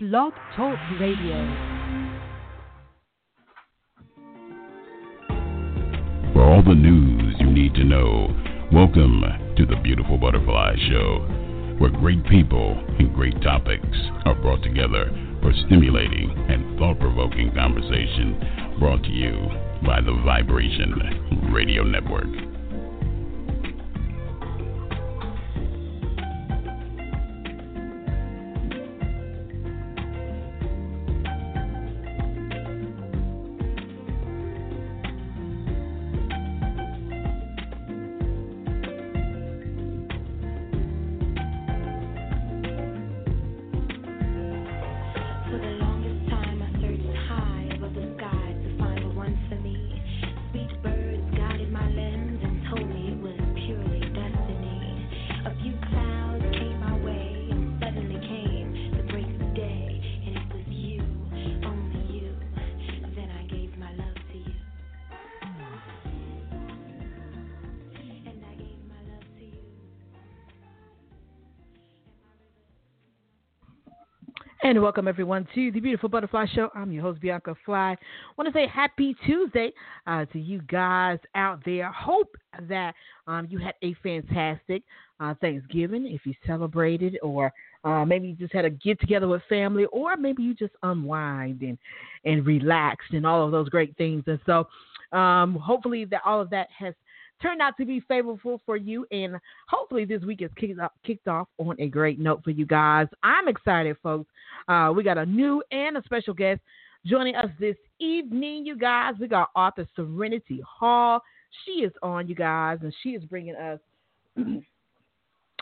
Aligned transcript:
Blog 0.00 0.32
Talk 0.54 0.78
Radio. 1.00 1.34
For 6.32 6.40
all 6.40 6.62
the 6.62 6.72
news 6.72 7.34
you 7.40 7.50
need 7.50 7.74
to 7.74 7.82
know, 7.82 8.28
welcome 8.72 9.24
to 9.56 9.66
the 9.66 9.74
Beautiful 9.82 10.16
Butterfly 10.16 10.76
Show, 10.88 11.74
where 11.80 11.90
great 11.90 12.24
people 12.26 12.78
and 13.00 13.12
great 13.12 13.42
topics 13.42 13.98
are 14.24 14.36
brought 14.36 14.62
together 14.62 15.10
for 15.42 15.52
stimulating 15.66 16.30
and 16.48 16.78
thought 16.78 17.00
provoking 17.00 17.52
conversation 17.52 18.76
brought 18.78 19.02
to 19.02 19.10
you 19.10 19.34
by 19.84 20.00
the 20.00 20.14
Vibration 20.24 21.50
Radio 21.52 21.82
Network. 21.82 22.47
Welcome 74.88 75.06
everyone 75.06 75.46
to 75.54 75.70
the 75.72 75.80
Beautiful 75.80 76.08
Butterfly 76.08 76.46
Show. 76.54 76.70
I'm 76.74 76.90
your 76.90 77.02
host 77.02 77.20
Bianca 77.20 77.54
Fly. 77.66 77.94
Want 78.38 78.48
to 78.48 78.58
say 78.58 78.66
happy 78.66 79.14
Tuesday 79.26 79.70
uh, 80.06 80.24
to 80.24 80.38
you 80.38 80.62
guys 80.62 81.18
out 81.34 81.60
there. 81.66 81.92
Hope 81.92 82.34
that 82.70 82.94
um, 83.26 83.46
you 83.50 83.58
had 83.58 83.74
a 83.82 83.92
fantastic 84.02 84.82
uh, 85.20 85.34
Thanksgiving 85.42 86.06
if 86.06 86.24
you 86.24 86.32
celebrated, 86.46 87.18
or 87.22 87.52
uh, 87.84 88.06
maybe 88.06 88.28
you 88.28 88.34
just 88.34 88.54
had 88.54 88.64
a 88.64 88.70
get 88.70 88.98
together 88.98 89.28
with 89.28 89.42
family, 89.46 89.84
or 89.92 90.16
maybe 90.16 90.42
you 90.42 90.54
just 90.54 90.72
unwind 90.82 91.60
and 91.60 91.76
and 92.24 92.46
relaxed 92.46 93.12
and 93.12 93.26
all 93.26 93.44
of 93.44 93.52
those 93.52 93.68
great 93.68 93.94
things. 93.98 94.24
And 94.26 94.40
so, 94.46 94.68
um, 95.14 95.54
hopefully 95.56 96.06
that 96.06 96.22
all 96.24 96.40
of 96.40 96.48
that 96.48 96.68
has 96.78 96.94
turned 97.40 97.60
out 97.60 97.76
to 97.76 97.84
be 97.84 98.00
favorable 98.00 98.60
for 98.66 98.76
you. 98.76 99.06
And 99.10 99.36
hopefully 99.68 100.04
this 100.04 100.22
week 100.22 100.42
is 100.42 100.50
kicked 100.56 100.78
off, 100.80 100.92
kicked 101.04 101.28
off 101.28 101.48
on 101.58 101.76
a 101.78 101.88
great 101.88 102.18
note 102.18 102.42
for 102.44 102.50
you 102.50 102.66
guys. 102.66 103.06
I'm 103.22 103.48
excited, 103.48 103.96
folks. 104.02 104.30
Uh, 104.68 104.92
we 104.94 105.02
got 105.02 105.18
a 105.18 105.26
new 105.26 105.62
and 105.70 105.96
a 105.96 106.02
special 106.04 106.34
guest 106.34 106.60
joining 107.06 107.36
us 107.36 107.48
this 107.58 107.76
evening, 107.98 108.66
you 108.66 108.76
guys. 108.76 109.14
We 109.20 109.28
got 109.28 109.50
author 109.54 109.86
Sereniti 109.96 110.60
Hall. 110.62 111.22
She 111.64 111.82
is 111.82 111.92
on, 112.02 112.28
you 112.28 112.34
guys, 112.34 112.78
and 112.82 112.94
she 113.02 113.10
is 113.10 113.24
bringing 113.24 113.56
us 113.56 113.80
an 114.36 114.62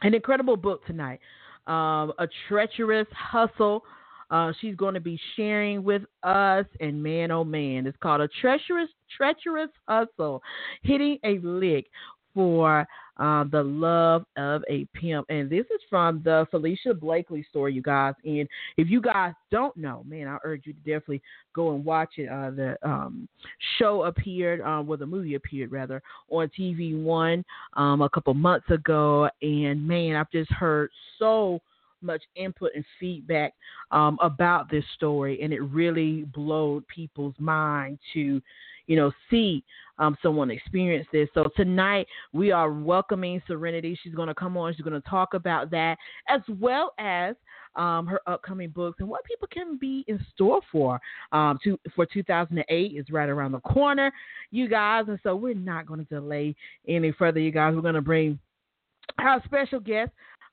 incredible 0.03 0.57
book 0.57 0.85
tonight. 0.87 1.21
Um, 1.67 2.13
a 2.19 2.29
treacherous 2.49 3.09
hustle 3.13 3.83
uh, 4.31 4.53
she's 4.61 4.75
going 4.77 4.95
to 4.95 5.01
be 5.01 5.19
sharing 5.37 5.85
with 5.85 6.03
us, 6.23 6.67
and 6.81 7.03
man, 7.03 7.31
oh 7.31 7.45
man, 7.45 7.87
it's 7.87 7.97
called 8.03 8.21
a 8.21 8.29
treacherous, 8.41 8.91
treacherous 9.17 9.71
hustle, 9.89 10.43
hitting 10.83 11.19
a 11.25 11.39
lick 11.39 11.87
for 12.37 12.87
uh, 13.17 13.45
the 13.51 13.63
love 13.63 14.27
of 14.37 14.63
a 14.69 14.87
pimp. 14.93 15.27
And 15.31 15.49
this 15.49 15.65
is 15.67 15.81
from 15.89 16.21
the 16.23 16.47
Felicia 16.51 16.93
Blakely 16.93 17.47
story, 17.49 17.73
you 17.73 17.81
guys. 17.81 18.13
And 18.25 18.47
if 18.77 18.91
you 18.91 19.01
guys 19.01 19.33
don't 19.51 19.75
know, 19.75 20.05
man, 20.07 20.29
I 20.29 20.37
urge 20.45 20.67
you 20.67 20.75
to 20.75 20.79
definitely 20.81 21.23
go 21.55 21.75
and 21.75 21.83
watch 21.83 22.19
it. 22.19 22.29
Uh, 22.29 22.51
the 22.51 22.77
um, 22.83 23.27
show 23.79 24.05
appeared, 24.05 24.61
uh, 24.61 24.83
well, 24.85 24.99
the 24.99 25.07
movie 25.07 25.35
appeared 25.35 25.73
rather, 25.73 26.03
on 26.29 26.51
TV 26.59 27.01
One 27.03 27.43
um, 27.75 28.03
a 28.03 28.11
couple 28.11 28.35
months 28.35 28.69
ago. 28.69 29.31
And 29.41 29.89
man, 29.89 30.17
I've 30.17 30.31
just 30.31 30.53
heard 30.53 30.91
so 31.19 31.61
much 32.07 32.23
input 32.37 32.71
and 32.75 32.85
feedback 32.99 33.55
um, 33.91 34.19
about 34.21 34.71
this 34.71 34.85
story, 34.95 35.43
and 35.43 35.53
it 35.53 35.61
really 35.61 36.25
blowed 36.35 36.87
people's 36.89 37.35
mind 37.39 37.99
to, 38.15 38.41
you 38.87 38.97
know, 38.97 39.13
see 39.31 39.65
um, 39.99 40.17
someone 40.23 40.51
experience 40.51 41.07
this. 41.13 41.29
So 41.35 41.51
tonight 41.57 42.07
we 42.33 42.53
are 42.53 42.71
welcoming 42.73 43.43
Sereniti. 43.49 43.97
She's 44.03 44.15
going 44.15 44.29
to 44.29 44.35
come 44.35 44.57
on. 44.57 44.75
She's 44.75 44.85
going 44.85 45.01
to 45.01 45.09
talk 45.09 45.35
about 45.35 45.71
that 45.71 45.97
as 46.29 46.41
well 46.61 46.95
as 46.99 47.35
um, 47.77 48.07
her 48.07 48.21
upcoming 48.27 48.71
books 48.71 49.01
and 49.01 49.09
what 49.09 49.25
people 49.25 49.49
can 49.51 49.79
be 49.79 50.05
in 50.09 50.25
store 50.35 50.61
for. 50.73 51.01
Um, 51.33 51.59
to, 51.65 51.79
for 51.95 52.07
2008 52.07 52.93
is 52.97 53.07
right 53.11 53.29
around 53.29 53.53
the 53.53 53.61
corner, 53.61 54.13
you 54.51 54.69
guys. 54.69 55.05
And 55.09 55.19
so 55.23 55.37
we're 55.37 55.55
not 55.55 55.87
going 55.87 56.05
to 56.05 56.15
delay 56.15 56.55
any 56.89 57.13
further, 57.13 57.41
you 57.41 57.51
guys. 57.51 57.75
We're 57.75 57.83
going 57.83 57.95
to 57.95 58.03
bring 58.03 58.39
our 59.19 59.43
special 59.45 59.81
guest, 59.81 60.11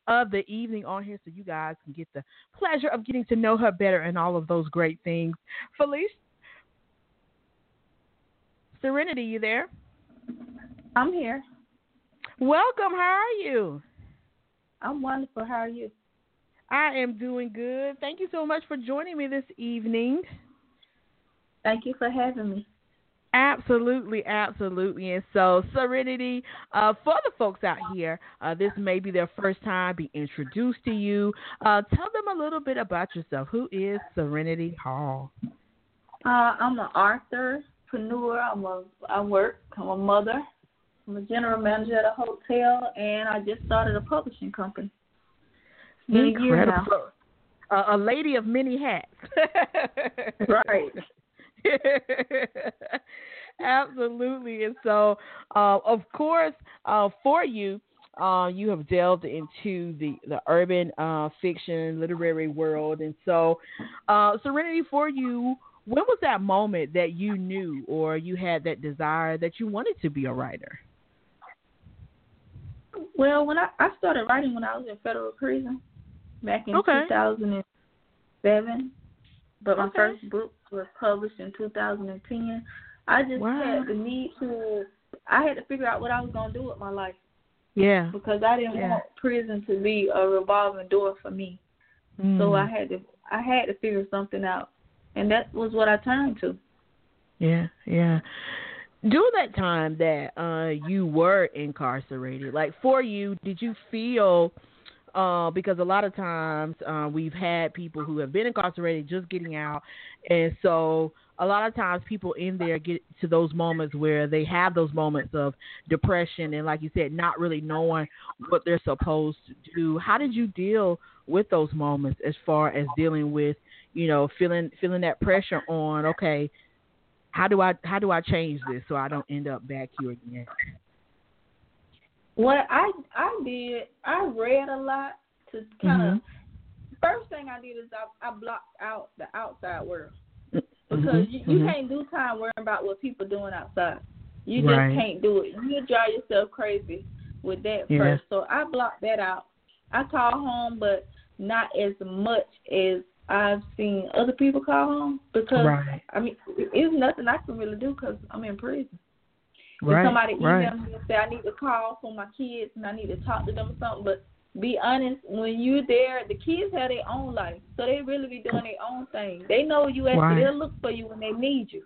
of 0.07 0.31
the 0.31 0.45
evening 0.47 0.85
on 0.85 1.03
here 1.03 1.19
so 1.23 1.31
you 1.33 1.43
guys 1.43 1.75
can 1.83 1.93
get 1.93 2.07
the 2.13 2.23
pleasure 2.57 2.89
of 2.89 3.05
getting 3.05 3.25
to 3.25 3.35
know 3.35 3.57
her 3.57 3.71
better 3.71 4.01
and 4.01 4.17
all 4.17 4.35
of 4.35 4.47
those 4.47 4.67
great 4.69 4.99
things. 5.03 5.35
Felice, 5.77 6.11
Sereniti, 8.83 9.25
you 9.27 9.39
there? 9.39 9.67
I'm 10.95 11.13
here. 11.13 11.41
Welcome. 12.39 12.91
How 12.91 13.19
are 13.21 13.43
you? 13.43 13.81
I'm 14.81 15.01
wonderful. 15.01 15.45
How 15.45 15.55
are 15.55 15.67
you? 15.69 15.89
I 16.69 16.95
am 16.97 17.17
doing 17.17 17.51
good. 17.53 17.99
Thank 17.99 18.19
you 18.19 18.27
so 18.31 18.45
much 18.45 18.63
for 18.67 18.75
joining 18.75 19.15
me 19.15 19.27
this 19.27 19.43
evening. 19.57 20.21
Thank 21.63 21.85
you 21.85 21.93
for 21.97 22.09
having 22.09 22.49
me. 22.49 22.67
Absolutely, 23.33 24.23
absolutely. 24.25 25.13
And 25.13 25.23
so, 25.33 25.63
Sereniti, 25.75 26.43
uh, 26.71 26.93
for 27.03 27.15
the 27.25 27.31
folks 27.37 27.63
out 27.63 27.77
here, 27.93 28.19
uh, 28.41 28.53
this 28.53 28.71
may 28.77 28.99
be 28.99 29.09
their 29.09 29.29
first 29.39 29.61
time 29.63 29.95
be 29.95 30.09
introduced 30.13 30.79
to 30.85 30.91
you. 30.91 31.33
Uh, 31.65 31.81
tell 31.95 32.07
them 32.13 32.37
a 32.37 32.43
little 32.43 32.59
bit 32.59 32.77
about 32.77 33.09
yourself. 33.15 33.47
Who 33.51 33.67
is 33.71 33.99
Sereniti 34.15 34.75
Hall? 34.77 35.31
Uh, 36.25 36.29
I'm 36.29 36.77
an 36.79 36.85
author, 36.95 37.63
entrepreneur. 37.93 38.39
I'm 38.39 38.65
a, 38.65 38.83
I 39.09 39.21
work. 39.21 39.57
I'm 39.77 39.87
a 39.87 39.97
mother. 39.97 40.41
I'm 41.07 41.17
a 41.17 41.21
general 41.21 41.61
manager 41.61 41.97
at 41.97 42.05
a 42.05 42.13
hotel, 42.15 42.91
and 42.95 43.27
I 43.27 43.39
just 43.39 43.65
started 43.65 43.95
a 43.95 44.01
publishing 44.01 44.51
company. 44.51 44.89
Incredible. 46.07 47.09
A, 47.71 47.95
a 47.95 47.97
lady 47.97 48.35
of 48.35 48.45
many 48.45 48.79
hats. 48.79 49.11
right. 50.47 50.91
Absolutely. 53.59 54.63
And 54.65 54.75
so, 54.83 55.17
uh, 55.55 55.79
of 55.85 56.01
course, 56.13 56.53
uh, 56.85 57.09
for 57.21 57.45
you, 57.45 57.79
uh, 58.21 58.47
you 58.47 58.69
have 58.69 58.87
delved 58.87 59.25
into 59.25 59.97
the, 59.97 60.15
the 60.27 60.39
urban 60.47 60.91
uh, 60.97 61.29
fiction 61.41 61.99
literary 61.99 62.47
world. 62.47 63.01
And 63.01 63.15
so, 63.25 63.59
uh, 64.07 64.37
Sereniti, 64.37 64.81
for 64.89 65.09
you, 65.09 65.55
when 65.85 66.03
was 66.07 66.17
that 66.21 66.41
moment 66.41 66.93
that 66.93 67.13
you 67.13 67.37
knew 67.37 67.83
or 67.87 68.17
you 68.17 68.35
had 68.35 68.63
that 68.65 68.81
desire 68.81 69.37
that 69.39 69.59
you 69.59 69.67
wanted 69.67 69.95
to 70.01 70.09
be 70.09 70.25
a 70.25 70.33
writer? 70.33 70.79
Well, 73.15 73.45
when 73.45 73.57
I, 73.57 73.67
I 73.79 73.89
started 73.97 74.25
writing 74.29 74.53
when 74.53 74.63
I 74.63 74.77
was 74.77 74.85
in 74.89 74.97
federal 75.03 75.31
prison 75.31 75.81
back 76.43 76.67
in 76.67 76.75
okay. 76.75 77.03
2007, 77.09 78.91
but 79.61 79.77
my 79.77 79.85
okay. 79.85 79.95
first 79.95 80.29
book 80.29 80.53
was 80.73 80.87
published 80.99 81.39
in 81.39 81.53
2010. 81.57 82.65
I 83.07 83.23
just 83.23 83.39
wow. 83.39 83.61
had 83.63 83.87
the 83.87 83.93
need 83.93 84.31
to. 84.39 84.83
I 85.27 85.43
had 85.43 85.55
to 85.55 85.65
figure 85.65 85.85
out 85.85 86.01
what 86.01 86.11
I 86.11 86.21
was 86.21 86.31
gonna 86.33 86.53
do 86.53 86.63
with 86.63 86.79
my 86.79 86.89
life. 86.89 87.15
Yeah. 87.75 88.09
Because 88.11 88.41
I 88.43 88.57
didn't 88.57 88.75
yeah. 88.75 88.89
want 88.89 89.03
prison 89.15 89.63
to 89.67 89.79
be 89.81 90.09
a 90.13 90.27
revolving 90.27 90.87
door 90.89 91.15
for 91.21 91.31
me. 91.31 91.59
Mm. 92.21 92.37
So 92.37 92.53
I 92.53 92.67
had 92.67 92.89
to. 92.89 92.99
I 93.31 93.41
had 93.41 93.65
to 93.65 93.73
figure 93.75 94.05
something 94.11 94.43
out, 94.43 94.69
and 95.15 95.31
that 95.31 95.53
was 95.53 95.71
what 95.71 95.87
I 95.87 95.97
turned 95.97 96.39
to. 96.41 96.55
Yeah, 97.39 97.67
yeah. 97.85 98.19
During 99.01 99.31
that 99.35 99.55
time 99.55 99.97
that 99.97 100.37
uh 100.37 100.87
you 100.87 101.05
were 101.05 101.45
incarcerated, 101.45 102.53
like 102.53 102.73
for 102.81 103.01
you, 103.01 103.35
did 103.43 103.61
you 103.61 103.75
feel? 103.89 104.51
Uh, 105.15 105.49
because 105.51 105.79
a 105.79 105.83
lot 105.83 106.03
of 106.03 106.15
times 106.15 106.75
uh, 106.85 107.09
we've 107.11 107.33
had 107.33 107.73
people 107.73 108.03
who 108.03 108.17
have 108.19 108.31
been 108.31 108.47
incarcerated 108.47 109.07
just 109.07 109.29
getting 109.29 109.55
out, 109.55 109.81
and 110.29 110.55
so 110.61 111.11
a 111.39 111.45
lot 111.45 111.67
of 111.67 111.75
times 111.75 112.03
people 112.07 112.33
in 112.33 112.57
there 112.57 112.77
get 112.77 113.01
to 113.21 113.27
those 113.27 113.53
moments 113.53 113.95
where 113.95 114.27
they 114.27 114.45
have 114.45 114.75
those 114.75 114.93
moments 114.93 115.33
of 115.33 115.53
depression 115.89 116.53
and, 116.53 116.65
like 116.65 116.81
you 116.81 116.91
said, 116.93 117.11
not 117.11 117.39
really 117.39 117.59
knowing 117.59 118.07
what 118.49 118.63
they're 118.65 118.81
supposed 118.83 119.37
to 119.47 119.73
do. 119.75 119.97
How 119.97 120.17
did 120.17 120.33
you 120.33 120.47
deal 120.47 120.99
with 121.25 121.49
those 121.49 121.69
moments 121.73 122.19
as 122.25 122.35
far 122.45 122.69
as 122.69 122.85
dealing 122.95 123.31
with 123.31 123.57
you 123.93 124.07
know, 124.07 124.27
feeling 124.37 124.71
feeling 124.81 125.01
that 125.01 125.21
pressure 125.21 125.61
on, 125.67 126.05
okay, 126.05 126.49
how 127.31 127.47
do 127.47 127.61
I 127.61 127.73
how 127.83 127.99
do 127.99 128.11
I 128.11 128.21
change 128.21 128.59
this 128.69 128.83
so 128.87 128.95
I 128.95 129.07
don't 129.07 129.25
end 129.29 129.47
up 129.47 129.67
back 129.67 129.89
here 129.99 130.11
again? 130.11 130.45
What 132.35 132.65
I 132.69 132.91
I 133.15 133.41
did, 133.45 133.83
I 134.03 134.25
read 134.25 134.69
a 134.69 134.77
lot 134.77 135.19
to 135.51 135.63
kind 135.81 136.01
of. 136.01 136.13
Mm-hmm. 136.15 136.17
First 137.01 137.29
thing 137.29 137.47
I 137.49 137.59
did 137.61 137.77
is 137.77 137.89
I 137.93 138.27
I 138.27 138.31
blocked 138.31 138.75
out 138.81 139.09
the 139.17 139.25
outside 139.33 139.83
world 139.85 140.11
Mm-hmm. 140.53 140.95
because 140.95 141.25
you, 141.29 141.39
you 141.47 141.59
mhm. 141.63 141.73
can't 141.73 141.89
do 141.89 142.05
time 142.11 142.39
worrying 142.39 142.53
about 142.57 142.85
what 142.85 143.01
people 143.01 143.27
doing 143.27 143.53
outside. 143.53 143.99
You 144.45 144.61
just 144.61 144.71
Right. 144.73 144.93
can't 144.95 145.21
do 145.21 145.39
it. 145.39 145.53
You 145.67 145.85
drive 145.87 146.09
yourself 146.15 146.51
crazy 146.51 147.05
with 147.41 147.63
that 147.63 147.89
Yeah. 147.89 147.97
first. 147.99 148.23
So 148.29 148.45
I 148.49 148.63
blocked 148.65 149.01
that 149.01 149.19
out. 149.19 149.47
I 149.91 150.03
call 150.03 150.31
home, 150.31 150.77
but 150.79 151.07
not 151.39 151.69
as 151.77 151.93
much 152.05 152.47
as 152.71 153.01
I've 153.29 153.61
seen 153.77 154.09
other 154.13 154.33
people 154.33 154.61
call 154.61 154.85
home 154.87 155.19
because 155.33 155.65
Right. 155.65 156.01
I 156.11 156.19
mean 156.19 156.35
it's 156.57 156.93
nothing 156.95 157.27
I 157.27 157.37
can 157.37 157.57
really 157.57 157.77
do 157.77 157.93
because 157.95 158.17
I'm 158.31 158.43
in 158.43 158.57
prison. 158.57 158.99
Right. 159.91 160.05
Somebody 160.05 160.33
email 160.33 160.47
right. 160.49 160.75
me 160.79 160.93
and 160.93 161.01
say 161.07 161.15
I 161.15 161.29
need 161.29 161.41
to 161.43 161.51
call 161.51 161.99
for 162.01 162.13
my 162.13 162.25
kids 162.37 162.71
and 162.75 162.85
I 162.85 162.91
need 162.91 163.07
to 163.07 163.17
talk 163.17 163.45
to 163.47 163.51
them 163.51 163.71
or 163.71 163.75
something, 163.79 164.03
but 164.03 164.25
be 164.59 164.77
honest, 164.81 165.17
when 165.27 165.59
you're 165.59 165.85
there, 165.87 166.21
the 166.27 166.35
kids 166.35 166.71
have 166.73 166.89
their 166.89 167.09
own 167.09 167.33
life, 167.33 167.59
so 167.75 167.85
they 167.85 168.01
really 168.05 168.27
be 168.27 168.43
doing 168.47 168.63
their 168.63 168.87
own 168.87 169.07
thing. 169.07 169.43
They 169.49 169.63
know 169.63 169.87
you 169.87 170.07
at 170.07 170.17
Right. 170.17 170.35
they'll 170.35 170.53
look 170.53 170.79
for 170.79 170.91
you 170.91 171.07
when 171.07 171.19
they 171.19 171.31
need 171.31 171.73
you. 171.73 171.83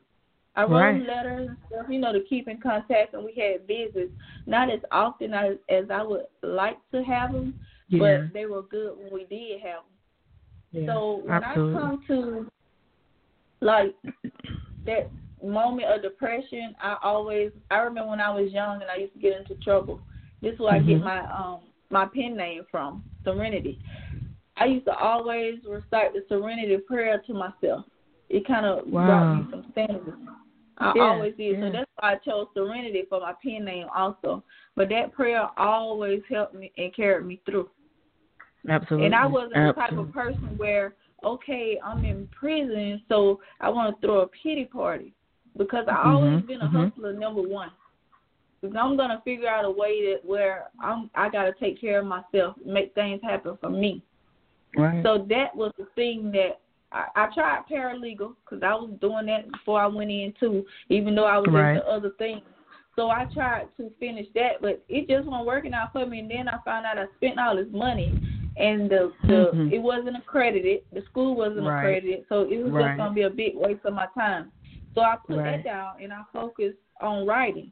I 0.55 0.63
wrote 0.63 0.71
Right. 0.71 1.05
letters 1.07 1.49
and 1.49 1.57
stuff, 1.67 1.85
you 1.87 1.99
know, 1.99 2.11
to 2.11 2.19
keep 2.21 2.47
in 2.47 2.59
contact, 2.59 3.13
and 3.13 3.23
we 3.23 3.33
had 3.33 3.67
visits. 3.67 4.11
Not 4.47 4.69
as 4.69 4.81
often 4.91 5.33
as 5.33 5.57
as 5.69 5.89
I 5.91 6.01
would 6.01 6.25
like 6.41 6.77
to 6.91 7.03
have 7.03 7.31
them, 7.31 7.53
Yeah. 7.89 7.99
but 7.99 8.33
they 8.33 8.47
were 8.47 8.63
good 8.63 8.97
when 8.97 9.13
we 9.13 9.25
did 9.25 9.61
have 9.61 9.83
them. 9.83 10.83
yeah. 10.83 10.93
So 10.93 11.15
when 11.23 11.43
Absolutely. 11.43 11.75
I 11.75 11.79
come 11.79 12.03
to 12.07 12.51
like 13.61 13.95
that 14.85 15.09
moment 15.43 15.87
of 15.87 16.01
depression, 16.01 16.75
I 16.81 16.97
always 17.03 17.51
I 17.71 17.77
remember 17.79 18.09
when 18.11 18.21
I 18.21 18.29
was 18.29 18.51
young 18.51 18.81
and 18.81 18.89
I 18.89 18.97
used 18.97 19.13
to 19.13 19.19
get 19.19 19.37
into 19.39 19.55
trouble. 19.55 20.01
This 20.41 20.53
is 20.53 20.59
where 20.59 20.73
I 20.73 20.79
get 20.79 21.01
Mhm. 21.01 21.03
my 21.03 21.19
um 21.31 21.61
my 21.89 22.05
pen 22.05 22.35
name 22.35 22.65
from, 22.69 23.03
Sereniti. 23.25 23.79
I 24.57 24.65
used 24.65 24.85
to 24.85 24.95
always 24.97 25.63
recite 25.65 26.13
the 26.13 26.25
Serenity 26.27 26.77
prayer 26.77 27.19
to 27.27 27.33
myself. 27.33 27.85
It 28.29 28.45
kind 28.45 28.65
of 28.65 28.87
Wow. 28.87 29.05
brought 29.05 29.35
me 29.35 29.47
some 29.51 29.71
sanity. 29.73 30.11
I 30.79 30.93
Yeah, 30.95 31.03
always 31.03 31.35
did. 31.35 31.57
yeah. 31.57 31.61
So 31.61 31.71
that's 31.71 31.91
why 31.99 32.13
I 32.13 32.15
chose 32.17 32.47
Sereniti 32.55 33.07
for 33.07 33.19
my 33.21 33.33
pen 33.41 33.65
name 33.65 33.87
also. 33.95 34.43
But 34.75 34.89
that 34.89 35.11
prayer 35.13 35.49
always 35.57 36.23
helped 36.29 36.53
me 36.53 36.71
and 36.77 36.93
carried 36.93 37.25
me 37.25 37.37
through. 37.45 37.69
Absolutely. 38.67 39.05
And 39.05 39.15
I 39.15 39.25
wasn't 39.25 39.53
the 39.53 39.73
type 39.73 39.97
of 39.97 40.11
person 40.11 40.57
where, 40.57 40.95
okay, 41.23 41.79
I'm 41.83 42.03
in 42.03 42.27
prison, 42.27 43.01
so 43.07 43.39
I 43.61 43.69
want 43.69 43.95
to 43.99 44.05
throw 44.05 44.19
a 44.21 44.27
pity 44.27 44.65
party. 44.65 45.13
Because 45.57 45.85
I 45.87 46.03
always 46.03 46.41
Mhm, 46.41 46.47
been 46.47 46.61
a 46.61 46.67
mhm. 46.67 46.91
hustler, 46.91 47.13
number 47.13 47.41
one. 47.41 47.71
Because 48.61 48.75
I'm 48.75 48.97
gonna 48.97 49.21
figure 49.23 49.49
out 49.49 49.65
a 49.65 49.71
way 49.71 50.11
that 50.11 50.25
where 50.25 50.69
I'm, 50.79 51.09
I 51.15 51.29
gotta 51.29 51.53
take 51.59 51.79
care 51.79 51.99
of 51.99 52.05
myself, 52.05 52.55
make 52.65 52.93
things 52.93 53.21
happen 53.21 53.57
for 53.57 53.69
me. 53.69 54.01
Right. 54.75 55.03
So 55.03 55.25
that 55.29 55.55
was 55.55 55.71
the 55.77 55.85
thing 55.95 56.31
that 56.31 56.59
I, 56.91 57.07
I 57.15 57.27
tried 57.33 57.63
paralegal 57.69 58.35
because 58.43 58.63
I 58.63 58.73
was 58.73 58.91
doing 58.99 59.25
that 59.27 59.51
before 59.51 59.81
I 59.81 59.87
went 59.87 60.11
in 60.11 60.33
too, 60.39 60.65
even 60.89 61.15
though 61.15 61.25
I 61.25 61.37
was 61.37 61.49
Right. 61.51 61.75
into 61.75 61.87
other 61.87 62.11
things. 62.17 62.41
So 62.95 63.11
I 63.11 63.25
tried 63.25 63.67
to 63.77 63.91
finish 63.99 64.25
that, 64.33 64.59
but 64.59 64.83
it 64.89 65.07
just 65.07 65.27
wasn't 65.27 65.45
working 65.45 65.73
out 65.73 65.93
for 65.93 66.05
me. 66.05 66.19
And 66.19 66.31
then 66.31 66.47
I 66.49 66.57
found 66.65 66.85
out 66.85 66.97
I 66.97 67.05
spent 67.17 67.37
all 67.37 67.55
this 67.55 67.67
money, 67.71 68.19
and 68.57 68.89
the 68.89 69.13
the 69.27 69.51
Mhm. 69.53 69.71
it 69.71 69.77
wasn't 69.79 70.17
accredited. 70.17 70.81
The 70.91 71.03
school 71.03 71.35
wasn't 71.35 71.67
Right. 71.67 71.77
accredited, 71.77 72.25
so 72.27 72.41
it 72.41 72.63
was 72.63 72.73
Right. 72.73 72.87
just 72.87 72.97
gonna 72.97 73.13
be 73.13 73.21
a 73.21 73.29
big 73.29 73.55
waste 73.55 73.85
of 73.85 73.93
my 73.93 74.07
time. 74.15 74.51
So 74.97 75.03
I 75.03 75.15
put 75.27 75.37
Right. 75.37 75.57
that 75.57 75.63
down 75.63 76.01
and 76.01 76.11
I 76.11 76.23
focused 76.33 76.79
on 77.01 77.27
writing, 77.27 77.71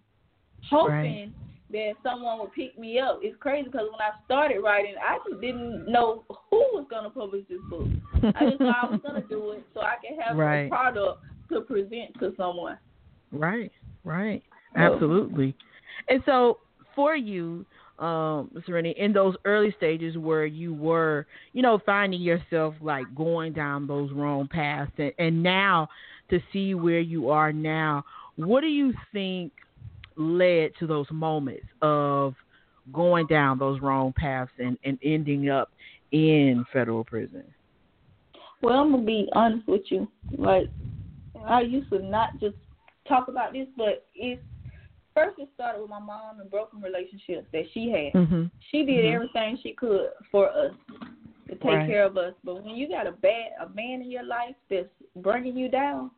hoping 0.70 1.34
that 1.72 1.94
someone 2.04 2.38
would 2.38 2.54
pick 2.54 2.78
me 2.78 3.00
up. 3.00 3.20
It's 3.24 3.36
crazy 3.38 3.64
because 3.64 3.88
when 3.92 4.00
I 4.00 4.12
started 4.26 4.60
writing, 4.62 4.94
I 5.02 5.18
just 5.28 5.42
didn't 5.42 5.92
know 5.92 6.24
who 6.52 6.58
was 6.74 6.86
gonna 6.88 7.10
publish 7.10 7.44
this 7.50 7.58
book. 7.68 7.88
I 8.36 8.46
just 8.46 8.60
thought 8.60 8.84
I 8.84 8.92
was 8.92 9.02
gonna 9.02 9.24
do 9.28 9.54
it 9.54 9.64
so 9.74 9.82
I 9.82 9.96
can 10.06 10.20
have 10.20 10.38
Right. 10.38 10.68
a 10.68 10.70
product 10.70 11.24
to 11.50 11.62
present 11.62 12.14
to 12.20 12.36
someone. 12.36 12.78
Right, 13.32 13.72
right, 14.04 14.44
So- 14.76 14.80
absolutely. 14.82 15.56
And 16.08 16.24
so 16.26 16.60
for 16.94 17.16
you, 17.16 17.66
um, 17.98 18.52
Sereniti, 18.68 18.94
in 18.98 19.14
those 19.14 19.36
early 19.46 19.72
stages 19.72 20.18
where 20.18 20.46
you 20.46 20.74
were, 20.76 21.26
you 21.54 21.64
know, 21.64 21.80
finding 21.80 22.22
yourself 22.22 22.76
like 22.82 23.08
going 23.16 23.54
down 23.54 23.88
those 23.88 24.12
wrong 24.12 24.48
paths, 24.48 24.92
and, 25.00 25.14
and 25.18 25.42
now 25.42 25.88
to 26.30 26.40
see 26.52 26.74
where 26.74 27.00
you 27.00 27.30
are 27.30 27.54
now, 27.54 28.04
what 28.36 28.62
do 28.62 28.68
you 28.68 28.94
think 29.14 29.52
led 30.18 30.72
to 30.80 30.88
those 30.88 31.08
moments 31.12 31.66
of 31.82 32.34
going 32.94 33.28
down 33.28 33.58
those 33.58 33.82
wrong 33.82 34.14
paths 34.16 34.52
and, 34.60 34.78
and 34.84 34.98
ending 35.04 35.50
up 35.50 35.72
in 36.12 36.66
federal 36.72 37.04
prison? 37.04 37.44
Well, 38.62 38.80
I'm 38.80 38.92
gonna 38.92 39.04
be 39.04 39.30
honest 39.34 39.68
with 39.68 39.82
you. 39.90 40.08
Like 40.38 40.70
I 41.46 41.62
used 41.62 41.90
to 41.90 42.00
not 42.00 42.40
just 42.40 42.56
talk 43.08 43.28
about 43.28 43.54
this, 43.54 43.68
but 43.78 44.06
it's 44.16 44.42
first 45.14 45.38
it 45.40 45.50
started 45.54 45.82
with 45.82 45.90
my 45.90 46.00
mom 46.00 46.40
and 46.40 46.50
broken 46.50 46.82
relationships 46.82 47.48
that 47.52 47.64
she 47.74 47.90
had. 47.90 48.22
Mm-hmm. 48.22 48.46
She 48.72 48.84
did 48.86 49.06
Mhm. 49.06 49.14
everything 49.14 49.58
she 49.62 49.74
could 49.74 50.10
for 50.32 50.50
us 50.50 50.74
to 51.48 51.56
take 51.56 51.64
Right. 51.64 51.88
care 51.88 52.04
of 52.04 52.18
us. 52.18 52.34
But 52.44 52.64
when 52.64 52.76
you 52.76 52.88
got 52.88 53.08
a 53.08 53.12
bad 53.12 53.52
a 53.60 53.70
man 53.70 54.02
in 54.02 54.12
your 54.12 54.24
life 54.24 54.56
that's 54.70 54.90
bringing 55.18 55.58
you 55.58 55.70
down, 55.70 56.12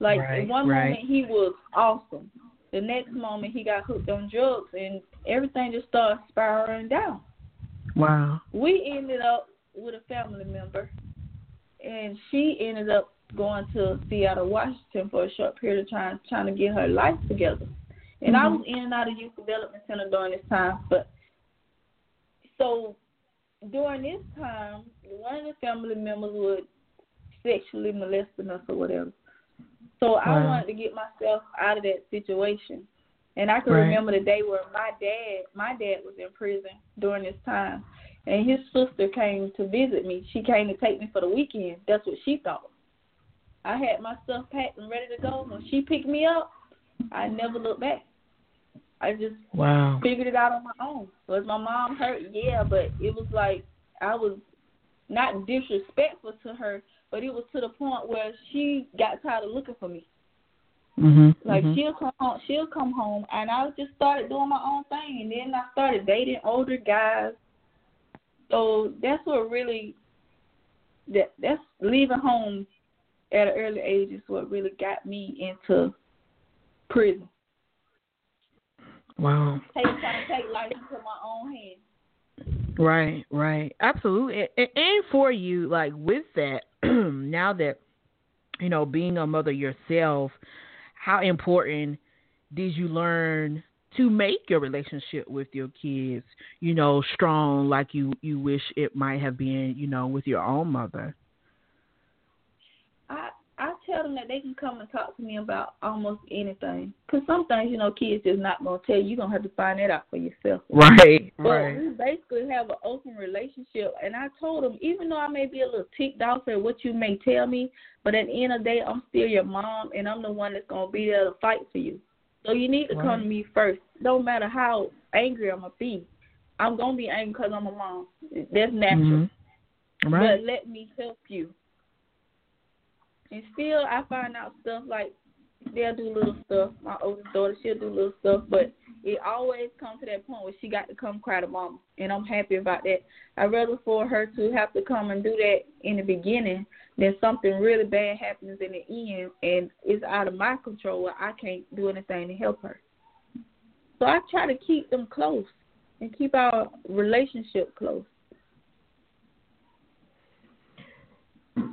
like 0.00 0.20
Right, 0.20 0.42
in 0.42 0.48
one 0.48 0.68
right. 0.68 0.90
moment 0.90 1.08
he 1.08 1.24
was 1.24 1.54
awesome, 1.72 2.30
the 2.72 2.80
next 2.80 3.12
moment 3.12 3.52
he 3.52 3.64
got 3.64 3.84
hooked 3.84 4.08
on 4.08 4.28
drugs, 4.28 4.72
and 4.74 5.02
everything 5.26 5.72
just 5.72 5.88
started 5.88 6.22
spiraling 6.28 6.88
down. 6.88 7.20
Wow. 7.94 8.40
We 8.52 8.92
ended 8.96 9.20
up 9.20 9.48
with 9.74 9.94
a 9.94 10.00
family 10.00 10.44
member, 10.44 10.90
and 11.82 12.18
she 12.30 12.58
ended 12.60 12.90
up 12.90 13.14
going 13.36 13.66
to 13.72 14.00
Seattle, 14.08 14.48
Washington 14.48 15.08
for 15.10 15.24
a 15.24 15.30
short 15.34 15.58
period 15.58 15.80
of 15.80 15.90
time, 15.90 16.20
trying 16.28 16.46
to 16.46 16.52
get 16.52 16.74
her 16.74 16.88
life 16.88 17.18
together. 17.28 17.66
And 18.22 18.36
I 18.36 18.44
Mhm. 18.44 18.58
was 18.58 18.66
in 18.66 18.78
and 18.78 18.94
out 18.94 19.08
of 19.08 19.18
youth 19.18 19.34
development 19.36 19.84
center 19.86 20.08
during 20.08 20.32
this 20.32 20.46
time, 20.48 20.80
but 20.88 21.10
so 22.58 22.96
during 23.70 24.02
this 24.02 24.22
time, 24.38 24.84
one 25.02 25.36
of 25.36 25.44
the 25.44 25.52
family 25.60 25.94
members 25.94 26.32
would 26.32 26.64
sexually 27.42 27.92
molesting 27.92 28.50
us 28.50 28.60
or 28.68 28.76
whatever. 28.76 29.12
So 30.00 30.14
I 30.14 30.44
wanted 30.44 30.66
to 30.66 30.72
get 30.74 30.92
myself 30.94 31.42
out 31.60 31.78
of 31.78 31.84
that 31.84 32.04
situation. 32.10 32.86
And 33.36 33.50
I 33.50 33.60
can 33.60 33.72
Right. 33.72 33.80
remember 33.82 34.12
the 34.12 34.20
day 34.20 34.42
where 34.42 34.62
my 34.72 34.92
dad, 35.00 35.44
my 35.54 35.76
dad 35.76 36.04
was 36.04 36.14
in 36.18 36.32
prison 36.32 36.70
during 36.98 37.24
this 37.24 37.36
time, 37.44 37.84
and 38.26 38.48
his 38.48 38.60
sister 38.72 39.08
came 39.08 39.52
to 39.52 39.66
visit 39.66 40.06
me. 40.06 40.26
She 40.32 40.42
came 40.42 40.68
to 40.68 40.76
take 40.78 41.00
me 41.00 41.08
for 41.12 41.20
the 41.20 41.28
weekend. 41.28 41.76
That's 41.86 42.06
what 42.06 42.18
she 42.24 42.38
thought. 42.38 42.70
I 43.64 43.76
had 43.76 44.00
my 44.00 44.16
stuff 44.24 44.48
packed 44.50 44.78
and 44.78 44.88
ready 44.88 45.06
to 45.14 45.20
go. 45.20 45.46
When 45.48 45.66
she 45.68 45.82
picked 45.82 46.06
me 46.06 46.24
up, 46.24 46.50
I 47.12 47.28
never 47.28 47.58
looked 47.58 47.80
back. 47.80 48.06
I 49.00 49.12
just 49.12 49.36
Wow. 49.52 50.00
figured 50.02 50.26
it 50.26 50.34
out 50.34 50.52
on 50.52 50.64
my 50.64 50.86
own. 50.86 51.08
Was 51.26 51.44
my 51.44 51.58
mom 51.58 51.96
hurt? 51.96 52.22
Yeah, 52.32 52.62
but 52.64 52.90
it 53.00 53.14
was 53.14 53.26
like 53.32 53.64
I 54.00 54.14
was 54.14 54.38
not 55.08 55.46
disrespectful 55.46 56.32
to 56.42 56.54
her, 56.54 56.82
but 57.10 57.22
it 57.22 57.32
was 57.32 57.44
to 57.52 57.60
the 57.60 57.68
point 57.70 58.08
where 58.08 58.32
she 58.50 58.88
got 58.98 59.22
tired 59.22 59.44
of 59.44 59.50
looking 59.50 59.76
for 59.78 59.88
me. 59.88 60.06
Mm-hmm. 60.98 61.48
Like 61.48 61.62
she'll 61.74 61.92
come 61.92 62.12
home, 62.18 62.40
she'll 62.46 62.66
come 62.66 62.92
home, 62.92 63.26
and 63.30 63.50
I 63.50 63.68
just 63.76 63.94
started 63.96 64.30
doing 64.30 64.48
my 64.48 64.60
own 64.64 64.84
thing, 64.84 65.20
and 65.20 65.30
then 65.30 65.54
I 65.54 65.70
started 65.72 66.06
dating 66.06 66.40
older 66.42 66.78
guys. 66.78 67.32
So 68.50 68.92
that's 69.02 69.24
what 69.26 69.50
really 69.50 69.94
that 71.08 71.32
that's 71.40 71.60
leaving 71.80 72.18
home 72.18 72.66
at 73.32 73.48
an 73.48 73.54
early 73.56 73.80
age 73.80 74.10
is 74.12 74.22
what 74.26 74.50
really 74.50 74.70
got 74.80 75.04
me 75.04 75.36
into 75.38 75.94
prison. 76.88 77.28
Wow. 79.18 79.60
Take 79.74 79.84
trying 79.84 80.26
to 80.26 80.34
take 80.34 80.52
life 80.52 80.72
into 80.72 81.02
my 81.02 81.16
own 81.24 81.52
hands. 81.52 82.78
Right, 82.78 83.24
right. 83.30 83.74
Absolutely. 83.80 84.40
And, 84.56 84.68
and 84.74 85.04
for 85.10 85.32
you, 85.32 85.68
like 85.68 85.92
with 85.94 86.24
that, 86.34 86.64
now 86.82 87.52
that, 87.54 87.80
you 88.60 88.68
know, 88.68 88.84
being 88.84 89.16
a 89.16 89.26
mother 89.26 89.52
yourself, 89.52 90.30
how 90.94 91.22
important 91.22 91.98
did 92.54 92.76
you 92.76 92.88
learn 92.88 93.62
to 93.96 94.10
make 94.10 94.40
your 94.48 94.60
relationship 94.60 95.26
with 95.28 95.48
your 95.52 95.68
kids, 95.80 96.24
you 96.60 96.74
know, 96.74 97.02
strong 97.14 97.68
like 97.68 97.94
you, 97.94 98.12
you 98.20 98.38
wish 98.38 98.62
it 98.76 98.94
might 98.94 99.20
have 99.22 99.38
been, 99.38 99.74
you 99.76 99.86
know, 99.86 100.06
with 100.06 100.26
your 100.26 100.42
own 100.42 100.68
mother? 100.68 101.14
I 103.08 103.30
I 103.58 103.72
tell 103.86 104.02
them 104.02 104.14
that 104.16 104.28
they 104.28 104.40
can 104.40 104.54
come 104.54 104.80
and 104.80 104.90
talk 104.92 105.16
to 105.16 105.22
me 105.22 105.38
about 105.38 105.74
almost 105.82 106.20
anything. 106.30 106.92
Cause 107.10 107.22
some 107.26 107.46
things, 107.46 107.70
you 107.70 107.78
know, 107.78 107.90
kids 107.90 108.22
just 108.22 108.38
not 108.38 108.62
gonna 108.62 108.80
tell 108.86 108.96
you. 108.96 109.02
You're 109.02 109.16
gonna 109.16 109.32
have 109.32 109.44
to 109.44 109.48
find 109.50 109.78
that 109.78 109.90
out 109.90 110.04
for 110.10 110.16
yourself. 110.16 110.62
Right, 110.70 111.32
But 111.38 111.48
right. 111.48 111.78
we 111.78 111.88
basically 111.90 112.48
have 112.50 112.68
an 112.68 112.76
open 112.84 113.16
relationship, 113.16 113.94
and 114.02 114.14
I 114.14 114.28
told 114.38 114.64
them, 114.64 114.78
even 114.82 115.08
though 115.08 115.18
I 115.18 115.28
may 115.28 115.46
be 115.46 115.62
a 115.62 115.66
little 115.66 115.86
ticked 115.96 116.20
off 116.20 116.46
at 116.48 116.60
what 116.60 116.84
you 116.84 116.92
may 116.92 117.16
tell 117.16 117.46
me, 117.46 117.72
but 118.04 118.14
at 118.14 118.26
the 118.26 118.44
end 118.44 118.52
of 118.52 118.60
the 118.60 118.64
day, 118.64 118.82
I'm 118.86 119.02
still 119.08 119.26
your 119.26 119.44
mom, 119.44 119.90
and 119.96 120.06
I'm 120.06 120.22
the 120.22 120.30
one 120.30 120.52
that's 120.52 120.66
gonna 120.68 120.90
be 120.90 121.06
there 121.06 121.24
to 121.24 121.32
fight 121.40 121.60
for 121.72 121.78
you. 121.78 121.98
So 122.44 122.52
you 122.52 122.68
need 122.68 122.88
to 122.88 122.94
Right. 122.94 123.02
come 123.02 123.20
to 123.22 123.26
me 123.26 123.42
first. 123.54 123.80
No 124.00 124.18
matter 124.18 124.48
how 124.48 124.90
angry 125.14 125.50
I'm 125.50 125.60
gonna 125.60 125.72
be, 125.78 126.06
I'm 126.60 126.76
gonna 126.76 126.96
be 126.96 127.08
angry 127.08 127.32
because 127.32 127.52
I'm 127.52 127.66
a 127.66 127.72
mom. 127.72 128.08
That's 128.52 128.72
natural. 128.72 129.20
Mhm. 129.20 129.30
Right. 130.04 130.38
But 130.38 130.44
let 130.44 130.68
me 130.68 130.90
help 130.98 131.18
you. 131.28 131.52
And 133.30 133.42
still, 133.52 133.84
I 133.88 134.02
find 134.08 134.36
out 134.36 134.54
stuff 134.62 134.84
like 134.86 135.12
they'll 135.74 135.96
do 135.96 136.14
little 136.14 136.36
stuff. 136.46 136.70
My 136.82 136.96
oldest 137.02 137.32
daughter, 137.32 137.56
she'll 137.62 137.78
do 137.78 137.88
little 137.88 138.12
stuff, 138.20 138.44
but 138.48 138.72
it 139.02 139.18
always 139.24 139.70
comes 139.78 140.00
to 140.00 140.06
that 140.06 140.26
point 140.26 140.44
where 140.44 140.52
she 140.60 140.68
got 140.68 140.88
to 140.88 140.94
come 140.94 141.20
cry 141.20 141.40
to 141.40 141.46
mama, 141.46 141.78
and 141.98 142.12
I'm 142.12 142.24
happy 142.24 142.56
about 142.56 142.84
that. 142.84 143.02
I'd 143.36 143.52
rather 143.52 143.78
for 143.84 144.06
her 144.06 144.26
to 144.26 144.52
have 144.52 144.72
to 144.74 144.82
come 144.82 145.10
and 145.10 145.22
do 145.22 145.36
that 145.36 145.60
in 145.82 145.96
the 145.96 146.02
beginning 146.02 146.66
than 146.98 147.14
something 147.20 147.58
really 147.58 147.84
bad 147.84 148.16
happens 148.16 148.58
in 148.60 148.72
the 148.72 148.84
end, 148.88 149.30
and 149.42 149.70
it's 149.82 150.04
out 150.04 150.28
of 150.28 150.34
my 150.34 150.56
control 150.62 151.02
where 151.02 151.14
I 151.20 151.32
can't 151.32 151.62
do 151.74 151.88
anything 151.88 152.28
to 152.28 152.34
help 152.34 152.62
her. 152.62 152.80
So 153.98 154.06
I 154.06 154.20
try 154.30 154.46
to 154.46 154.58
keep 154.58 154.90
them 154.90 155.06
close 155.06 155.46
and 156.00 156.16
keep 156.16 156.34
our 156.34 156.68
relationship 156.88 157.74
close. 157.74 158.04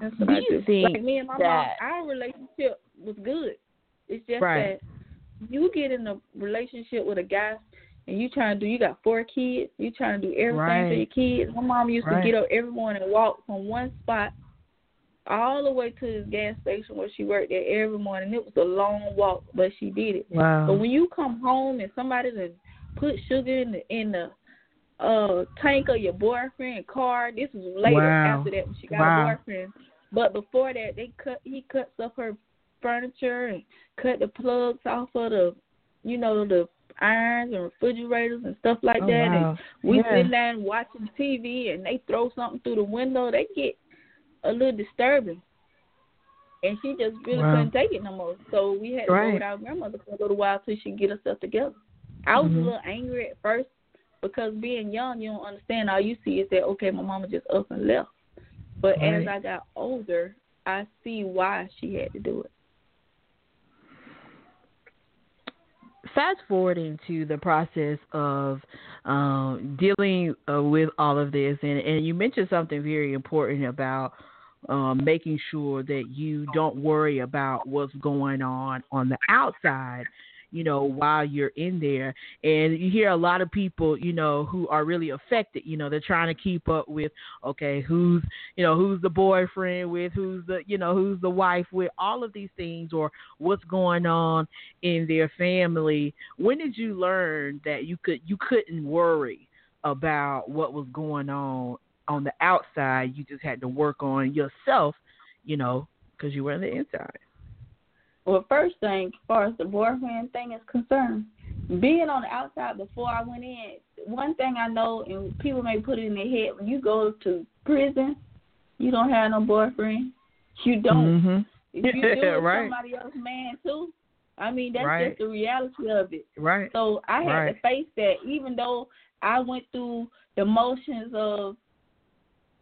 That's 0.03 0.19
what 0.19 0.29
I 0.29 0.39
do. 0.49 0.63
like 0.83 1.01
me 1.01 1.17
and 1.19 1.27
my 1.27 1.37
mom, 1.37 1.67
our 1.81 2.05
relationship 2.07 2.81
was 3.01 3.15
good. 3.23 3.55
It's 4.09 4.25
just 4.27 4.41
Right. 4.41 4.79
that 4.79 4.81
you 5.49 5.71
get 5.73 5.91
in 5.91 6.05
a 6.07 6.17
relationship 6.35 7.05
with 7.05 7.17
a 7.17 7.23
guy 7.23 7.53
and 8.07 8.21
you 8.21 8.29
trying 8.29 8.59
to 8.59 8.65
do 8.65 8.69
you 8.69 8.77
got 8.77 9.01
four 9.01 9.23
kids, 9.23 9.71
you 9.77 9.91
trying 9.91 10.19
to 10.21 10.27
do 10.27 10.33
everything 10.35 10.87
for 10.87 10.93
your 10.93 11.05
kids. 11.45 11.55
My 11.55 11.61
mom 11.61 11.89
used 11.89 12.05
Right. 12.07 12.21
to 12.21 12.31
get 12.31 12.37
up 12.37 12.47
every 12.51 12.71
morning 12.71 13.01
and 13.01 13.11
walk 13.11 13.45
from 13.45 13.65
one 13.67 13.91
spot 14.03 14.33
all 15.27 15.63
the 15.63 15.71
way 15.71 15.91
to 15.91 16.23
the 16.25 16.29
gas 16.29 16.55
station 16.61 16.97
where 16.97 17.07
she 17.15 17.23
worked 17.23 17.49
there 17.49 17.65
every 17.83 17.97
morning. 17.97 18.33
It 18.33 18.43
was 18.43 18.53
a 18.57 18.61
long 18.61 19.15
walk, 19.15 19.43
but 19.53 19.71
she 19.79 19.89
did 19.89 20.17
it. 20.17 20.25
Wow. 20.29 20.65
But 20.67 20.79
when 20.79 20.91
you 20.91 21.07
come 21.15 21.39
home 21.39 21.79
and 21.79 21.89
somebody 21.95 22.31
done 22.31 22.51
put 22.97 23.15
sugar 23.29 23.57
in 23.61 23.71
the 23.71 23.87
in 23.89 24.11
the 24.11 24.31
uh 24.99 25.45
tank 25.61 25.87
of 25.89 25.97
your 25.97 26.13
boyfriend 26.13 26.85
car, 26.87 27.31
this 27.33 27.49
was 27.53 27.73
later 27.81 28.09
Wow. 28.09 28.39
after 28.39 28.51
that 28.51 28.65
when 28.67 28.75
she 28.81 28.87
got 28.87 28.99
Wow. 28.99 29.31
a 29.31 29.37
boyfriend. 29.37 29.73
But 30.13 30.31
before 30.31 30.73
that, 30.73 30.91
they 30.95 31.11
cut 31.21 31.41
he 31.43 31.65
cuts 31.71 31.91
up 32.01 32.13
her 32.17 32.37
furniture 32.81 33.47
and 33.47 33.63
cut 34.01 34.19
the 34.19 34.27
plugs 34.27 34.79
off 34.85 35.09
of 35.15 35.31
the, 35.31 35.55
you 36.03 36.17
know, 36.17 36.45
the 36.45 36.67
irons 36.99 37.53
and 37.53 37.63
refrigerators 37.63 38.43
and 38.45 38.55
stuff 38.59 38.77
like 38.83 39.01
Oh, 39.01 39.07
that. 39.07 39.27
wow. 39.31 39.51
And 39.51 39.89
we 39.89 39.97
Yeah. 39.97 40.23
sit 40.23 40.29
there 40.29 40.49
and 40.51 40.63
watching 40.63 41.09
TV, 41.17 41.71
and 41.73 41.83
they 41.83 42.01
throw 42.07 42.29
something 42.35 42.59
through 42.59 42.75
the 42.75 42.83
window. 42.83 43.31
They 43.31 43.47
get 43.55 43.77
a 44.43 44.51
little 44.51 44.77
disturbing. 44.77 45.41
And 46.61 46.77
she 46.81 46.95
just 46.95 47.15
really 47.25 47.41
Wow. 47.41 47.51
couldn't 47.51 47.71
take 47.71 47.91
it 47.91 48.03
no 48.03 48.15
more. 48.15 48.37
So 48.51 48.73
we 48.73 48.93
had 48.93 49.07
to 49.07 49.11
Right. 49.11 49.27
go 49.29 49.33
with 49.33 49.41
our 49.43 49.57
grandmother 49.57 49.97
for 49.97 50.15
a 50.15 50.17
little 50.17 50.37
while 50.37 50.59
till 50.59 50.77
she 50.77 50.91
get 50.91 51.09
herself 51.09 51.39
together. 51.39 51.75
I 52.25 52.39
was 52.39 52.51
Mhm. 52.51 52.55
a 52.55 52.59
little 52.59 52.79
angry 52.85 53.29
at 53.31 53.37
first 53.41 53.69
because 54.21 54.53
being 54.55 54.91
young, 54.91 55.19
you 55.19 55.31
don't 55.31 55.45
understand. 55.45 55.89
All 55.89 55.99
you 55.99 56.15
see 56.23 56.39
is 56.39 56.49
that 56.49 56.63
okay, 56.63 56.91
my 56.91 57.01
mama 57.01 57.27
just 57.27 57.47
up 57.49 57.69
and 57.71 57.85
left. 57.85 58.11
But 58.83 59.01
as 59.01 59.25
I 59.29 59.39
got 59.39 59.65
older, 59.77 60.35
I 60.65 60.85
see 61.03 61.23
why 61.23 61.69
she 61.79 61.95
had 61.95 62.11
to 62.13 62.19
do 62.19 62.41
it. 62.41 62.51
fast 66.13 66.39
forwarding 66.47 66.99
to 67.07 67.25
the 67.25 67.37
process 67.37 67.97
of 68.11 68.61
um, 69.05 69.77
dealing 69.79 70.35
uh, 70.47 70.61
with 70.61 70.89
all 70.97 71.17
of 71.17 71.31
this, 71.31 71.57
and, 71.63 71.79
and 71.79 72.05
you 72.05 72.13
mentioned 72.13 72.47
something 72.49 72.83
very 72.83 73.13
important 73.13 73.65
about 73.65 74.13
um, 74.69 75.01
making 75.03 75.39
sure 75.49 75.81
that 75.81 76.03
you 76.11 76.45
don't 76.53 76.75
worry 76.75 77.19
about 77.19 77.67
what's 77.67 77.93
going 77.95 78.41
on 78.41 78.83
on 78.91 79.09
the 79.09 79.17
outside. 79.29 80.03
You 80.53 80.63
know, 80.63 80.83
while 80.83 81.25
you're 81.25 81.51
in 81.55 81.79
there, 81.79 82.13
and 82.43 82.77
you 82.77 82.91
hear 82.91 83.09
a 83.09 83.17
lot 83.17 83.41
of 83.41 83.49
people, 83.49 83.97
you 83.97 84.13
know, 84.13 84.45
who 84.45 84.67
are 84.67 84.85
really 84.85 85.09
affected. 85.09 85.63
You 85.65 85.77
know, 85.77 85.89
they're 85.89 85.99
trying 85.99 86.33
to 86.33 86.39
keep 86.39 86.69
up 86.69 86.87
with, 86.87 87.11
okay, 87.43 87.81
who's, 87.81 88.23
you 88.55 88.63
know, 88.63 88.75
who's 88.75 89.01
the 89.01 89.09
boyfriend 89.09 89.89
with, 89.89 90.13
who's 90.13 90.45
the, 90.45 90.59
you 90.67 90.77
know, 90.77 90.93
who's 90.93 91.19
the 91.21 91.29
wife 91.29 91.65
with, 91.71 91.89
all 91.97 92.23
of 92.23 92.31
these 92.33 92.51
things, 92.55 92.93
or 92.93 93.11
what's 93.39 93.63
going 93.63 94.05
on 94.05 94.47
in 94.83 95.07
their 95.07 95.31
family. 95.39 96.13
When 96.37 96.59
did 96.59 96.77
you 96.77 96.93
learn 96.99 97.59
that 97.65 97.85
you 97.85 97.97
could 97.97 98.21
you 98.25 98.37
couldn't 98.39 98.85
worry 98.85 99.47
about 99.83 100.49
what 100.49 100.71
was 100.73 100.85
going 100.93 101.29
on 101.29 101.77
on 102.07 102.23
the 102.23 102.33
outside? 102.41 103.13
You 103.15 103.23
just 103.23 103.43
had 103.43 103.59
to 103.61 103.67
work 103.67 104.03
on 104.03 104.35
yourself, 104.35 104.95
you 105.45 105.57
know, 105.57 105.87
because 106.15 106.35
you 106.35 106.43
were 106.43 106.53
on 106.53 106.61
the 106.61 106.71
inside. 106.71 107.17
Well, 108.25 108.45
first 108.47 108.75
thing, 108.79 109.07
as 109.07 109.13
far 109.27 109.45
as 109.45 109.53
the 109.57 109.65
boyfriend 109.65 110.31
thing 110.31 110.53
is 110.53 110.61
concerned, 110.71 111.25
being 111.79 112.09
on 112.09 112.21
the 112.21 112.27
outside 112.27 112.77
before 112.77 113.09
I 113.09 113.21
went 113.23 113.43
in, 113.43 113.73
one 114.05 114.35
thing 114.35 114.55
I 114.57 114.67
know, 114.67 115.03
and 115.07 115.37
people 115.39 115.63
may 115.63 115.79
put 115.79 115.99
it 115.99 116.05
in 116.05 116.15
their 116.15 116.29
head, 116.29 116.57
when 116.57 116.67
you 116.67 116.81
go 116.81 117.13
to 117.23 117.45
prison, 117.65 118.15
you 118.77 118.91
don't 118.91 119.09
have 119.09 119.31
no 119.31 119.41
boyfriend. 119.41 120.11
You 120.63 120.81
don't. 120.81 121.21
Mm-hmm. 121.21 121.41
If 121.73 121.95
you 121.95 122.01
do 122.15 122.21
it 122.21 122.41
Right. 122.41 122.61
somebody 122.61 122.95
else's 122.95 123.19
man 123.21 123.57
too, 123.65 123.93
I 124.37 124.51
mean 124.51 124.73
that's 124.73 124.85
Right. 124.85 125.09
just 125.09 125.19
the 125.19 125.27
reality 125.27 125.89
of 125.89 126.13
it. 126.13 126.25
Right. 126.37 126.69
So 126.71 127.01
I 127.07 127.23
had 127.23 127.29
Right. 127.29 127.55
to 127.55 127.61
face 127.61 127.87
that, 127.97 128.15
even 128.25 128.55
though 128.55 128.87
I 129.21 129.39
went 129.39 129.65
through 129.71 130.09
the 130.35 130.45
motions 130.45 131.13
of 131.13 131.55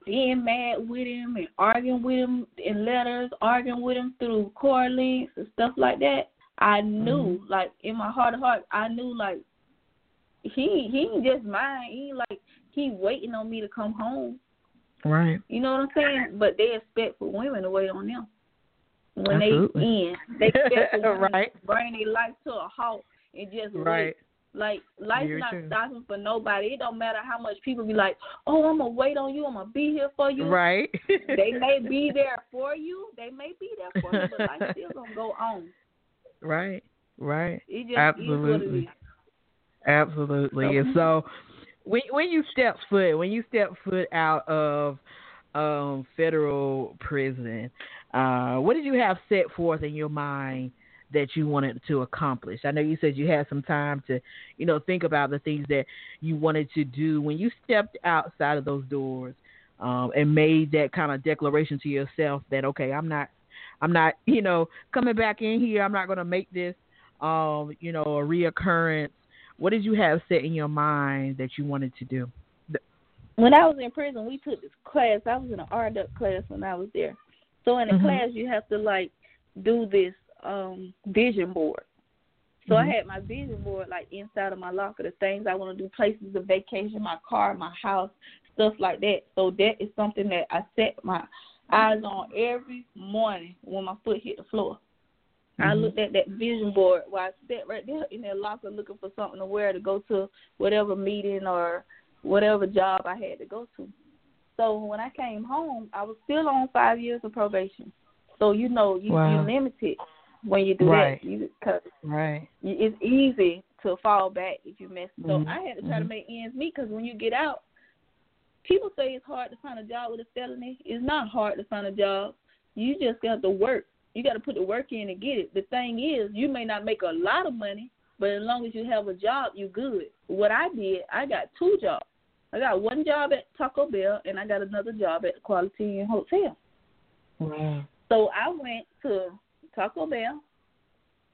being 0.06 0.44
mad 0.44 0.88
with 0.88 1.06
him 1.08 1.36
and 1.36 1.48
arguing 1.58 2.02
with 2.04 2.16
him 2.18 2.48
in 2.58 2.86
letters, 2.86 3.30
arguing 3.42 3.82
with 3.82 3.98
him 3.98 4.14
through 4.20 4.52
court 4.56 4.92
links 4.92 5.34
and 5.38 5.48
stuff 5.54 5.74
like 5.78 6.00
that. 6.00 6.30
I 6.58 6.82
knew, 6.82 7.40
Mm-hmm. 7.42 7.52
like 7.52 7.72
in 7.82 7.98
my 7.98 8.12
heart 8.12 8.34
of 8.34 8.40
hearts, 8.40 8.66
I 8.72 8.88
knew 8.88 9.16
like 9.18 9.40
he 10.44 10.90
he 10.92 11.10
ain't 11.14 11.24
just 11.26 11.44
mine. 11.44 11.92
He 11.92 12.08
ain't 12.10 12.18
like 12.18 12.40
he 12.72 12.92
waiting 12.92 13.34
on 13.36 13.50
me 13.50 13.62
to 13.62 13.68
come 13.68 13.94
home. 13.94 14.40
Right. 15.06 15.40
You 15.50 15.62
know 15.62 15.72
what 15.74 15.82
I'm 15.82 15.88
saying? 15.96 16.28
But 16.38 16.58
they 16.58 16.76
expect 16.76 17.20
for 17.20 17.32
women 17.32 17.64
to 17.64 17.70
wait 17.70 17.90
on 17.90 18.08
them 18.08 18.28
when 19.16 19.42
Absolutely. 19.42 19.82
they 19.82 19.88
in. 19.88 20.16
They 20.40 20.48
expect 20.48 20.92
for 21.02 21.14
women 21.14 21.32
Right. 21.34 21.54
to 21.54 21.66
bring 21.66 21.94
their 21.94 22.12
life 22.12 22.34
to 22.46 22.52
a 22.52 22.68
halt 22.76 23.04
and 23.34 23.52
just 23.52 23.74
Right. 23.76 24.06
wait. 24.08 24.16
Like 24.54 24.82
life's 25.00 25.28
Very 25.28 25.40
not 25.40 25.52
true. 25.52 25.68
stopping 25.68 26.04
for 26.08 26.18
nobody. 26.18 26.68
It 26.68 26.80
don't 26.80 26.98
matter 26.98 27.20
how 27.24 27.42
much 27.42 27.56
people 27.64 27.86
be 27.86 27.94
like, 27.94 28.18
"Oh, 28.46 28.70
I'm 28.70 28.80
gonna 28.80 28.90
wait 28.90 29.18
on 29.18 29.34
you. 29.34 29.46
I'm 29.46 29.54
gonna 29.54 29.70
be 29.70 29.92
here 29.92 30.10
for 30.16 30.30
you." 30.30 30.46
Right. 30.46 30.90
They 31.28 31.54
may 31.54 31.80
be 31.88 32.12
there 32.14 32.44
for 32.52 32.76
you. 32.76 33.08
They 33.16 33.30
may 33.30 33.54
be 33.60 33.70
there 33.78 33.92
for 34.02 34.14
you, 34.14 34.28
but 34.30 34.40
life 34.42 34.62
still 34.72 34.92
gonna 34.94 35.14
go 35.14 35.32
on. 35.40 35.68
right. 36.42 36.84
Right. 37.18 37.62
It 37.68 37.84
just 37.84 37.92
is 37.92 37.98
Absolutely. 37.98 38.80
is. 38.80 38.88
Absolutely. 39.88 40.78
And 40.78 40.88
so 40.94 41.24
when 41.84 42.02
when 42.12 42.30
you 42.30 42.44
step 42.52 42.78
foot 42.90 43.16
when 43.16 43.32
you 43.32 43.44
step 43.50 43.72
foot 43.84 44.08
out 44.12 44.48
of 44.48 44.98
um 45.56 46.06
federal 46.18 46.96
prison, 47.00 47.70
uh 48.14 48.56
what 48.58 48.74
did 48.74 48.86
you 48.86 48.94
have 48.96 49.18
set 49.30 49.46
forth 49.56 49.84
in 49.84 49.94
your 49.94 50.10
mind 50.10 50.72
that 51.14 51.36
you 51.36 51.48
wanted 51.48 51.82
to 51.88 52.02
accomplish? 52.02 52.62
I 52.64 52.72
know 52.72 52.82
you 52.82 52.98
said 53.02 53.18
you 53.18 53.28
had 53.28 53.48
some 53.50 53.62
time 53.62 54.04
to, 54.08 54.20
you 54.58 54.66
know, 54.66 54.80
think 54.80 55.04
about 55.04 55.30
the 55.30 55.40
things 55.40 55.66
that 55.70 55.86
you 56.20 56.36
wanted 56.36 56.70
to 56.74 56.84
do 56.84 57.22
when 57.22 57.38
you 57.38 57.50
stepped 57.64 57.98
outside 58.04 58.58
of 58.58 58.66
those 58.66 58.86
doors 58.86 59.36
um 59.80 60.12
and 60.16 60.34
made 60.34 60.72
that 60.72 60.92
kind 60.92 61.12
of 61.12 61.24
declaration 61.24 61.80
to 61.82 61.90
yourself 61.90 62.44
that 62.52 62.66
okay, 62.66 62.92
I'm 62.94 63.08
not 63.08 63.30
I'm 63.82 63.92
not, 63.92 64.14
you 64.26 64.42
know, 64.42 64.68
coming 64.94 65.16
back 65.16 65.42
in 65.42 65.60
here. 65.60 65.82
I'm 65.84 65.92
not 65.92 66.06
going 66.06 66.20
to 66.20 66.26
make 66.26 66.48
this 66.52 66.76
um, 67.20 67.76
you 67.80 67.92
know, 67.92 68.04
a 68.04 68.26
reoccurrence 68.26 69.10
what 69.62 69.70
did 69.70 69.86
you 69.86 69.94
have 69.94 70.22
set 70.28 70.44
in 70.44 70.54
your 70.54 70.68
mind 70.68 71.38
that 71.38 71.52
you 71.56 71.66
wanted 71.66 71.94
to 72.00 72.06
do? 72.06 72.28
When 73.36 73.54
I 73.54 73.68
was 73.68 73.78
in 73.80 73.92
prison, 73.92 74.26
we 74.26 74.40
took 74.40 74.60
this 74.60 74.72
class. 74.84 75.20
I 75.28 75.38
was 75.38 75.52
in 75.52 75.60
an 75.60 75.68
RDUC 75.72 76.08
class 76.16 76.42
when 76.48 76.64
I 76.64 76.74
was 76.74 76.90
there. 76.96 77.16
So 77.64 77.78
in 77.78 77.88
the 77.88 77.94
Mhm. 77.94 78.02
class, 78.02 78.30
you 78.32 78.48
have 78.48 78.68
to 78.70 78.78
like 78.80 79.12
do 79.62 79.86
this 79.86 80.16
um 80.44 80.94
vision 81.08 81.54
board. 81.54 81.84
So 82.68 82.76
I 82.76 82.86
Mhm. 82.86 82.94
had 82.94 83.06
my 83.08 83.20
vision 83.20 83.62
board 83.64 83.90
like 83.90 84.08
inside 84.12 84.54
of 84.54 84.60
my 84.60 84.70
locker, 84.72 85.04
the 85.04 85.12
things 85.12 85.48
I 85.48 85.56
want 85.56 85.78
to 85.78 85.84
do, 85.84 85.90
places 85.90 86.36
of 86.36 86.46
vacation, 86.46 87.02
my 87.02 87.18
car, 87.28 87.54
my 87.54 87.74
house, 87.82 88.12
stuff 88.54 88.74
like 88.80 89.00
that. 89.02 89.24
So 89.36 89.52
that 89.52 89.82
is 89.82 89.94
something 89.96 90.30
that 90.30 90.46
I 90.52 90.64
set 90.76 91.04
my 91.04 91.26
eyes 91.72 92.04
on 92.04 92.30
every 92.36 92.86
morning 92.96 93.56
when 93.62 93.86
my 93.86 93.96
foot 94.04 94.22
hit 94.22 94.38
the 94.38 94.44
floor. 94.44 94.80
I 95.60 95.74
Mhm. 95.74 95.82
looked 95.82 96.00
at 96.00 96.14
that 96.14 96.28
vision 96.28 96.72
board 96.72 97.04
while 97.08 97.30
I 97.30 97.48
sat 97.48 97.68
right 97.68 97.86
there 97.86 98.06
in 98.12 98.22
that 98.22 98.38
locker 98.38 98.70
looking 98.70 98.98
for 98.98 99.12
something 99.16 99.40
to 99.40 99.46
wear 99.46 99.74
to 99.74 99.80
go 99.80 100.00
to 100.08 100.30
whatever 100.58 100.96
meeting 100.96 101.46
or 101.46 101.86
whatever 102.24 102.66
job 102.68 103.02
I 103.06 103.16
had 103.16 103.40
to 103.40 103.46
go 103.46 103.68
to. 103.78 103.92
So 104.58 104.78
when 104.78 105.00
I 105.00 105.10
came 105.10 105.44
home, 105.44 105.90
I 105.94 106.04
was 106.04 106.18
still 106.24 106.48
on 106.48 106.68
five 106.70 107.00
years 107.00 107.22
of 107.24 107.34
probation. 107.34 107.92
So 108.40 108.52
you 108.52 108.70
know 108.70 108.96
you 108.96 109.14
Wow. 109.14 109.30
you 109.30 109.54
limited 109.54 109.98
when 110.44 110.66
you 110.66 110.76
do 110.76 110.90
Right. 110.90 111.22
that. 111.22 111.28
You 111.28 111.50
cause 111.64 111.82
Right. 112.04 112.48
you- 112.62 112.78
it's 112.80 113.02
easy 113.02 113.64
to 113.84 113.98
fall 113.98 114.30
back 114.30 114.60
if 114.66 114.80
you 114.80 114.90
mess. 114.90 115.10
So 115.22 115.40
Mhm. 115.40 115.48
I 115.48 115.62
had 115.62 115.78
to 115.78 115.82
try 115.84 116.00
to 116.00 116.06
Mhm. 116.06 116.10
make 116.10 116.26
ends 116.30 116.56
meet 116.56 116.76
because 116.76 116.90
when 116.90 117.06
you 117.06 117.14
get 117.14 117.34
out, 117.34 117.64
people 118.64 118.92
say 118.96 119.16
it's 119.16 119.26
hard 119.26 119.50
to 119.52 119.58
find 119.58 119.80
a 119.80 119.84
job 119.84 120.12
with 120.12 120.22
a 120.22 120.26
felony. 120.26 120.78
It's 120.86 121.04
not 121.04 121.30
hard 121.30 121.58
to 121.58 121.64
find 121.66 121.88
a 121.88 121.92
job. 121.92 122.36
You 122.76 122.98
just 123.00 123.20
got 123.22 123.42
to 123.42 123.50
work. 123.50 123.88
You 124.14 124.24
got 124.24 124.34
to 124.34 124.40
put 124.40 124.56
the 124.56 124.64
work 124.64 124.92
in 124.92 125.10
and 125.10 125.20
get 125.20 125.38
it. 125.38 125.54
The 125.54 125.62
thing 125.64 126.00
is, 126.00 126.32
you 126.34 126.48
may 126.48 126.66
not 126.66 126.84
make 126.84 127.02
a 127.02 127.12
lot 127.12 127.46
of 127.46 127.54
money, 127.54 127.90
but 128.20 128.30
as 128.30 128.44
long 128.44 128.66
as 128.66 128.76
you 128.76 128.84
have 128.86 129.08
a 129.08 129.14
job, 129.14 129.54
you're 129.56 129.70
good. 129.70 130.12
What 130.28 130.52
I 130.52 130.70
did, 130.70 131.04
I 131.10 131.26
got 131.26 131.54
two 131.58 131.78
jobs. 131.82 132.06
I 132.54 132.60
got 132.60 132.82
one 132.82 133.06
job 133.06 133.32
at 133.32 133.48
Taco 133.58 133.90
Bell 133.90 134.22
and 134.26 134.38
I 134.38 134.46
got 134.46 134.62
another 134.62 134.92
job 134.92 135.26
at 135.26 135.42
Quality 135.44 136.02
Inn 136.02 136.06
Hotel. 136.06 136.58
Wow. 137.40 137.86
So 138.10 138.30
I 138.36 138.50
went 138.50 138.86
to 139.04 139.32
Taco 139.76 140.06
Bell 140.06 140.42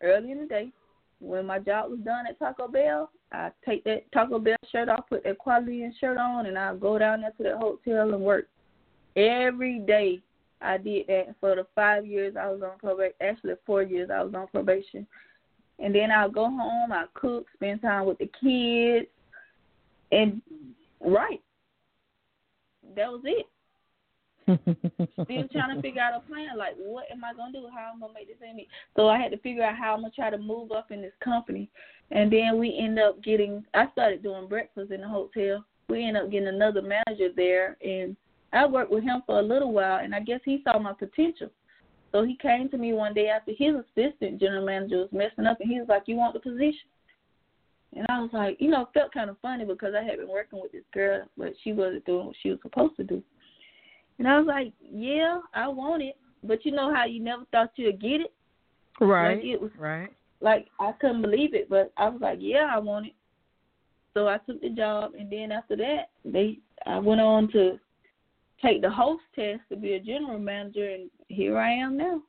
early 0.01 0.31
in 0.31 0.41
the 0.41 0.45
day. 0.45 0.71
When 1.19 1.47
my 1.47 1.59
job 1.59 1.89
was 1.89 1.99
done 1.99 2.27
at 2.27 2.37
Taco 2.37 2.67
Bell, 2.67 3.09
I 3.31 3.51
take 3.65 3.83
that 3.85 4.11
Taco 4.11 4.39
Bell 4.39 4.55
shirt 4.71 4.89
off, 4.89 5.09
put 5.09 5.23
that 5.23 5.37
quality 5.39 5.83
Inn 5.83 5.93
shirt 5.99 6.17
on, 6.17 6.45
and 6.45 6.57
I 6.57 6.75
go 6.75 6.99
down 6.99 7.21
there 7.21 7.31
to 7.31 7.43
that 7.43 7.57
hotel 7.57 8.13
and 8.13 8.21
work. 8.21 8.47
Every 9.15 9.79
day 9.79 10.21
I 10.61 10.77
did 10.77 11.07
that 11.07 11.35
for 11.39 11.55
the 11.55 11.65
five 11.73 12.05
years 12.05 12.35
I 12.39 12.49
was 12.49 12.61
on 12.61 12.77
probation. 12.77 13.15
Actually, 13.19 13.53
four 13.65 13.81
years 13.81 14.09
I 14.13 14.21
was 14.21 14.33
on 14.35 14.47
probation. 14.47 15.07
And 15.79 15.93
then 15.93 16.11
I'll 16.11 16.29
go 16.29 16.45
home, 16.45 16.91
I 16.91 17.05
cook, 17.13 17.47
spend 17.55 17.81
time 17.81 18.05
with 18.05 18.17
the 18.19 18.29
kids, 18.41 19.07
and 20.11 20.41
right. 21.01 21.41
That 22.95 23.11
was 23.11 23.21
it 23.25 23.47
still 24.47 25.47
trying 25.51 25.75
to 25.75 25.81
figure 25.81 26.01
out 26.01 26.15
a 26.15 26.27
plan. 26.27 26.57
Like, 26.57 26.75
what 26.77 27.05
am 27.11 27.23
I 27.23 27.33
gonna 27.33 27.51
do? 27.51 27.67
How 27.73 27.91
I'm 27.93 27.99
gonna 27.99 28.13
make 28.13 28.27
this 28.27 28.37
meet? 28.55 28.67
So 28.95 29.09
I 29.09 29.17
had 29.17 29.31
to 29.31 29.37
figure 29.37 29.63
out 29.63 29.77
how 29.77 29.93
I'm 29.93 30.01
gonna 30.01 30.11
try 30.11 30.29
to 30.29 30.37
move 30.37 30.71
up 30.71 30.91
in 30.91 31.01
this 31.01 31.13
company. 31.23 31.69
And 32.11 32.31
then 32.31 32.57
we 32.57 32.77
end 32.77 32.99
up 32.99 33.21
getting. 33.23 33.65
I 33.73 33.91
started 33.91 34.23
doing 34.23 34.47
breakfast 34.47 34.91
in 34.91 35.01
the 35.01 35.07
hotel. 35.07 35.65
We 35.89 36.05
end 36.05 36.17
up 36.17 36.31
getting 36.31 36.47
another 36.47 36.81
manager 36.81 37.29
there, 37.35 37.77
and 37.81 38.15
I 38.53 38.65
worked 38.65 38.91
with 38.91 39.03
him 39.03 39.23
for 39.25 39.39
a 39.39 39.43
little 39.43 39.73
while. 39.73 39.99
And 40.03 40.15
I 40.15 40.21
guess 40.21 40.39
he 40.45 40.61
saw 40.63 40.79
my 40.79 40.93
potential. 40.93 41.49
So 42.13 42.23
he 42.23 42.37
came 42.37 42.69
to 42.69 42.77
me 42.77 42.93
one 42.93 43.13
day 43.13 43.27
after 43.27 43.51
his 43.51 43.75
assistant 43.75 44.39
general 44.39 44.65
manager 44.65 44.99
was 44.99 45.09
messing 45.11 45.45
up, 45.45 45.59
and 45.59 45.69
he 45.69 45.79
was 45.79 45.89
like, 45.89 46.03
"You 46.07 46.15
want 46.15 46.33
the 46.33 46.39
position?" 46.39 46.89
And 47.95 48.05
I 48.09 48.19
was 48.19 48.29
like, 48.33 48.57
you 48.59 48.69
know, 48.69 48.81
it 48.81 48.87
felt 48.93 49.13
kind 49.13 49.29
of 49.29 49.37
funny 49.41 49.65
because 49.65 49.93
I 49.95 50.03
had 50.03 50.17
been 50.17 50.27
working 50.27 50.61
with 50.61 50.71
this 50.71 50.83
girl, 50.93 51.23
but 51.37 51.53
she 51.63 51.71
wasn't 51.73 52.05
doing 52.05 52.27
what 52.27 52.35
she 52.41 52.49
was 52.49 52.59
supposed 52.61 52.97
to 52.97 53.03
do. 53.03 53.23
And 54.19 54.27
I 54.27 54.37
was 54.37 54.47
like, 54.47 54.73
yeah, 54.81 55.39
I 55.53 55.67
want 55.67 56.01
it. 56.03 56.15
But 56.43 56.65
you 56.65 56.71
know 56.71 56.93
how 56.93 57.05
you 57.05 57.21
never 57.23 57.43
thought 57.51 57.71
you'd 57.75 58.01
get 58.01 58.21
it? 58.21 58.33
Right. 58.99 59.35
Like 59.35 59.45
it 59.45 59.61
was 59.61 59.71
right. 59.77 60.09
like 60.41 60.67
I 60.79 60.91
couldn't 60.93 61.21
believe 61.21 61.53
it, 61.53 61.69
but 61.69 61.91
I 61.97 62.09
was 62.09 62.21
like, 62.21 62.39
yeah, 62.41 62.69
I 62.73 62.79
want 62.79 63.07
it. 63.07 63.13
So 64.13 64.27
I 64.27 64.37
took 64.39 64.59
the 64.61 64.69
job, 64.69 65.11
and 65.19 65.31
then 65.31 65.51
after 65.51 65.75
that, 65.75 66.09
they 66.25 66.57
I 66.87 66.97
went 66.97 67.21
on 67.21 67.51
to 67.51 67.79
take 68.61 68.81
the 68.81 68.89
host 68.89 69.21
test 69.35 69.61
to 69.69 69.75
be 69.75 69.93
a 69.93 69.99
general 69.99 70.39
manager, 70.39 70.89
and 70.89 71.11
here 71.27 71.57
I 71.59 71.71
am 71.73 71.97
now. 71.97 72.21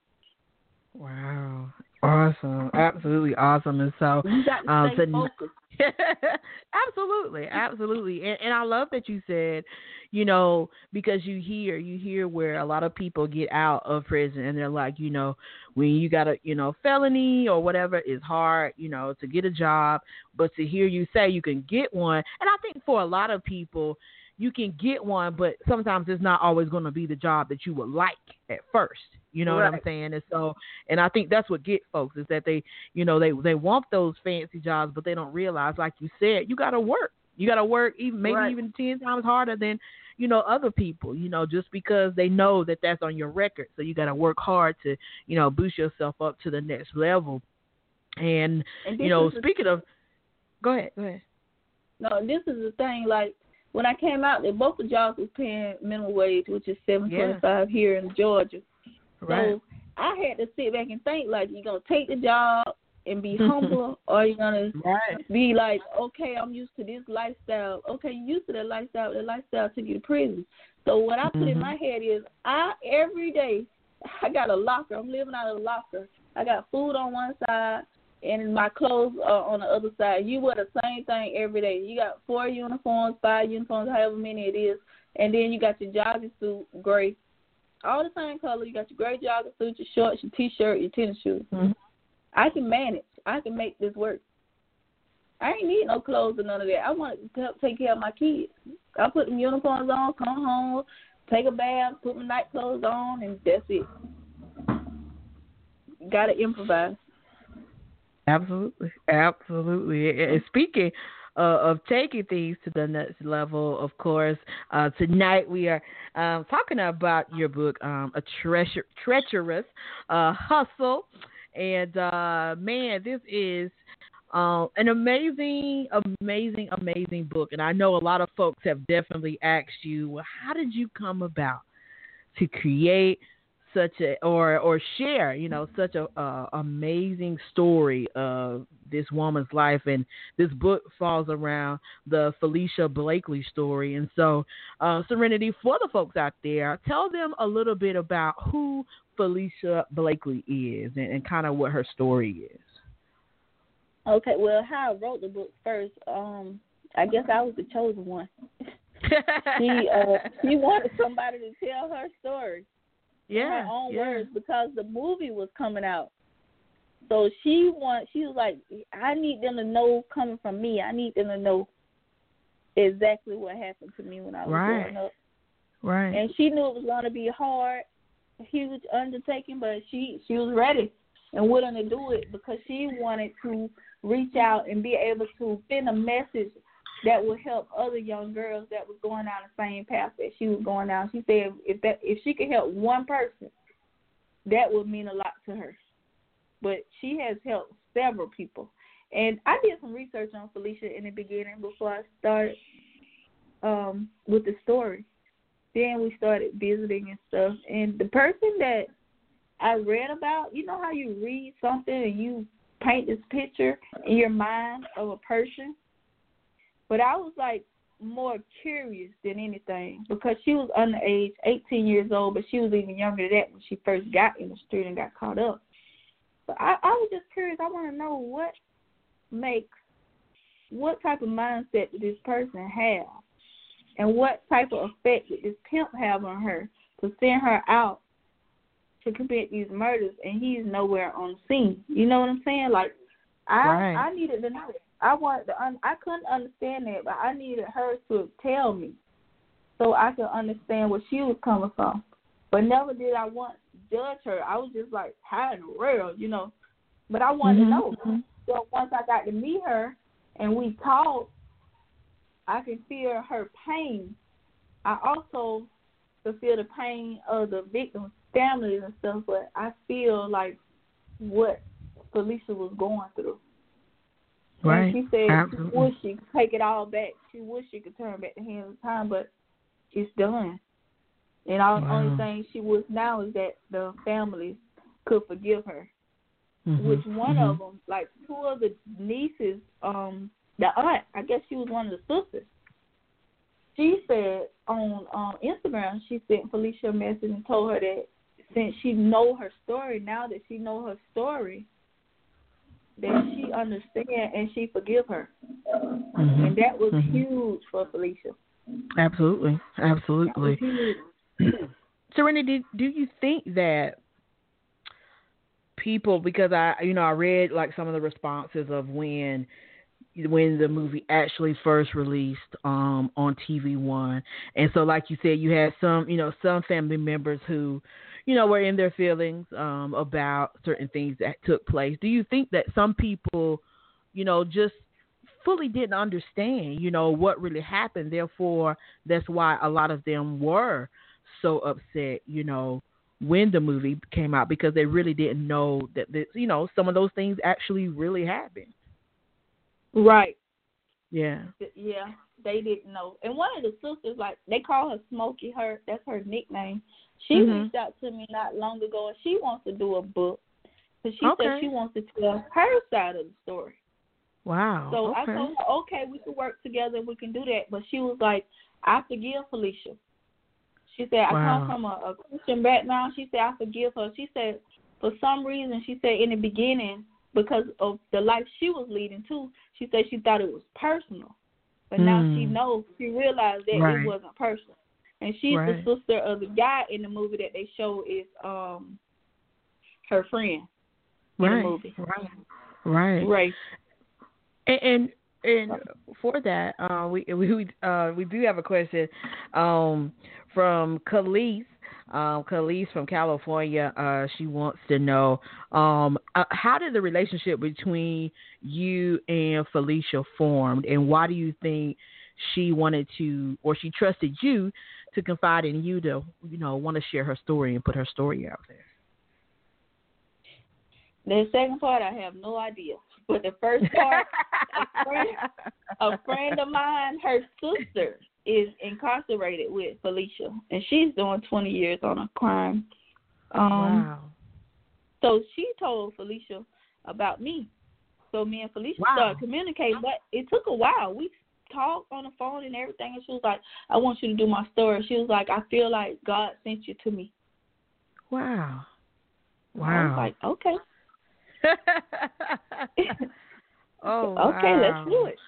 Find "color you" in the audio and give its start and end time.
88.39-88.75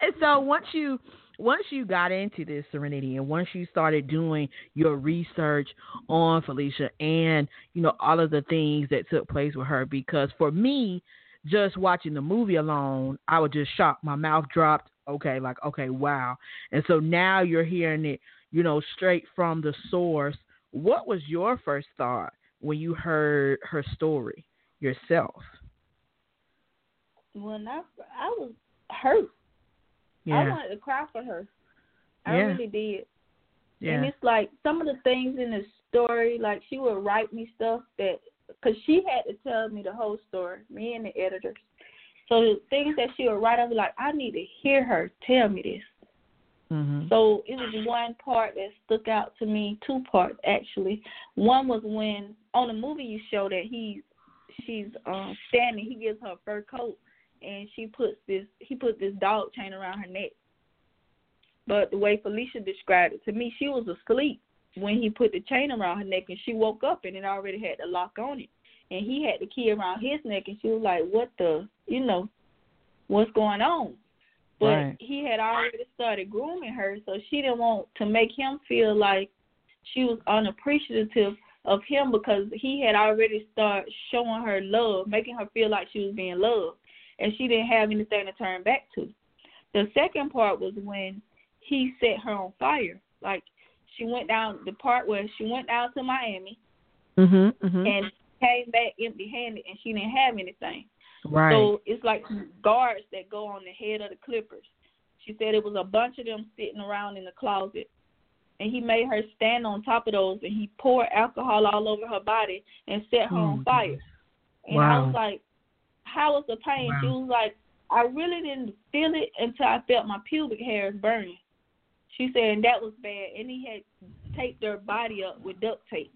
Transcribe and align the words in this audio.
And 0.00 0.14
so 0.20 0.40
once 0.40 0.66
you 0.72 0.98
once 1.38 1.64
you 1.70 1.84
got 1.84 2.12
into 2.12 2.44
this 2.44 2.64
Sereniti 2.72 3.16
and 3.16 3.28
once 3.28 3.48
you 3.52 3.66
started 3.70 4.06
doing 4.06 4.48
your 4.74 4.96
research 4.96 5.68
on 6.08 6.42
Felicia 6.42 6.90
and 7.00 7.48
you 7.74 7.82
know 7.82 7.94
all 8.00 8.20
of 8.20 8.30
the 8.30 8.42
things 8.48 8.88
that 8.90 9.08
took 9.10 9.28
place 9.28 9.54
with 9.56 9.66
her 9.66 9.86
because 9.86 10.30
for 10.38 10.50
me 10.50 11.02
just 11.46 11.76
watching 11.76 12.14
the 12.14 12.20
movie 12.20 12.56
alone 12.56 13.18
I 13.28 13.38
was 13.40 13.50
just 13.52 13.70
shocked. 13.76 14.04
My 14.04 14.16
mouth 14.16 14.44
dropped. 14.52 14.90
Okay 15.08 15.40
like 15.40 15.56
okay 15.64 15.90
wow. 15.90 16.36
And 16.70 16.84
so 16.86 17.00
now 17.00 17.40
you're 17.42 17.64
hearing 17.64 18.04
it 18.04 18.20
you 18.50 18.62
know 18.62 18.80
straight 18.96 19.24
from 19.34 19.60
the 19.60 19.74
source. 19.90 20.36
What 20.70 21.06
was 21.06 21.20
your 21.26 21.60
first 21.64 21.88
thought 21.98 22.32
when 22.60 22.78
you 22.78 22.94
heard 22.94 23.58
her 23.68 23.84
story 23.94 24.44
yourself 24.80 25.42
When 27.34 27.66
I 27.68 27.82
I 28.18 28.28
was 28.38 28.52
hurt. 28.90 29.28
I 30.30 30.48
wanted 30.48 30.68
to 30.68 30.76
cry 30.76 31.06
for 31.12 31.22
her. 31.24 31.46
I 32.26 32.36
Yeah. 32.36 32.42
really 32.44 32.66
did. 32.66 33.06
Yeah. 33.80 33.94
And 33.94 34.04
it's 34.04 34.22
like 34.22 34.50
some 34.62 34.80
of 34.80 34.86
the 34.86 35.00
things 35.02 35.38
in 35.38 35.50
the 35.50 35.64
story. 35.88 36.38
Like 36.38 36.62
she 36.68 36.78
would 36.78 37.04
write 37.04 37.32
me 37.32 37.50
stuff 37.56 37.82
that, 37.98 38.20
cause 38.62 38.76
she 38.86 39.02
had 39.08 39.22
to 39.22 39.34
tell 39.42 39.68
me 39.68 39.82
the 39.82 39.92
whole 39.92 40.18
story. 40.28 40.60
Me 40.70 40.94
and 40.94 41.06
the 41.06 41.16
editors. 41.16 41.56
So 42.28 42.40
the 42.40 42.60
things 42.70 42.94
that 42.96 43.08
she 43.16 43.28
would 43.28 43.42
write, 43.42 43.58
I 43.58 43.64
was 43.64 43.76
like, 43.76 43.94
I 43.98 44.12
need 44.12 44.32
to 44.32 44.44
hear 44.62 44.84
her 44.84 45.10
tell 45.26 45.48
me 45.48 45.62
this. 45.62 45.82
Mm-hmm. 46.72 47.08
So 47.08 47.42
it 47.46 47.56
was 47.56 47.84
one 47.86 48.14
part 48.14 48.54
that 48.54 48.68
stuck 48.86 49.08
out 49.08 49.36
to 49.40 49.46
me, 49.46 49.78
two 49.86 50.02
parts 50.10 50.38
actually. 50.46 51.02
One 51.34 51.66
was 51.68 51.82
when 51.84 52.34
on 52.54 52.68
the 52.68 52.74
movie 52.74 53.04
you 53.04 53.20
show 53.30 53.48
that 53.48 53.64
he 53.68 54.02
she's 54.64 54.86
um 55.06 55.36
standing, 55.48 55.84
he 55.84 55.96
gives 55.96 56.20
her 56.22 56.32
a 56.32 56.38
fur 56.44 56.62
coat 56.62 56.96
and 57.44 57.68
she 57.74 57.86
puts 57.86 58.16
this 58.26 58.44
he 58.58 58.74
put 58.74 58.98
this 58.98 59.14
dog 59.20 59.52
chain 59.52 59.72
around 59.72 60.00
her 60.00 60.08
neck. 60.08 60.30
But 61.66 61.90
the 61.90 61.98
way 61.98 62.20
Felicia 62.22 62.60
described 62.60 63.14
it 63.14 63.24
to 63.24 63.32
me, 63.32 63.54
she 63.58 63.68
was 63.68 63.86
asleep 63.86 64.40
when 64.76 65.00
he 65.00 65.10
put 65.10 65.32
the 65.32 65.40
chain 65.40 65.70
around 65.70 65.98
her 65.98 66.04
neck 66.04 66.24
and 66.28 66.38
she 66.44 66.54
woke 66.54 66.82
up 66.82 67.04
and 67.04 67.16
it 67.16 67.24
already 67.24 67.58
had 67.58 67.78
the 67.78 67.86
lock 67.86 68.18
on 68.18 68.40
it. 68.40 68.48
And 68.90 69.06
he 69.06 69.24
had 69.24 69.40
the 69.40 69.46
key 69.46 69.70
around 69.70 70.00
his 70.00 70.20
neck 70.24 70.44
and 70.46 70.58
she 70.60 70.68
was 70.68 70.82
like, 70.82 71.02
What 71.10 71.30
the 71.38 71.68
you 71.86 72.04
know, 72.04 72.28
what's 73.08 73.30
going 73.32 73.60
on? 73.60 73.94
But 74.58 74.66
right. 74.66 74.96
he 75.00 75.24
had 75.24 75.40
already 75.40 75.78
started 75.94 76.30
grooming 76.30 76.72
her 76.72 76.96
so 77.04 77.16
she 77.30 77.42
didn't 77.42 77.58
want 77.58 77.88
to 77.96 78.06
make 78.06 78.30
him 78.36 78.60
feel 78.68 78.94
like 78.94 79.30
she 79.92 80.04
was 80.04 80.18
unappreciative 80.28 81.34
of 81.64 81.80
him 81.86 82.12
because 82.12 82.46
he 82.52 82.84
had 82.84 82.94
already 82.94 83.46
started 83.52 83.92
showing 84.10 84.42
her 84.44 84.60
love, 84.60 85.08
making 85.08 85.36
her 85.36 85.48
feel 85.52 85.68
like 85.68 85.88
she 85.92 86.00
was 86.00 86.14
being 86.14 86.38
loved 86.38 86.76
and 87.22 87.32
she 87.36 87.48
didn't 87.48 87.68
have 87.68 87.90
anything 87.90 88.26
to 88.26 88.32
turn 88.32 88.62
back 88.62 88.88
to. 88.96 89.08
The 89.72 89.88
second 89.94 90.30
part 90.30 90.60
was 90.60 90.74
when 90.82 91.22
he 91.60 91.94
set 92.00 92.18
her 92.24 92.32
on 92.32 92.52
fire. 92.58 93.00
Like 93.22 93.42
she 93.96 94.04
went 94.04 94.28
down 94.28 94.58
the 94.66 94.72
part 94.72 95.06
where 95.06 95.24
she 95.38 95.46
went 95.46 95.68
down 95.68 95.92
to 95.94 96.02
Miami 96.02 96.58
Mhm. 97.16 97.52
mhm. 97.54 97.88
and 97.88 98.12
came 98.40 98.70
back 98.70 98.94
empty 99.00 99.28
handed 99.28 99.64
and 99.68 99.78
she 99.80 99.92
didn't 99.92 100.10
have 100.10 100.36
anything. 100.36 100.86
Right. 101.24 101.52
So 101.52 101.80
it's 101.86 102.02
like 102.02 102.24
guards 102.62 103.04
that 103.12 103.30
go 103.30 103.46
on 103.46 103.64
the 103.64 103.70
head 103.70 104.00
of 104.00 104.10
the 104.10 104.16
clippers. 104.16 104.64
She 105.24 105.36
said 105.38 105.54
it 105.54 105.62
was 105.62 105.76
a 105.76 105.84
bunch 105.84 106.18
of 106.18 106.26
them 106.26 106.50
sitting 106.56 106.80
around 106.80 107.16
in 107.16 107.24
the 107.24 107.32
closet. 107.32 107.88
And 108.58 108.70
he 108.70 108.80
made 108.80 109.06
her 109.08 109.22
stand 109.36 109.66
on 109.66 109.82
top 109.82 110.06
of 110.06 110.12
those 110.12 110.38
and 110.42 110.52
he 110.52 110.68
poured 110.78 111.08
alcohol 111.12 111.66
all 111.66 111.88
over 111.88 112.06
her 112.08 112.20
body 112.20 112.64
and 112.88 113.06
set 113.10 113.28
her 113.28 113.36
Oh, 113.38 113.52
on 113.52 113.64
fire. 113.64 113.98
And 114.66 114.76
Wow. 114.76 115.02
I 115.02 115.06
was 115.06 115.14
like, 115.14 115.40
How 116.12 116.32
was 116.32 116.44
the 116.48 116.56
pain? 116.56 116.90
She 117.00 117.06
was 117.06 117.28
like, 117.30 117.56
I 117.90 118.02
really 118.02 118.40
didn't 118.42 118.74
feel 118.90 119.12
it 119.14 119.30
until 119.38 119.66
I 119.66 119.82
felt 119.86 120.06
my 120.06 120.18
pubic 120.28 120.60
hairs 120.60 120.94
burning. 121.00 121.38
She 122.16 122.30
said 122.32 122.42
and 122.42 122.64
that 122.64 122.80
was 122.80 122.92
bad 123.02 123.28
and 123.38 123.48
he 123.48 123.66
had 123.66 124.36
taped 124.36 124.62
her 124.62 124.76
body 124.76 125.24
up 125.24 125.40
with 125.40 125.60
duct 125.60 125.82
tape. 125.88 126.12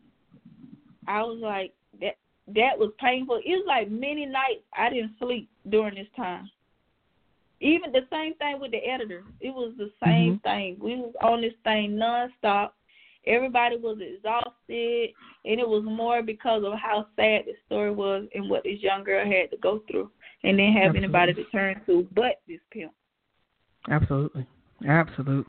I 1.07 1.23
was 1.23 1.39
like, 1.41 1.73
That 2.01 2.17
that 2.49 2.79
was 2.79 2.93
painful. 2.99 3.37
It 3.37 3.51
was 3.51 3.65
like 3.67 3.91
many 3.91 4.27
nights 4.27 4.63
I 4.77 4.91
didn't 4.91 5.13
sleep 5.19 5.49
during 5.69 5.95
this 5.95 6.09
time. 6.17 6.51
Even 7.61 7.93
the 7.93 8.07
same 8.13 8.35
thing 8.35 8.61
with 8.61 8.73
the 8.73 8.85
editor. 8.87 9.25
It 9.41 9.51
was 9.51 9.73
the 9.79 9.91
same 10.05 10.39
mm-hmm. 10.39 10.49
thing. 10.49 10.77
We 10.79 10.97
was 10.97 11.15
on 11.23 11.41
this 11.41 11.55
thing 11.65 11.99
nonstop. 11.99 12.71
Everybody 13.27 13.77
was 13.77 13.99
exhausted, 14.01 15.11
and 15.45 15.61
it 15.61 15.69
was 15.69 15.83
more 15.85 16.23
because 16.23 16.62
of 16.65 16.75
how 16.75 17.07
sad 17.17 17.43
the 17.47 17.55
story 17.67 17.91
was 17.91 18.27
and 18.35 18.49
what 18.49 18.65
this 18.65 18.81
young 18.81 19.05
girl 19.05 19.25
had 19.25 19.51
to 19.51 19.57
go 19.57 19.83
through, 19.91 20.11
and 20.45 20.57
didn't 20.57 20.75
have 20.75 20.95
anybody 20.95 21.35
to 21.35 21.45
turn 21.47 21.81
to 21.87 22.07
but 22.15 22.41
this 22.47 22.61
pimp. 22.71 22.93
Absolutely. 23.91 24.47
Absolutely. 24.87 25.45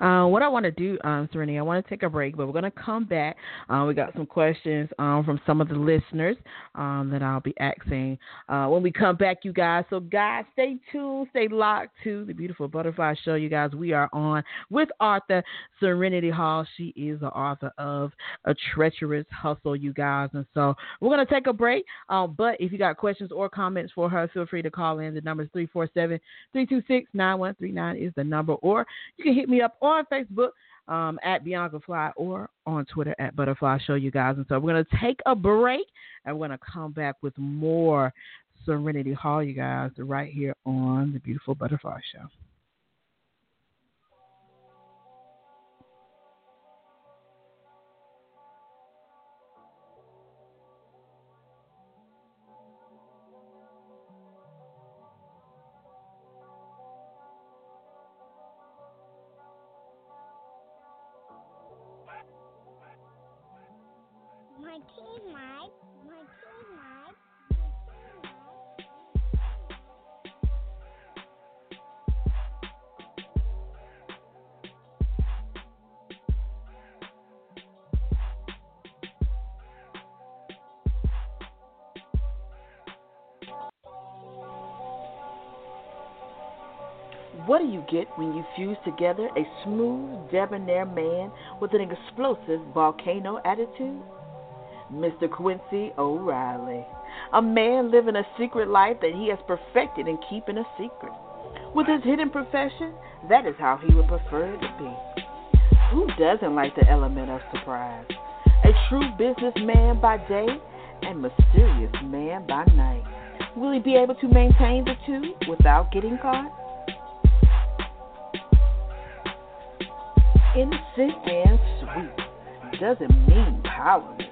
Uh, 0.00 0.26
what 0.26 0.42
I 0.42 0.48
want 0.48 0.64
to 0.64 0.70
do, 0.70 0.98
um, 1.04 1.28
Sereniti, 1.32 1.58
I 1.58 1.62
want 1.62 1.84
to 1.84 1.88
take 1.88 2.02
a 2.02 2.08
break, 2.08 2.36
but 2.36 2.46
we're 2.46 2.52
going 2.52 2.64
to 2.64 2.70
come 2.70 3.04
back. 3.04 3.36
Uh, 3.68 3.84
we 3.86 3.92
got 3.92 4.12
some 4.14 4.24
questions 4.24 4.88
um, 4.98 5.22
from 5.24 5.38
some 5.46 5.60
of 5.60 5.68
the 5.68 5.74
listeners 5.74 6.36
um, 6.74 7.10
that 7.12 7.22
I'll 7.22 7.40
be 7.40 7.54
asking 7.60 8.18
uh, 8.48 8.66
when 8.66 8.82
we 8.82 8.90
come 8.90 9.16
back, 9.16 9.38
you 9.42 9.52
guys. 9.52 9.84
So, 9.90 10.00
guys, 10.00 10.44
stay 10.54 10.76
tuned, 10.90 11.28
stay 11.30 11.48
locked 11.48 11.90
to 12.04 12.24
the 12.24 12.32
Beautiful 12.32 12.66
Butterfly 12.66 13.14
Show, 13.22 13.34
you 13.34 13.50
guys. 13.50 13.72
We 13.72 13.92
are 13.92 14.08
on 14.14 14.42
with 14.70 14.88
author 14.98 15.42
Sereniti 15.80 16.32
Hall. 16.32 16.66
She 16.76 16.88
is 16.96 17.20
the 17.20 17.28
author 17.28 17.70
of 17.76 18.12
A 18.46 18.54
Treacherous 18.72 19.26
Hustle, 19.30 19.76
you 19.76 19.92
guys. 19.92 20.30
And 20.32 20.46
so 20.54 20.74
we're 21.00 21.14
going 21.14 21.24
to 21.24 21.32
take 21.32 21.46
a 21.46 21.52
break. 21.52 21.84
Um, 22.08 22.34
but 22.36 22.56
if 22.60 22.72
you 22.72 22.78
got 22.78 22.96
questions 22.96 23.30
or 23.30 23.50
comments 23.50 23.92
for 23.94 24.08
her, 24.08 24.28
feel 24.32 24.46
free 24.46 24.62
to 24.62 24.70
call 24.70 25.00
in. 25.00 25.14
The 25.14 25.20
number 25.20 25.42
is 25.42 25.50
347 25.52 26.18
326 26.52 27.10
9139 27.12 27.96
is 27.96 28.12
the 28.16 28.24
number 28.24 28.53
or 28.62 28.86
you 29.16 29.24
can 29.24 29.34
hit 29.34 29.48
me 29.48 29.60
up 29.60 29.76
on 29.80 30.04
Facebook 30.12 30.50
um, 30.88 31.18
at 31.22 31.44
Bianca 31.44 31.80
Fly 31.84 32.10
or 32.16 32.50
on 32.66 32.84
Twitter 32.86 33.14
at 33.18 33.34
Butterfly 33.36 33.78
Show, 33.86 33.94
you 33.94 34.10
guys. 34.10 34.36
And 34.36 34.46
so 34.48 34.58
we're 34.58 34.72
going 34.72 34.84
to 34.84 34.96
take 35.00 35.20
a 35.26 35.34
break 35.34 35.86
and 36.24 36.38
we're 36.38 36.48
going 36.48 36.58
to 36.58 36.64
come 36.72 36.92
back 36.92 37.16
with 37.22 37.36
more 37.38 38.12
Sereniti 38.66 39.14
Hall, 39.14 39.42
you 39.42 39.54
guys, 39.54 39.90
right 39.98 40.32
here 40.32 40.54
on 40.64 41.12
the 41.12 41.20
Beautiful 41.20 41.54
Butterfly 41.54 42.00
Show. 42.12 42.26
My 64.74 64.80
team, 64.80 65.32
Mike. 65.32 65.70
My 66.04 66.16
team, 66.18 66.66
Mike. 66.74 67.14
What 87.46 87.58
do 87.60 87.66
you 87.68 87.84
get 87.88 88.08
when 88.18 88.34
you 88.34 88.44
fuse 88.56 88.76
together 88.84 89.28
a 89.36 89.44
smooth, 89.62 90.32
debonair 90.32 90.84
man 90.84 91.30
with 91.60 91.72
an 91.74 91.80
explosive 91.80 92.60
volcano 92.74 93.40
attitude? 93.44 94.02
Mr. 94.94 95.30
Quincy 95.30 95.92
O'Reilly. 95.98 96.86
A 97.32 97.42
man 97.42 97.90
living 97.90 98.16
a 98.16 98.26
secret 98.38 98.68
life 98.68 98.96
that 99.00 99.12
he 99.12 99.28
has 99.28 99.38
perfected 99.46 100.06
in 100.06 100.18
keeping 100.30 100.58
a 100.58 100.64
secret. 100.78 101.12
With 101.74 101.86
his 101.86 102.02
hidden 102.04 102.30
profession, 102.30 102.94
that 103.28 103.46
is 103.46 103.54
how 103.58 103.80
he 103.84 103.92
would 103.94 104.08
prefer 104.08 104.54
it 104.54 104.60
to 104.60 104.74
be. 104.78 105.24
Who 105.90 106.06
doesn't 106.18 106.54
like 106.54 106.74
the 106.76 106.88
element 106.88 107.30
of 107.30 107.40
surprise? 107.52 108.06
A 108.64 108.70
true 108.88 109.10
businessman 109.18 110.00
by 110.00 110.18
day 110.28 110.46
and 111.02 111.20
mysterious 111.20 111.92
man 112.04 112.46
by 112.46 112.64
night. 112.74 113.02
Will 113.56 113.72
he 113.72 113.80
be 113.80 113.96
able 113.96 114.14
to 114.16 114.28
maintain 114.28 114.84
the 114.84 114.94
two 115.06 115.34
without 115.48 115.92
getting 115.92 116.18
caught? 116.18 116.50
Innocent 120.56 121.28
and 121.28 121.58
sweet 121.80 122.80
doesn't 122.80 123.28
mean 123.28 123.60
powerless. 123.64 124.23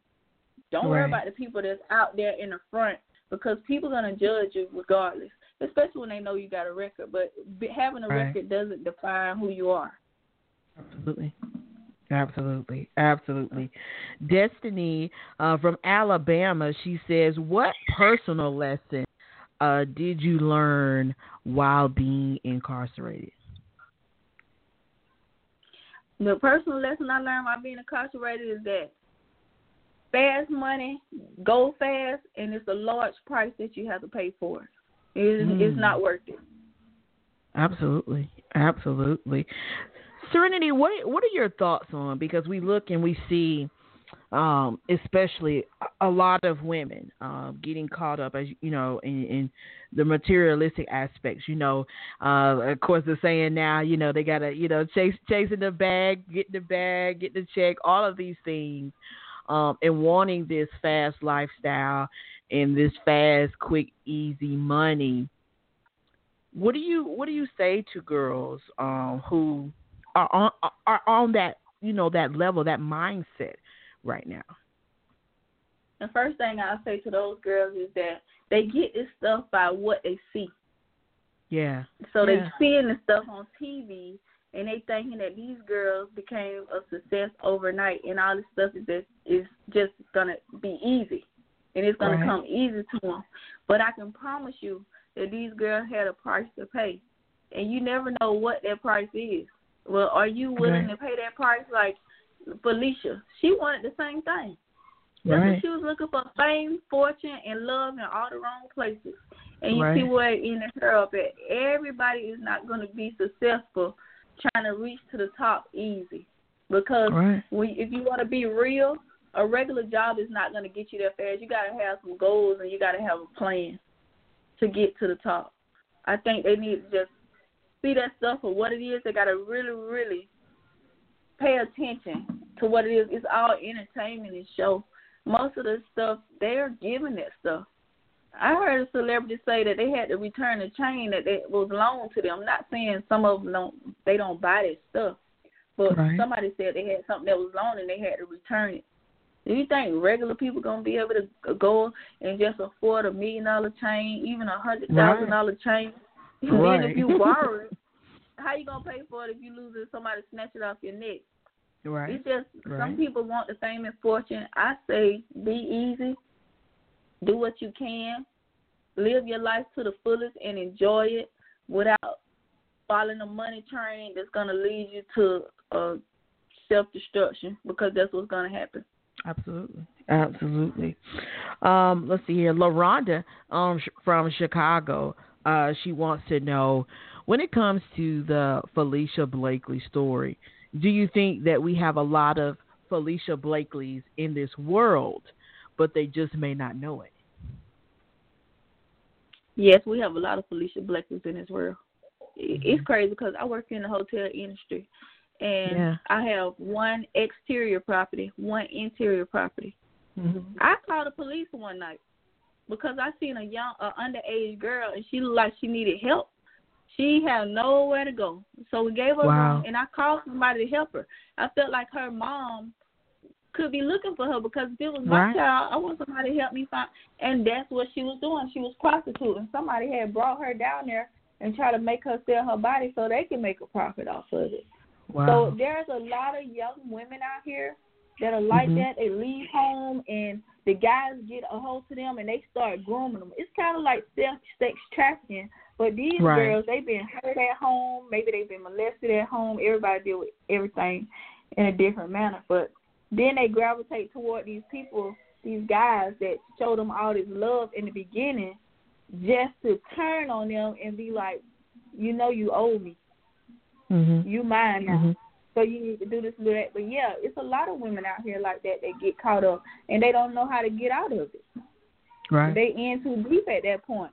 Don't 0.70 0.84
right. 0.84 0.90
worry 0.90 1.04
about 1.04 1.24
the 1.24 1.32
people 1.32 1.60
that's 1.60 1.80
out 1.90 2.16
there 2.16 2.34
in 2.38 2.50
the 2.50 2.58
front 2.70 2.98
because 3.30 3.58
people 3.66 3.88
are 3.88 4.00
gonna 4.00 4.16
judge 4.16 4.50
you 4.52 4.68
regardless 4.72 5.30
especially 5.60 6.00
when 6.00 6.08
they 6.08 6.20
know 6.20 6.34
you 6.34 6.48
got 6.48 6.66
a 6.66 6.72
record. 6.72 7.12
But 7.12 7.32
having 7.74 8.04
a 8.04 8.08
right. 8.08 8.26
record 8.26 8.48
doesn't 8.48 8.84
define 8.84 9.38
who 9.38 9.50
you 9.50 9.70
are. 9.70 9.92
Absolutely. 10.78 11.34
Absolutely, 12.10 12.88
absolutely. 12.96 13.70
Destiny 14.30 15.10
uh, 15.40 15.58
from 15.58 15.76
Alabama, 15.84 16.72
she 16.82 16.98
says, 17.06 17.38
"What 17.38 17.74
personal 17.96 18.56
lesson 18.56 19.04
uh, 19.60 19.84
did 19.94 20.22
you 20.22 20.38
learn 20.38 21.14
while 21.44 21.88
being 21.88 22.38
incarcerated?" 22.44 23.32
The 26.18 26.36
personal 26.36 26.80
lesson 26.80 27.10
I 27.10 27.20
learned 27.20 27.44
while 27.44 27.62
being 27.62 27.78
incarcerated 27.78 28.48
is 28.48 28.64
that 28.64 28.90
fast 30.10 30.50
money 30.50 31.02
go 31.44 31.74
fast, 31.78 32.22
and 32.36 32.54
it's 32.54 32.68
a 32.68 32.74
large 32.74 33.14
price 33.26 33.52
that 33.58 33.76
you 33.76 33.86
have 33.88 34.00
to 34.00 34.08
pay 34.08 34.32
for 34.40 34.62
it. 34.62 34.68
It's, 35.18 35.50
mm. 35.50 35.60
it's 35.60 35.78
not 35.78 36.00
worth 36.00 36.20
it. 36.28 36.38
Absolutely, 37.56 38.30
absolutely. 38.54 39.44
Sereniti, 40.32 40.72
what 40.72 40.92
what 41.08 41.24
are 41.24 41.34
your 41.34 41.50
thoughts 41.50 41.88
on? 41.92 42.18
Because 42.18 42.46
we 42.46 42.60
look 42.60 42.90
and 42.90 43.02
we 43.02 43.18
see, 43.28 43.68
um, 44.30 44.78
especially 44.88 45.64
a 46.00 46.08
lot 46.08 46.44
of 46.44 46.62
women 46.62 47.10
um, 47.20 47.58
getting 47.64 47.88
caught 47.88 48.20
up, 48.20 48.36
as 48.36 48.46
you 48.60 48.70
know, 48.70 49.00
in, 49.02 49.24
in 49.24 49.50
the 49.92 50.04
materialistic 50.04 50.86
aspects. 50.88 51.44
You 51.48 51.56
know, 51.56 51.84
uh, 52.24 52.60
of 52.60 52.80
course, 52.80 53.02
the 53.04 53.16
saying 53.20 53.54
now, 53.54 53.80
you 53.80 53.96
know, 53.96 54.12
they 54.12 54.22
gotta, 54.22 54.52
you 54.52 54.68
know, 54.68 54.84
chase 54.94 55.14
chasing 55.28 55.60
the 55.60 55.72
bag, 55.72 56.22
get 56.32 56.52
the 56.52 56.60
bag, 56.60 57.20
get 57.20 57.34
the 57.34 57.44
check, 57.56 57.76
all 57.82 58.04
of 58.04 58.16
these 58.16 58.36
things, 58.44 58.92
um, 59.48 59.78
and 59.82 60.00
wanting 60.00 60.46
this 60.46 60.68
fast 60.80 61.16
lifestyle 61.22 62.08
in 62.50 62.74
this 62.74 62.92
fast, 63.04 63.58
quick, 63.58 63.88
easy 64.04 64.56
money. 64.56 65.28
What 66.54 66.72
do 66.72 66.80
you 66.80 67.04
what 67.04 67.26
do 67.26 67.32
you 67.32 67.46
say 67.56 67.84
to 67.92 68.00
girls 68.02 68.60
um, 68.78 69.22
who 69.28 69.70
are 70.14 70.28
on 70.32 70.50
are 70.86 71.02
on 71.06 71.32
that 71.32 71.58
you 71.80 71.92
know 71.92 72.10
that 72.10 72.34
level, 72.34 72.64
that 72.64 72.80
mindset 72.80 73.54
right 74.02 74.26
now? 74.26 74.42
The 76.00 76.08
first 76.12 76.38
thing 76.38 76.60
I 76.60 76.76
say 76.84 76.98
to 77.00 77.10
those 77.10 77.38
girls 77.42 77.76
is 77.76 77.88
that 77.94 78.22
they 78.50 78.64
get 78.64 78.94
this 78.94 79.08
stuff 79.18 79.44
by 79.50 79.70
what 79.70 80.00
they 80.04 80.18
see. 80.32 80.48
Yeah. 81.50 81.84
So 82.12 82.26
yeah. 82.26 82.40
they 82.40 82.50
seeing 82.58 82.88
the 82.88 82.98
stuff 83.04 83.24
on 83.28 83.46
TV 83.60 84.18
and 84.54 84.68
they 84.68 84.82
thinking 84.86 85.18
that 85.18 85.36
these 85.36 85.58
girls 85.66 86.08
became 86.14 86.64
a 86.72 86.80
success 86.88 87.30
overnight 87.42 88.00
and 88.04 88.18
all 88.18 88.36
this 88.36 88.44
stuff 88.52 88.70
is 88.74 88.86
just 88.86 89.06
is 89.26 89.46
just 89.72 89.92
gonna 90.14 90.36
be 90.62 90.78
easy 90.82 91.24
and 91.78 91.86
it's 91.86 91.98
going 91.98 92.18
right. 92.18 92.20
to 92.20 92.26
come 92.26 92.44
easy 92.44 92.82
to 92.82 93.00
them. 93.02 93.24
But 93.68 93.80
I 93.80 93.92
can 93.92 94.12
promise 94.12 94.54
you 94.60 94.84
that 95.16 95.30
these 95.30 95.52
girls 95.56 95.86
had 95.90 96.08
a 96.08 96.12
price 96.12 96.46
to 96.58 96.66
pay, 96.66 97.00
and 97.52 97.72
you 97.72 97.80
never 97.80 98.12
know 98.20 98.32
what 98.32 98.62
that 98.64 98.82
price 98.82 99.08
is. 99.14 99.46
Well, 99.86 100.10
are 100.12 100.26
you 100.26 100.52
willing 100.52 100.86
right. 100.86 100.90
to 100.90 100.96
pay 100.96 101.14
that 101.16 101.36
price? 101.36 101.62
Like 101.72 101.96
Felicia, 102.62 103.22
she 103.40 103.52
wanted 103.52 103.82
the 103.82 103.94
same 103.96 104.22
thing. 104.22 104.56
Right. 105.24 105.60
She 105.60 105.68
was 105.68 105.82
looking 105.84 106.08
for 106.08 106.24
fame, 106.36 106.78
fortune, 106.88 107.38
and 107.46 107.66
love 107.66 107.94
in 107.94 108.00
all 108.00 108.28
the 108.30 108.36
wrong 108.36 108.68
places. 108.74 109.14
And 109.60 109.76
you 109.76 109.82
right. 109.82 109.96
see 109.96 110.04
where 110.04 110.32
it 110.32 110.40
ended 110.44 110.70
her 110.80 110.96
up 110.96 111.12
at. 111.14 111.34
Everybody 111.54 112.20
is 112.20 112.38
not 112.40 112.66
going 112.66 112.80
to 112.80 112.86
be 112.94 113.16
successful 113.18 113.96
trying 114.40 114.64
to 114.64 114.80
reach 114.80 115.00
to 115.10 115.16
the 115.16 115.30
top 115.36 115.66
easy. 115.74 116.26
Because 116.70 117.10
right. 117.12 117.42
we, 117.50 117.68
if 117.78 117.92
you 117.92 118.02
want 118.02 118.20
to 118.20 118.26
be 118.26 118.46
real, 118.46 118.96
a 119.34 119.46
regular 119.46 119.82
job 119.82 120.18
is 120.18 120.30
not 120.30 120.52
going 120.52 120.64
to 120.64 120.68
get 120.68 120.92
you 120.92 120.98
there 120.98 121.12
fast. 121.16 121.42
You 121.42 121.48
got 121.48 121.64
to 121.64 121.72
have 121.72 121.98
some 122.02 122.16
goals 122.16 122.58
and 122.60 122.70
you 122.70 122.78
got 122.78 122.92
to 122.92 123.00
have 123.00 123.18
a 123.20 123.38
plan 123.38 123.78
to 124.60 124.68
get 124.68 124.98
to 124.98 125.08
the 125.08 125.16
top. 125.16 125.54
I 126.04 126.16
think 126.16 126.44
they 126.44 126.56
need 126.56 126.90
to 126.90 127.00
just 127.00 127.10
see 127.82 127.94
that 127.94 128.12
stuff 128.18 128.40
for 128.40 128.54
what 128.54 128.72
it 128.72 128.82
is. 128.82 129.02
They 129.04 129.12
got 129.12 129.26
to 129.26 129.44
really, 129.48 129.70
really 129.70 130.28
pay 131.38 131.58
attention 131.58 132.26
to 132.58 132.66
what 132.66 132.86
it 132.86 132.90
is. 132.90 133.08
It's 133.10 133.26
all 133.32 133.56
entertainment 133.62 134.34
and 134.34 134.46
show. 134.56 134.84
Most 135.24 135.56
of 135.58 135.64
the 135.64 135.82
stuff 135.92 136.20
they're 136.40 136.74
giving 136.80 137.14
that 137.16 137.30
stuff. 137.40 137.64
I 138.38 138.54
heard 138.54 138.86
a 138.86 138.90
celebrity 138.90 139.38
say 139.44 139.64
that 139.64 139.76
they 139.76 139.90
had 139.90 140.08
to 140.08 140.16
return 140.16 140.60
a 140.60 140.70
chain 140.70 141.10
that 141.10 141.24
they, 141.24 141.42
was 141.48 141.68
loaned 141.70 142.10
to 142.14 142.22
them. 142.22 142.40
I'm 142.40 142.44
not 142.44 142.66
saying 142.70 143.02
some 143.08 143.24
of 143.24 143.42
them 143.42 143.52
don't 143.52 143.74
they 144.04 144.16
don't 144.16 144.40
buy 144.40 144.68
that 144.68 144.80
stuff, 144.90 145.16
but 145.76 145.96
right. 145.96 146.18
somebody 146.18 146.52
said 146.56 146.74
they 146.74 146.84
had 146.84 147.04
something 147.06 147.26
that 147.26 147.36
was 147.36 147.52
loaned 147.54 147.80
and 147.80 147.88
they 147.88 147.98
had 147.98 148.16
to 148.18 148.26
return 148.26 148.74
it. 148.74 148.84
Do 149.48 149.54
you 149.54 149.64
think 149.66 149.94
regular 149.96 150.34
people 150.34 150.60
gonna 150.60 150.82
be 150.82 150.98
able 150.98 151.14
to 151.14 151.54
go 151.54 151.90
and 152.20 152.38
just 152.38 152.60
afford 152.60 153.06
a 153.06 153.12
million 153.12 153.44
dollar 153.44 153.72
chain, 153.80 154.22
even 154.26 154.46
a 154.46 154.58
hundred 154.60 154.90
thousand 154.94 155.30
dollar 155.30 155.56
chain? 155.64 155.92
And 156.40 156.62
right. 156.62 156.82
then 156.82 156.90
if 156.92 156.96
you 156.96 157.18
borrow 157.18 157.58
it, 157.64 157.76
how 158.36 158.54
you 158.54 158.64
gonna 158.64 158.84
pay 158.84 159.00
for 159.10 159.24
it 159.24 159.36
if 159.36 159.42
you 159.42 159.52
lose 159.52 159.74
it? 159.76 159.88
Somebody 159.90 160.20
snatch 160.30 160.50
it 160.54 160.62
off 160.62 160.76
your 160.82 160.92
neck. 160.92 161.18
Right. 161.84 162.14
It's 162.14 162.24
just 162.24 162.46
right. 162.64 162.78
some 162.78 162.96
people 162.96 163.24
want 163.24 163.48
the 163.48 163.54
fame 163.54 163.86
and 163.86 163.94
fortune. 164.00 164.46
I 164.54 164.74
say 164.88 165.24
be 165.44 165.50
easy, 165.50 166.14
do 167.24 167.36
what 167.36 167.54
you 167.60 167.72
can, 167.76 168.24
live 168.94 169.26
your 169.26 169.40
life 169.40 169.64
to 169.76 169.82
the 169.82 169.94
fullest, 170.04 170.36
and 170.44 170.56
enjoy 170.56 171.06
it 171.10 171.32
without 171.68 172.20
following 172.86 173.20
a 173.20 173.26
money 173.26 173.64
train 173.68 174.12
that's 174.14 174.30
gonna 174.32 174.54
lead 174.54 174.90
you 174.92 175.02
to 175.16 175.76
uh, 175.76 175.96
self 176.68 176.86
destruction 176.92 177.56
because 177.66 177.90
that's 177.96 178.12
what's 178.12 178.28
gonna 178.28 178.48
happen. 178.48 178.84
Absolutely. 179.28 179.86
Absolutely. 180.08 180.96
Um, 181.62 182.08
let's 182.08 182.26
see 182.26 182.34
here. 182.34 182.54
LaRonda 182.54 183.24
um, 183.50 183.80
from 184.04 184.30
Chicago, 184.38 185.14
uh, 185.44 185.72
she 185.84 185.92
wants 185.92 186.24
to 186.28 186.40
know 186.40 186.86
when 187.26 187.40
it 187.40 187.52
comes 187.52 187.82
to 187.96 188.22
the 188.24 188.62
Felicia 188.74 189.26
Blakely 189.26 189.82
story, 189.88 190.38
do 190.80 190.88
you 190.88 191.08
think 191.12 191.44
that 191.44 191.62
we 191.62 191.74
have 191.74 191.96
a 191.96 192.02
lot 192.02 192.38
of 192.38 192.56
Felicia 192.88 193.36
Blakelys 193.36 194.02
in 194.16 194.34
this 194.34 194.50
world, 194.56 195.22
but 195.76 195.92
they 195.94 196.06
just 196.06 196.34
may 196.34 196.54
not 196.54 196.76
know 196.76 197.02
it. 197.02 197.12
Yes, 199.56 199.80
we 199.84 199.98
have 199.98 200.14
a 200.14 200.18
lot 200.18 200.38
of 200.38 200.46
Felicia 200.48 200.80
Blakelys 200.80 201.24
in 201.26 201.34
this 201.34 201.48
world. 201.50 201.76
Mm-hmm. 202.40 202.62
It's 202.62 202.84
crazy 202.84 203.10
because 203.10 203.34
I 203.38 203.44
work 203.44 203.66
in 203.70 203.82
the 203.82 203.88
hotel 203.88 204.28
industry, 204.32 204.88
and 205.40 205.76
Yeah. 205.76 205.96
I 206.08 206.22
have 206.22 206.54
one 206.58 207.06
exterior 207.14 207.80
property, 207.80 208.32
one 208.36 208.66
interior 208.66 209.24
property. 209.24 209.76
Mm-hmm. 210.18 210.58
I 210.60 210.76
called 210.86 211.06
the 211.06 211.10
police 211.12 211.48
one 211.52 211.78
night 211.78 212.00
because 212.68 212.96
I 213.00 213.10
seen 213.20 213.36
a 213.36 213.42
young, 213.42 213.74
a 213.80 213.92
underage 213.92 214.58
girl, 214.58 214.92
and 214.94 215.04
she 215.10 215.20
looked 215.20 215.36
like 215.36 215.54
she 215.60 215.66
needed 215.66 216.00
help. 216.00 216.30
She 216.96 217.22
had 217.24 217.48
nowhere 217.48 218.04
to 218.04 218.12
go, 218.12 218.42
so 218.70 218.82
we 218.82 218.92
gave 218.92 219.16
her 219.16 219.26
Wow. 219.26 219.54
room, 219.56 219.64
and 219.66 219.76
I 219.76 219.84
called 219.94 220.22
somebody 220.24 220.64
to 220.64 220.70
help 220.70 220.92
her. 220.92 221.06
I 221.36 221.48
felt 221.54 221.70
like 221.70 221.88
her 221.92 222.10
mom 222.10 222.72
could 223.52 223.70
be 223.72 223.82
looking 223.82 224.16
for 224.16 224.26
her 224.26 224.40
because 224.40 224.68
if 224.72 224.80
it 224.80 224.92
was 224.92 225.04
my 225.04 225.26
Right. 225.26 225.36
child, 225.36 225.72
I 225.72 225.76
want 225.76 225.98
somebody 225.98 226.32
to 226.34 226.40
help 226.40 226.52
me 226.52 226.64
find. 226.66 226.88
And 227.20 227.46
that's 227.46 227.70
what 227.70 227.88
she 227.92 228.02
was 228.02 228.18
doing. 228.20 228.50
She 228.50 228.60
was 228.60 228.74
prostituting. 228.80 229.48
Somebody 229.52 229.90
had 229.90 230.12
brought 230.12 230.38
her 230.38 230.54
down 230.54 230.86
there 230.86 231.10
and 231.40 231.54
tried 231.54 231.72
to 231.72 231.78
make 231.78 232.04
her 232.04 232.20
sell 232.26 232.44
her 232.44 232.56
body 232.56 232.92
so 232.94 233.08
they 233.08 233.24
can 233.24 233.40
make 233.40 233.60
a 233.60 233.66
profit 233.66 234.08
off 234.08 234.32
of 234.32 234.52
it. 234.52 234.66
Wow. 235.12 235.50
So 235.50 235.56
there's 235.56 235.86
a 235.88 235.98
lot 235.98 236.38
of 236.38 236.44
young 236.44 236.74
women 236.84 237.20
out 237.22 237.42
here 237.44 237.76
that 238.20 238.34
are 238.34 238.40
like 238.40 238.68
Mhm. 238.68 238.76
that. 238.76 238.96
They 238.96 239.10
leave 239.10 239.48
home 239.50 240.02
and 240.08 240.42
the 240.64 240.74
guys 240.74 241.16
get 241.22 241.44
a 241.50 241.58
hold 241.58 241.88
to 241.88 241.94
them 241.94 242.18
and 242.18 242.28
they 242.28 242.42
start 242.50 242.84
grooming 242.84 243.20
them. 243.20 243.32
It's 243.36 243.50
kind 243.54 243.76
of 243.76 243.82
like 243.82 244.04
sex 244.14 244.36
sex 244.58 244.78
trafficking, 244.92 245.48
but 245.78 245.96
these 245.96 246.20
Right. 246.20 246.44
girls 246.44 246.66
they've 246.66 246.84
been 246.84 247.06
hurt 247.06 247.36
at 247.36 247.56
home. 247.56 248.06
Maybe 248.10 248.32
they've 248.32 248.48
been 248.48 248.62
molested 248.62 249.10
at 249.10 249.28
home. 249.28 249.58
Everybody 249.62 250.04
deal 250.04 250.18
with 250.18 250.34
everything 250.48 251.08
in 251.56 251.66
a 251.66 251.72
different 251.72 252.10
manner, 252.10 252.42
but 252.48 252.70
then 253.10 253.36
they 253.36 253.48
gravitate 253.48 254.12
toward 254.12 254.44
these 254.44 254.62
people, 254.70 255.16
these 255.42 255.66
guys 255.66 256.12
that 256.20 256.38
show 256.58 256.76
them 256.76 256.90
all 256.90 257.14
this 257.14 257.26
love 257.28 257.72
in 257.72 257.86
the 257.86 257.90
beginning, 257.90 258.58
just 259.22 259.54
to 259.62 259.80
turn 259.96 260.28
on 260.28 260.48
them 260.48 260.76
and 260.82 260.96
be 260.96 261.10
like, 261.10 261.42
you 261.96 262.12
know, 262.12 262.28
you 262.28 262.50
owe 262.52 262.78
me. 262.78 262.96
Mm-hmm. 263.90 264.28
You 264.28 264.42
mine 264.42 264.86
now. 264.86 264.98
Mhm. 264.98 265.16
So 265.54 265.62
you 265.62 265.80
need 265.84 265.98
to 265.98 266.06
do 266.06 266.20
this, 266.20 266.34
do 266.38 266.52
that. 266.54 266.72
But 266.72 266.88
yeah, 266.88 267.14
it's 267.18 267.36
a 267.36 267.42
lot 267.42 267.68
of 267.68 267.80
women 267.80 268.04
out 268.06 268.22
here 268.22 268.38
like 268.40 268.62
that. 268.62 268.80
They 268.80 268.92
get 269.00 269.18
caught 269.18 269.42
up 269.44 269.62
and 269.88 270.02
they 270.02 270.12
don't 270.12 270.34
know 270.34 270.46
how 270.46 270.60
to 270.60 270.70
get 270.70 270.92
out 270.92 271.12
of 271.12 271.18
it. 271.18 271.44
Right. 272.30 272.54
They 272.54 272.68
in 272.76 273.02
too 273.02 273.28
deep 273.28 273.48
at 273.48 273.62
that 273.64 273.84
point. 273.84 274.12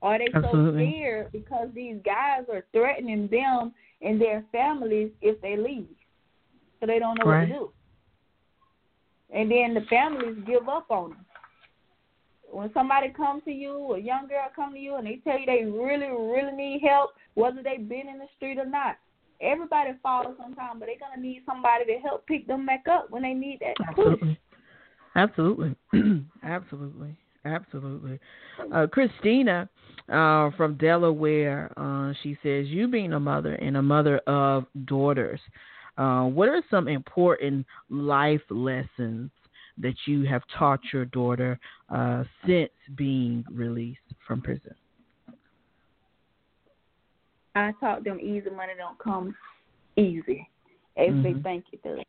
Or 0.00 0.18
they 0.18 0.28
Absolutely. 0.32 0.84
so 0.84 0.90
scared 0.90 1.32
because 1.32 1.68
these 1.74 1.96
guys 2.04 2.44
are 2.52 2.64
threatening 2.72 3.26
them 3.28 3.72
and 4.02 4.20
their 4.20 4.44
families 4.52 5.10
if 5.22 5.40
they 5.40 5.56
leave. 5.56 5.88
So 6.78 6.86
they 6.86 6.98
don't 6.98 7.18
know 7.18 7.24
Right. 7.30 7.48
what 7.48 7.54
to 7.54 7.60
do. 7.60 7.72
And 9.30 9.50
then 9.50 9.74
the 9.74 9.80
families 9.88 10.36
give 10.46 10.68
up 10.68 10.90
on 10.90 11.10
them. 11.10 11.24
When 12.52 12.72
somebody 12.72 13.08
comes 13.08 13.42
to 13.44 13.50
you, 13.50 13.94
a 13.94 13.98
young 13.98 14.28
girl 14.28 14.48
come 14.54 14.74
to 14.74 14.78
you 14.78 14.96
and 14.96 15.06
they 15.06 15.16
tell 15.16 15.38
you 15.38 15.46
they 15.46 15.64
really, 15.64 16.06
really 16.06 16.52
need 16.52 16.82
help, 16.82 17.14
whether 17.34 17.62
they've 17.62 17.88
been 17.88 18.08
in 18.08 18.18
the 18.18 18.28
street 18.36 18.58
or 18.58 18.66
not. 18.66 18.96
Everybody 19.40 19.90
falls 20.02 20.36
sometime, 20.40 20.78
but 20.78 20.86
they're 20.86 20.98
gonna 20.98 21.20
need 21.20 21.42
somebody 21.46 21.84
to 21.86 21.98
help 21.98 22.26
pick 22.26 22.46
them 22.46 22.66
back 22.66 22.84
up 22.90 23.10
when 23.10 23.22
they 23.22 23.34
need 23.34 23.60
that. 23.60 23.76
Absolutely. 23.88 24.38
Absolutely. 25.16 25.76
Absolutely. 26.42 27.16
Absolutely. 27.44 28.18
Uh, 28.72 28.86
Christina 28.86 29.68
uh, 30.10 30.50
from 30.56 30.76
Delaware, 30.78 31.70
uh, 31.76 32.14
she 32.22 32.38
says, 32.42 32.66
You 32.68 32.88
being 32.88 33.12
a 33.12 33.20
mother 33.20 33.54
and 33.54 33.76
a 33.76 33.82
mother 33.82 34.18
of 34.26 34.64
daughters, 34.86 35.40
uh, 35.98 36.24
what 36.24 36.48
are 36.48 36.62
some 36.70 36.88
important 36.88 37.66
life 37.90 38.40
lessons 38.48 39.30
that 39.78 39.94
you 40.06 40.24
have 40.24 40.42
taught 40.58 40.80
your 40.92 41.04
daughter 41.04 41.58
uh, 41.90 42.24
since 42.46 42.70
being 42.96 43.44
released 43.52 44.00
from 44.26 44.40
prison? 44.40 44.74
I 47.54 47.72
taught 47.80 48.04
them 48.04 48.18
easy 48.20 48.50
money 48.50 48.72
don't 48.76 48.98
come 48.98 49.34
easy 49.96 50.48
as 50.96 51.14
they 51.22 51.34
Mhm. 51.34 51.42
think 51.42 51.64
it 51.72 51.82
does. 51.82 52.02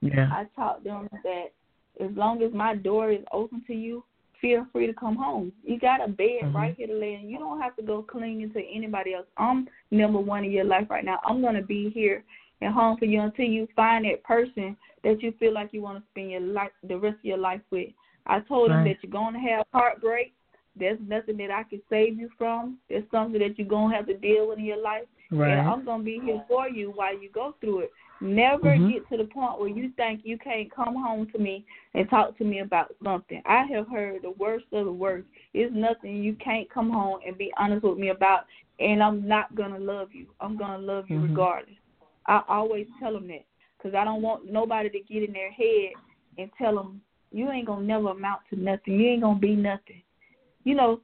Yeah. 0.00 0.28
I 0.32 0.44
taught 0.56 0.82
them 0.82 1.08
that 1.22 1.52
as 2.00 2.10
long 2.16 2.42
as 2.42 2.52
my 2.52 2.74
door 2.74 3.10
is 3.10 3.24
open 3.30 3.62
to 3.66 3.74
you, 3.74 4.04
feel 4.40 4.64
free 4.72 4.88
to 4.88 4.92
come 4.92 5.14
home. 5.14 5.52
You 5.62 5.78
got 5.78 6.00
a 6.00 6.08
bed 6.08 6.42
Mhm. 6.42 6.54
right 6.54 6.74
here 6.74 6.88
to 6.88 6.94
lay 6.94 7.14
in. 7.14 7.28
You 7.28 7.38
don't 7.38 7.60
have 7.60 7.76
to 7.76 7.82
go 7.82 8.02
clinging 8.02 8.50
to 8.52 8.64
anybody 8.66 9.14
else. 9.14 9.26
I'm 9.36 9.68
number 9.92 10.18
one 10.18 10.44
in 10.44 10.50
your 10.50 10.64
life 10.64 10.90
right 10.90 11.04
now. 11.04 11.20
I'm 11.24 11.40
gonna 11.40 11.62
be 11.62 11.90
here 11.90 12.24
and 12.60 12.74
home 12.74 12.96
for 12.96 13.04
you 13.04 13.20
until 13.20 13.46
you 13.46 13.68
find 13.76 14.04
that 14.04 14.24
person 14.24 14.76
that 15.02 15.22
you 15.22 15.32
feel 15.32 15.52
like 15.52 15.72
you 15.72 15.82
want 15.82 15.98
to 15.98 16.10
spend 16.10 16.30
your 16.30 16.40
life 16.40 16.72
the 16.82 16.98
rest 16.98 17.18
of 17.18 17.24
your 17.24 17.38
life 17.38 17.60
with. 17.70 17.92
I 18.26 18.40
told 18.40 18.70
them 18.70 18.84
that 18.84 19.02
you're 19.02 19.12
gonna 19.12 19.38
have 19.38 19.64
heartbreak. 19.72 20.32
There's 20.74 20.98
nothing 21.06 21.36
that 21.38 21.50
I 21.50 21.64
can 21.64 21.82
save 21.90 22.18
you 22.18 22.30
from. 22.38 22.78
There's 22.88 23.04
something 23.10 23.40
that 23.40 23.58
you're 23.58 23.68
gonna 23.68 23.94
have 23.94 24.06
to 24.06 24.16
deal 24.16 24.48
with 24.48 24.58
in 24.58 24.64
your 24.64 24.82
life. 24.82 25.04
Right. 25.30 25.52
And 25.52 25.68
I'm 25.68 25.84
gonna 25.84 26.02
be 26.02 26.20
here 26.20 26.42
for 26.48 26.68
you 26.68 26.90
while 26.90 27.18
you 27.18 27.30
go 27.30 27.54
through 27.60 27.80
it. 27.80 27.92
Never 28.20 28.76
Mhm. 28.76 28.92
get 28.92 29.08
to 29.08 29.16
the 29.16 29.24
point 29.24 29.58
where 29.58 29.68
you 29.68 29.90
think 29.90 30.24
you 30.24 30.38
can't 30.38 30.70
come 30.70 30.94
home 30.94 31.26
to 31.32 31.38
me 31.38 31.64
and 31.94 32.08
talk 32.08 32.36
to 32.38 32.44
me 32.44 32.60
about 32.60 32.94
something. 33.02 33.42
I 33.46 33.64
have 33.64 33.88
heard 33.88 34.22
the 34.22 34.30
worst 34.30 34.66
of 34.72 34.84
the 34.86 34.92
worst. 34.92 35.26
It's 35.54 35.74
nothing 35.74 36.22
you 36.22 36.34
can't 36.34 36.70
come 36.70 36.90
home 36.90 37.20
and 37.26 37.36
be 37.36 37.52
honest 37.56 37.82
with 37.82 37.98
me 37.98 38.08
about, 38.08 38.46
and 38.78 39.02
I'm 39.02 39.26
not 39.26 39.54
gonna 39.54 39.78
love 39.78 40.14
you. 40.14 40.26
I'm 40.40 40.56
gonna 40.56 40.78
love 40.78 41.10
you 41.10 41.18
Mhm. 41.18 41.30
regardless. 41.30 41.76
I 42.26 42.42
always 42.48 42.86
tell 43.00 43.14
them 43.14 43.26
that 43.28 43.44
because 43.76 43.94
I 43.94 44.04
don't 44.04 44.22
want 44.22 44.44
nobody 44.50 44.88
to 44.90 45.00
get 45.00 45.24
in 45.24 45.32
their 45.32 45.50
head 45.50 45.94
and 46.38 46.50
tell 46.56 46.76
them 46.76 47.02
you 47.32 47.50
ain't 47.50 47.66
gonna 47.66 47.84
never 47.84 48.10
amount 48.10 48.42
to 48.50 48.56
nothing. 48.56 49.00
You 49.00 49.08
ain't 49.08 49.22
gonna 49.22 49.38
be 49.38 49.56
nothing. 49.56 50.02
You 50.64 50.74
know, 50.74 51.00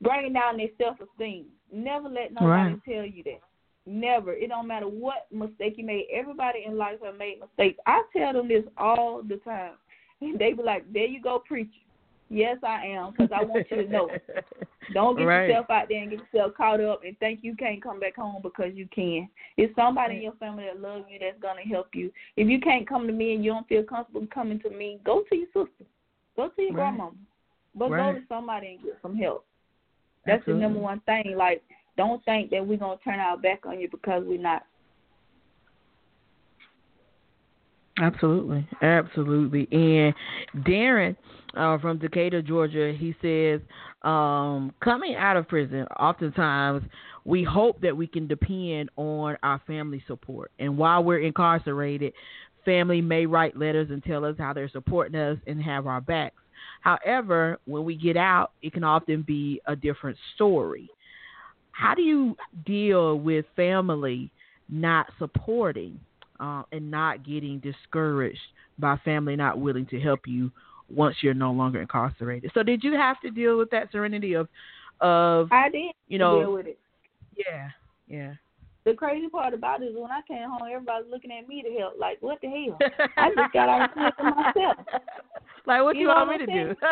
bringing 0.00 0.32
down 0.32 0.56
their 0.56 0.68
self 0.78 0.96
esteem. 1.00 1.46
Never 1.72 2.08
let 2.08 2.32
nobody 2.32 2.74
Right. 2.74 2.80
tell 2.84 3.04
you 3.04 3.22
that. 3.24 3.40
Never. 3.86 4.32
It 4.32 4.48
don't 4.48 4.66
matter 4.66 4.88
what 4.88 5.30
mistake 5.30 5.76
you 5.76 5.84
made. 5.84 6.06
Everybody 6.10 6.64
in 6.64 6.78
life 6.78 7.00
have 7.02 7.18
made 7.18 7.40
mistakes. 7.40 7.78
I 7.86 8.02
tell 8.16 8.32
them 8.32 8.48
this 8.48 8.64
all 8.78 9.22
the 9.22 9.36
time, 9.38 9.74
and 10.20 10.38
they 10.38 10.52
be 10.52 10.62
like, 10.62 10.90
"There 10.92 11.04
you 11.06 11.20
go, 11.20 11.40
preaching." 11.40 11.82
Yes, 12.30 12.58
I 12.62 12.86
am, 12.86 13.12
because 13.12 13.30
I 13.32 13.42
want 13.42 13.70
you 13.70 13.82
to 13.82 13.88
know. 13.90 14.10
Don't 14.92 15.16
get 15.16 15.24
Right. 15.24 15.48
yourself 15.48 15.70
out 15.70 15.88
there 15.88 16.02
and 16.02 16.10
get 16.10 16.20
yourself 16.20 16.54
caught 16.54 16.80
up 16.80 17.04
and 17.04 17.18
think 17.18 17.40
you 17.42 17.54
can't 17.56 17.82
come 17.82 18.00
back 18.00 18.16
home 18.16 18.40
because 18.42 18.74
you 18.74 18.86
can. 18.88 19.28
It's 19.56 19.74
somebody 19.74 20.16
in 20.16 20.22
your 20.22 20.32
family 20.34 20.64
that 20.64 20.80
loves 20.80 21.04
you 21.10 21.18
that's 21.18 21.38
gonna 21.40 21.62
help 21.62 21.94
you. 21.94 22.12
If 22.36 22.48
you 22.48 22.60
can't 22.60 22.86
come 22.86 23.06
to 23.06 23.12
me 23.12 23.34
and 23.34 23.44
you 23.44 23.52
don't 23.52 23.68
feel 23.68 23.82
comfortable 23.82 24.26
coming 24.32 24.60
to 24.60 24.70
me, 24.70 25.00
go 25.04 25.22
to 25.28 25.36
your 25.36 25.46
sister. 25.48 25.84
Go 26.36 26.48
to 26.48 26.62
your 26.62 26.72
Right. 26.72 26.76
grandmama. 26.76 27.16
But 27.74 27.90
Right. 27.90 28.14
go 28.14 28.20
to 28.20 28.26
somebody 28.28 28.68
and 28.74 28.82
get 28.82 28.98
some 29.02 29.16
help. 29.16 29.44
That's 30.26 30.40
Absolutely. 30.40 30.60
the 30.60 30.66
number 30.66 30.80
one 30.80 31.00
thing. 31.00 31.36
Like, 31.36 31.62
don't 31.96 32.24
think 32.24 32.50
that 32.50 32.66
we're 32.66 32.78
gonna 32.78 32.98
turn 33.04 33.20
our 33.20 33.36
back 33.36 33.66
on 33.66 33.80
you 33.80 33.88
because 33.88 34.24
we're 34.24 34.40
not. 34.40 34.64
Absolutely, 37.98 38.66
absolutely. 38.82 39.68
And 39.70 40.12
Darren 40.64 41.16
uh, 41.56 41.78
from 41.78 41.98
Decatur, 41.98 42.42
Georgia, 42.42 42.92
he 42.92 43.14
says, 43.22 43.60
um, 44.02 44.74
coming 44.82 45.14
out 45.14 45.36
of 45.36 45.46
prison, 45.46 45.86
oftentimes 46.00 46.82
we 47.24 47.44
hope 47.44 47.80
that 47.82 47.96
we 47.96 48.08
can 48.08 48.26
depend 48.26 48.90
on 48.96 49.36
our 49.44 49.60
family 49.66 50.02
support. 50.08 50.50
And 50.58 50.76
while 50.76 51.04
we're 51.04 51.20
incarcerated, 51.20 52.12
family 52.64 53.00
may 53.00 53.26
write 53.26 53.56
letters 53.56 53.90
and 53.90 54.02
tell 54.02 54.24
us 54.24 54.34
how 54.38 54.52
they're 54.52 54.68
supporting 54.68 55.14
us 55.14 55.38
and 55.46 55.62
have 55.62 55.86
our 55.86 56.00
backs. 56.00 56.36
However, 56.84 57.58
when 57.64 57.84
we 57.84 57.96
get 57.96 58.16
out, 58.18 58.52
it 58.62 58.74
can 58.74 58.84
often 58.84 59.22
be 59.22 59.58
a 59.66 59.74
different 59.74 60.18
story. 60.34 60.90
How 61.72 61.94
do 61.94 62.02
you 62.02 62.36
deal 62.66 63.18
with 63.18 63.46
family 63.56 64.30
not 64.68 65.06
supporting 65.18 65.98
uh, 66.38 66.64
and 66.72 66.90
not 66.90 67.24
getting 67.24 67.58
discouraged 67.60 68.38
by 68.78 68.98
family 69.02 69.34
not 69.34 69.58
willing 69.58 69.86
to 69.86 69.98
help 69.98 70.20
you 70.26 70.52
once 70.94 71.16
you're 71.22 71.32
no 71.32 71.52
longer 71.52 71.80
incarcerated? 71.80 72.50
So, 72.52 72.62
did 72.62 72.84
you 72.84 72.92
have 72.92 73.18
to 73.22 73.30
deal 73.30 73.56
with 73.56 73.70
that 73.70 73.90
Sereniti 73.90 74.38
of, 74.38 74.46
of 75.00 75.48
I 75.50 75.70
did 75.70 75.94
you 76.08 76.18
know, 76.18 76.40
deal 76.40 76.52
with 76.52 76.66
it. 76.66 76.78
yeah, 77.34 77.70
yeah. 78.06 78.34
The 78.84 78.92
crazy 78.92 79.28
part 79.28 79.54
about 79.54 79.82
it 79.82 79.86
is 79.86 79.96
when 79.96 80.10
I 80.10 80.20
came 80.28 80.48
home, 80.48 80.60
everybody's 80.70 81.10
looking 81.10 81.32
at 81.32 81.48
me 81.48 81.62
to 81.62 81.70
help. 81.80 81.94
Like, 81.98 82.18
what 82.20 82.38
the 82.42 82.48
hell? 82.48 82.78
I 83.16 83.30
just 83.30 83.52
got 83.52 83.68
out 83.68 83.88
of 83.88 83.96
prison 83.96 84.34
myself. 84.36 84.76
like, 85.66 85.82
what 85.82 85.96
You 85.96 86.02
you, 86.02 86.08
know 86.08 86.14
want 86.14 86.28
what 86.28 86.40
me 86.40 86.46
to 86.46 86.52
do? 86.52 86.74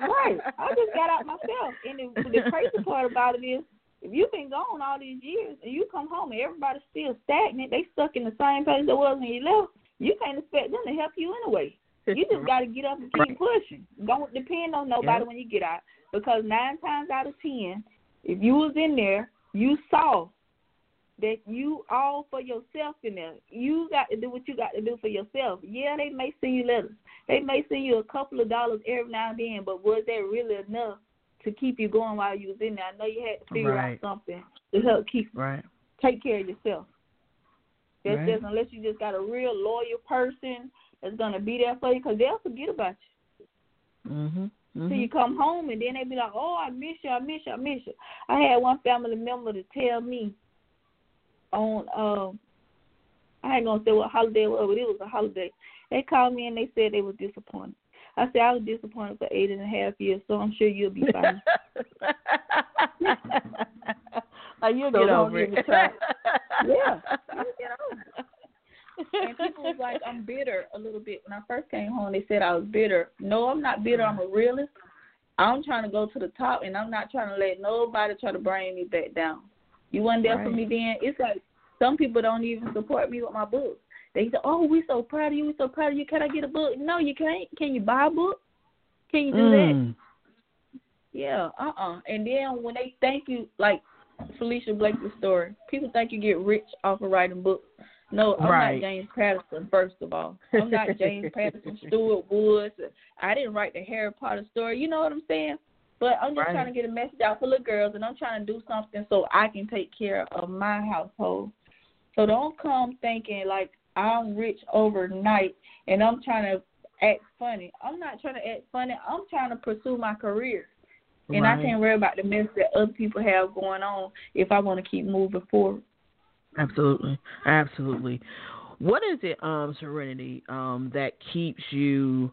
Right. 0.00 0.38
I 0.58 0.68
just 0.74 0.92
got 0.92 1.08
out 1.10 1.24
myself. 1.24 1.72
And 1.86 1.98
the, 2.16 2.22
the 2.30 2.50
crazy 2.50 2.82
part 2.84 3.10
about 3.10 3.36
it 3.36 3.46
is, 3.46 3.62
if 4.02 4.12
you've 4.12 4.32
been 4.32 4.50
gone 4.50 4.82
all 4.82 4.98
these 4.98 5.22
years 5.22 5.56
and 5.62 5.72
you 5.72 5.86
come 5.90 6.08
home 6.10 6.32
and 6.32 6.40
everybody's 6.40 6.82
still 6.90 7.16
stagnant, 7.24 7.70
they 7.70 7.86
stuck 7.92 8.16
in 8.16 8.24
the 8.24 8.34
same 8.38 8.64
place 8.64 8.82
they 8.84 8.92
was 8.92 9.16
when 9.18 9.28
you 9.30 9.42
left, 9.44 9.72
you 10.00 10.14
can't 10.22 10.38
expect 10.38 10.72
them 10.72 10.80
to 10.86 10.92
help 10.94 11.12
you 11.16 11.32
anyway. 11.44 11.74
You 12.06 12.26
just 12.30 12.44
got 12.44 12.60
to 12.60 12.66
get 12.66 12.84
up 12.84 12.98
and 12.98 13.10
keep 13.12 13.38
pushing. 13.38 13.86
Don't 14.04 14.34
depend 14.34 14.74
on 14.74 14.88
nobody 14.90 15.22
Yeah. 15.22 15.26
when 15.28 15.38
you 15.38 15.48
get 15.48 15.62
out. 15.62 15.80
Because 16.12 16.42
nine 16.44 16.76
times 16.78 17.08
out 17.08 17.26
of 17.26 17.34
ten, 17.40 17.82
if 18.24 18.42
you 18.42 18.54
was 18.54 18.72
in 18.76 18.94
there, 18.94 19.30
you 19.54 19.78
saw 19.90 20.28
that 21.20 21.36
you 21.46 21.84
all 21.90 22.26
for 22.30 22.40
yourself 22.40 22.96
in 23.02 23.14
there. 23.14 23.34
You 23.48 23.88
got 23.90 24.10
to 24.10 24.16
do 24.16 24.30
what 24.30 24.48
you 24.48 24.56
got 24.56 24.70
to 24.74 24.80
do 24.80 24.96
for 25.00 25.08
yourself. 25.08 25.60
Yeah, 25.62 25.96
they 25.96 26.08
may 26.08 26.32
send 26.40 26.56
you 26.56 26.66
letters. 26.66 26.92
They 27.28 27.40
may 27.40 27.64
send 27.68 27.84
you 27.84 27.98
a 27.98 28.04
couple 28.04 28.40
of 28.40 28.48
dollars 28.48 28.80
every 28.86 29.12
now 29.12 29.30
and 29.30 29.38
then, 29.38 29.62
but 29.64 29.84
was 29.84 30.02
that 30.06 30.12
really 30.12 30.56
enough 30.68 30.98
to 31.44 31.52
keep 31.52 31.78
you 31.78 31.88
going 31.88 32.16
while 32.16 32.36
you 32.36 32.48
was 32.48 32.60
in 32.60 32.74
there? 32.74 32.86
I 32.92 32.96
know 32.96 33.06
you 33.06 33.24
had 33.26 33.46
to 33.46 33.52
figure 33.52 33.74
Right. 33.74 33.94
out 33.94 34.00
something 34.00 34.42
to 34.72 34.80
help 34.80 35.06
keep 35.06 35.30
Right. 35.34 35.62
take 36.02 36.22
care 36.22 36.40
of 36.40 36.48
yourself. 36.48 36.86
That's 38.04 38.18
Right. 38.18 38.26
just 38.26 38.44
unless 38.44 38.66
you 38.70 38.82
just 38.82 38.98
got 38.98 39.14
a 39.14 39.20
real 39.20 39.54
loyal 39.54 39.98
person 40.06 40.70
that's 41.00 41.16
gonna 41.16 41.38
be 41.38 41.58
there 41.58 41.76
for 41.76 41.92
you, 41.92 42.00
because 42.00 42.18
they'll 42.18 42.38
forget 42.38 42.68
about 42.68 42.96
you 43.38 43.46
Mhm. 44.10 44.50
till 44.74 44.88
Mhm. 44.88 45.00
you 45.00 45.08
come 45.08 45.36
home, 45.36 45.70
and 45.70 45.80
then 45.80 45.94
they 45.94 46.04
be 46.04 46.16
like, 46.16 46.32
"Oh, 46.34 46.56
I 46.56 46.70
miss 46.70 47.02
you, 47.02 47.10
I 47.10 47.20
miss 47.20 47.46
you, 47.46 47.52
I 47.52 47.56
miss 47.56 47.86
you." 47.86 47.94
I 48.28 48.40
had 48.40 48.56
one 48.56 48.78
family 48.80 49.16
member 49.16 49.52
to 49.52 49.62
tell 49.64 50.00
me 50.00 50.34
on 51.54 51.86
um, 51.96 52.38
I 53.42 53.56
ain't 53.56 53.66
gonna 53.66 53.82
say 53.84 53.92
what 53.92 54.10
holiday 54.10 54.44
it 54.44 54.48
was, 54.48 54.66
but 54.68 54.78
it 54.78 54.86
was 54.86 54.98
a 55.00 55.06
holiday. 55.08 55.50
They 55.90 56.02
called 56.02 56.34
me 56.34 56.46
and 56.46 56.56
they 56.56 56.70
said 56.74 56.92
they 56.92 57.02
was 57.02 57.14
disappointed. 57.18 57.74
I 58.16 58.26
said 58.32 58.42
I 58.42 58.52
was 58.52 58.62
disappointed 58.64 59.18
for 59.18 59.28
eight 59.30 59.50
and 59.50 59.60
a 59.60 59.66
half 59.66 59.94
years, 59.98 60.20
so 60.28 60.34
I'm 60.34 60.54
sure 60.56 60.68
you'll 60.68 60.90
be 60.90 61.04
fine. 61.12 61.42
like 64.62 64.76
you'll 64.76 64.92
So 64.92 65.00
get 65.00 65.10
over 65.10 65.38
it. 65.40 65.50
yeah, 65.68 67.00
you'll 67.34 67.44
get 67.58 67.72
over 67.90 68.00
it. 68.00 68.24
and 69.12 69.36
people 69.38 69.64
was 69.64 69.76
like, 69.80 70.00
I'm 70.06 70.24
bitter 70.24 70.66
a 70.74 70.78
little 70.78 71.00
bit. 71.00 71.22
When 71.26 71.36
I 71.36 71.42
first 71.48 71.68
came 71.70 71.90
home, 71.92 72.12
they 72.12 72.24
said 72.28 72.42
I 72.42 72.54
was 72.54 72.64
bitter. 72.64 73.10
No, 73.18 73.48
I'm 73.48 73.60
not 73.60 73.82
bitter. 73.82 74.04
I'm 74.04 74.20
a 74.20 74.26
realist. 74.26 74.70
I'm 75.36 75.64
trying 75.64 75.82
to 75.82 75.88
go 75.88 76.06
to 76.06 76.18
the 76.20 76.28
top, 76.38 76.62
and 76.64 76.76
I'm 76.76 76.90
not 76.90 77.10
trying 77.10 77.28
to 77.28 77.36
let 77.44 77.60
nobody 77.60 78.14
try 78.20 78.30
to 78.30 78.38
bring 78.38 78.76
me 78.76 78.84
back 78.84 79.12
down. 79.14 79.40
You 79.94 80.02
wasn't 80.02 80.24
there 80.24 80.42
for 80.42 80.50
me 80.50 80.64
then. 80.64 80.96
It's 81.00 81.18
like 81.20 81.40
some 81.78 81.96
people 81.96 82.20
don't 82.20 82.44
even 82.44 82.72
support 82.72 83.10
me 83.10 83.22
with 83.22 83.32
my 83.32 83.44
books. 83.44 83.78
They 84.14 84.28
say, 84.30 84.38
"Oh, 84.44 84.64
we 84.64 84.82
so 84.86 85.02
proud 85.02 85.28
of 85.28 85.34
you. 85.34 85.46
We 85.46 85.54
so 85.56 85.68
proud 85.68 85.92
of 85.92 85.98
you. 85.98 86.06
Can 86.06 86.22
I 86.22 86.28
get 86.28 86.44
a 86.44 86.48
book?" 86.48 86.76
No, 86.76 86.98
you 86.98 87.14
can't. 87.14 87.48
Can 87.56 87.74
you 87.74 87.80
buy 87.80 88.06
a 88.06 88.10
book? 88.10 88.40
Can 89.10 89.26
you 89.26 89.32
do 89.32 89.50
that? 89.50 89.72
Mm. 89.74 89.94
Yeah, 91.12 91.50
uh 91.58 91.72
uh 91.76 92.00
And 92.08 92.26
then 92.26 92.62
when 92.62 92.74
they 92.74 92.96
thank 93.00 93.28
you, 93.28 93.48
like 93.58 93.80
Felicia 94.38 94.74
Blakely's 94.74 95.12
story, 95.18 95.54
people 95.70 95.90
think 95.90 96.10
you 96.10 96.20
get 96.20 96.38
rich 96.38 96.64
off 96.82 97.00
of 97.00 97.10
writing 97.10 97.42
books. 97.42 97.68
No, 98.10 98.36
I'm 98.36 98.50
Right. 98.50 98.74
not 98.74 98.80
James 98.80 99.08
Patterson, 99.14 99.68
first 99.70 99.96
of 100.00 100.12
all. 100.12 100.38
I'm 100.52 100.70
not 100.70 100.96
James 100.98 101.30
Patterson, 101.34 101.78
Stuart 101.86 102.24
Woods. 102.30 102.74
I 103.20 103.34
didn't 103.34 103.54
write 103.54 103.72
the 103.72 103.82
Harry 103.84 104.12
Potter 104.12 104.44
story. 104.50 104.78
You 104.78 104.88
know 104.88 105.00
what 105.00 105.12
I'm 105.12 105.22
saying? 105.26 105.56
But 106.04 106.18
I'm 106.20 106.34
just 106.34 106.48
Right. 106.48 106.52
trying 106.52 106.66
to 106.66 106.72
get 106.72 106.84
a 106.84 106.92
message 106.92 107.22
out 107.22 107.40
for 107.40 107.46
little 107.46 107.64
girls, 107.64 107.94
and 107.94 108.04
I'm 108.04 108.14
trying 108.14 108.44
to 108.44 108.52
do 108.52 108.62
something 108.68 109.06
so 109.08 109.26
I 109.32 109.48
can 109.48 109.66
take 109.66 109.90
care 109.96 110.26
of 110.32 110.50
my 110.50 110.82
household. 110.82 111.50
So 112.14 112.26
don't 112.26 112.58
come 112.58 112.98
thinking 113.00 113.46
like 113.46 113.70
I'm 113.96 114.36
rich 114.36 114.60
overnight 114.70 115.56
and 115.88 116.04
I'm 116.04 116.22
trying 116.22 116.42
to 116.42 116.62
act 117.00 117.22
funny. 117.38 117.72
I'm 117.82 117.98
not 117.98 118.20
trying 118.20 118.34
to 118.34 118.46
act 118.46 118.64
funny. 118.70 118.94
I'm 119.08 119.22
trying 119.30 119.48
to 119.48 119.56
pursue 119.56 119.96
my 119.96 120.14
career. 120.14 120.68
And 121.30 121.46
I 121.46 121.56
can't 121.62 121.80
worry 121.80 121.94
about 121.94 122.16
the 122.16 122.22
mess 122.22 122.48
that 122.54 122.66
other 122.76 122.92
people 122.92 123.22
have 123.22 123.54
going 123.54 123.82
on 123.82 124.12
if 124.34 124.52
I 124.52 124.58
want 124.58 124.84
to 124.84 124.90
keep 124.90 125.06
moving 125.06 125.40
forward. 125.50 125.80
Absolutely, 126.58 127.18
absolutely. 127.46 128.20
What 128.78 129.02
is 129.10 129.20
it, 129.22 129.42
um, 129.42 129.74
Sereniti, 129.80 130.46
um, 130.50 130.90
that 130.92 131.14
keeps 131.32 131.62
you 131.70 132.30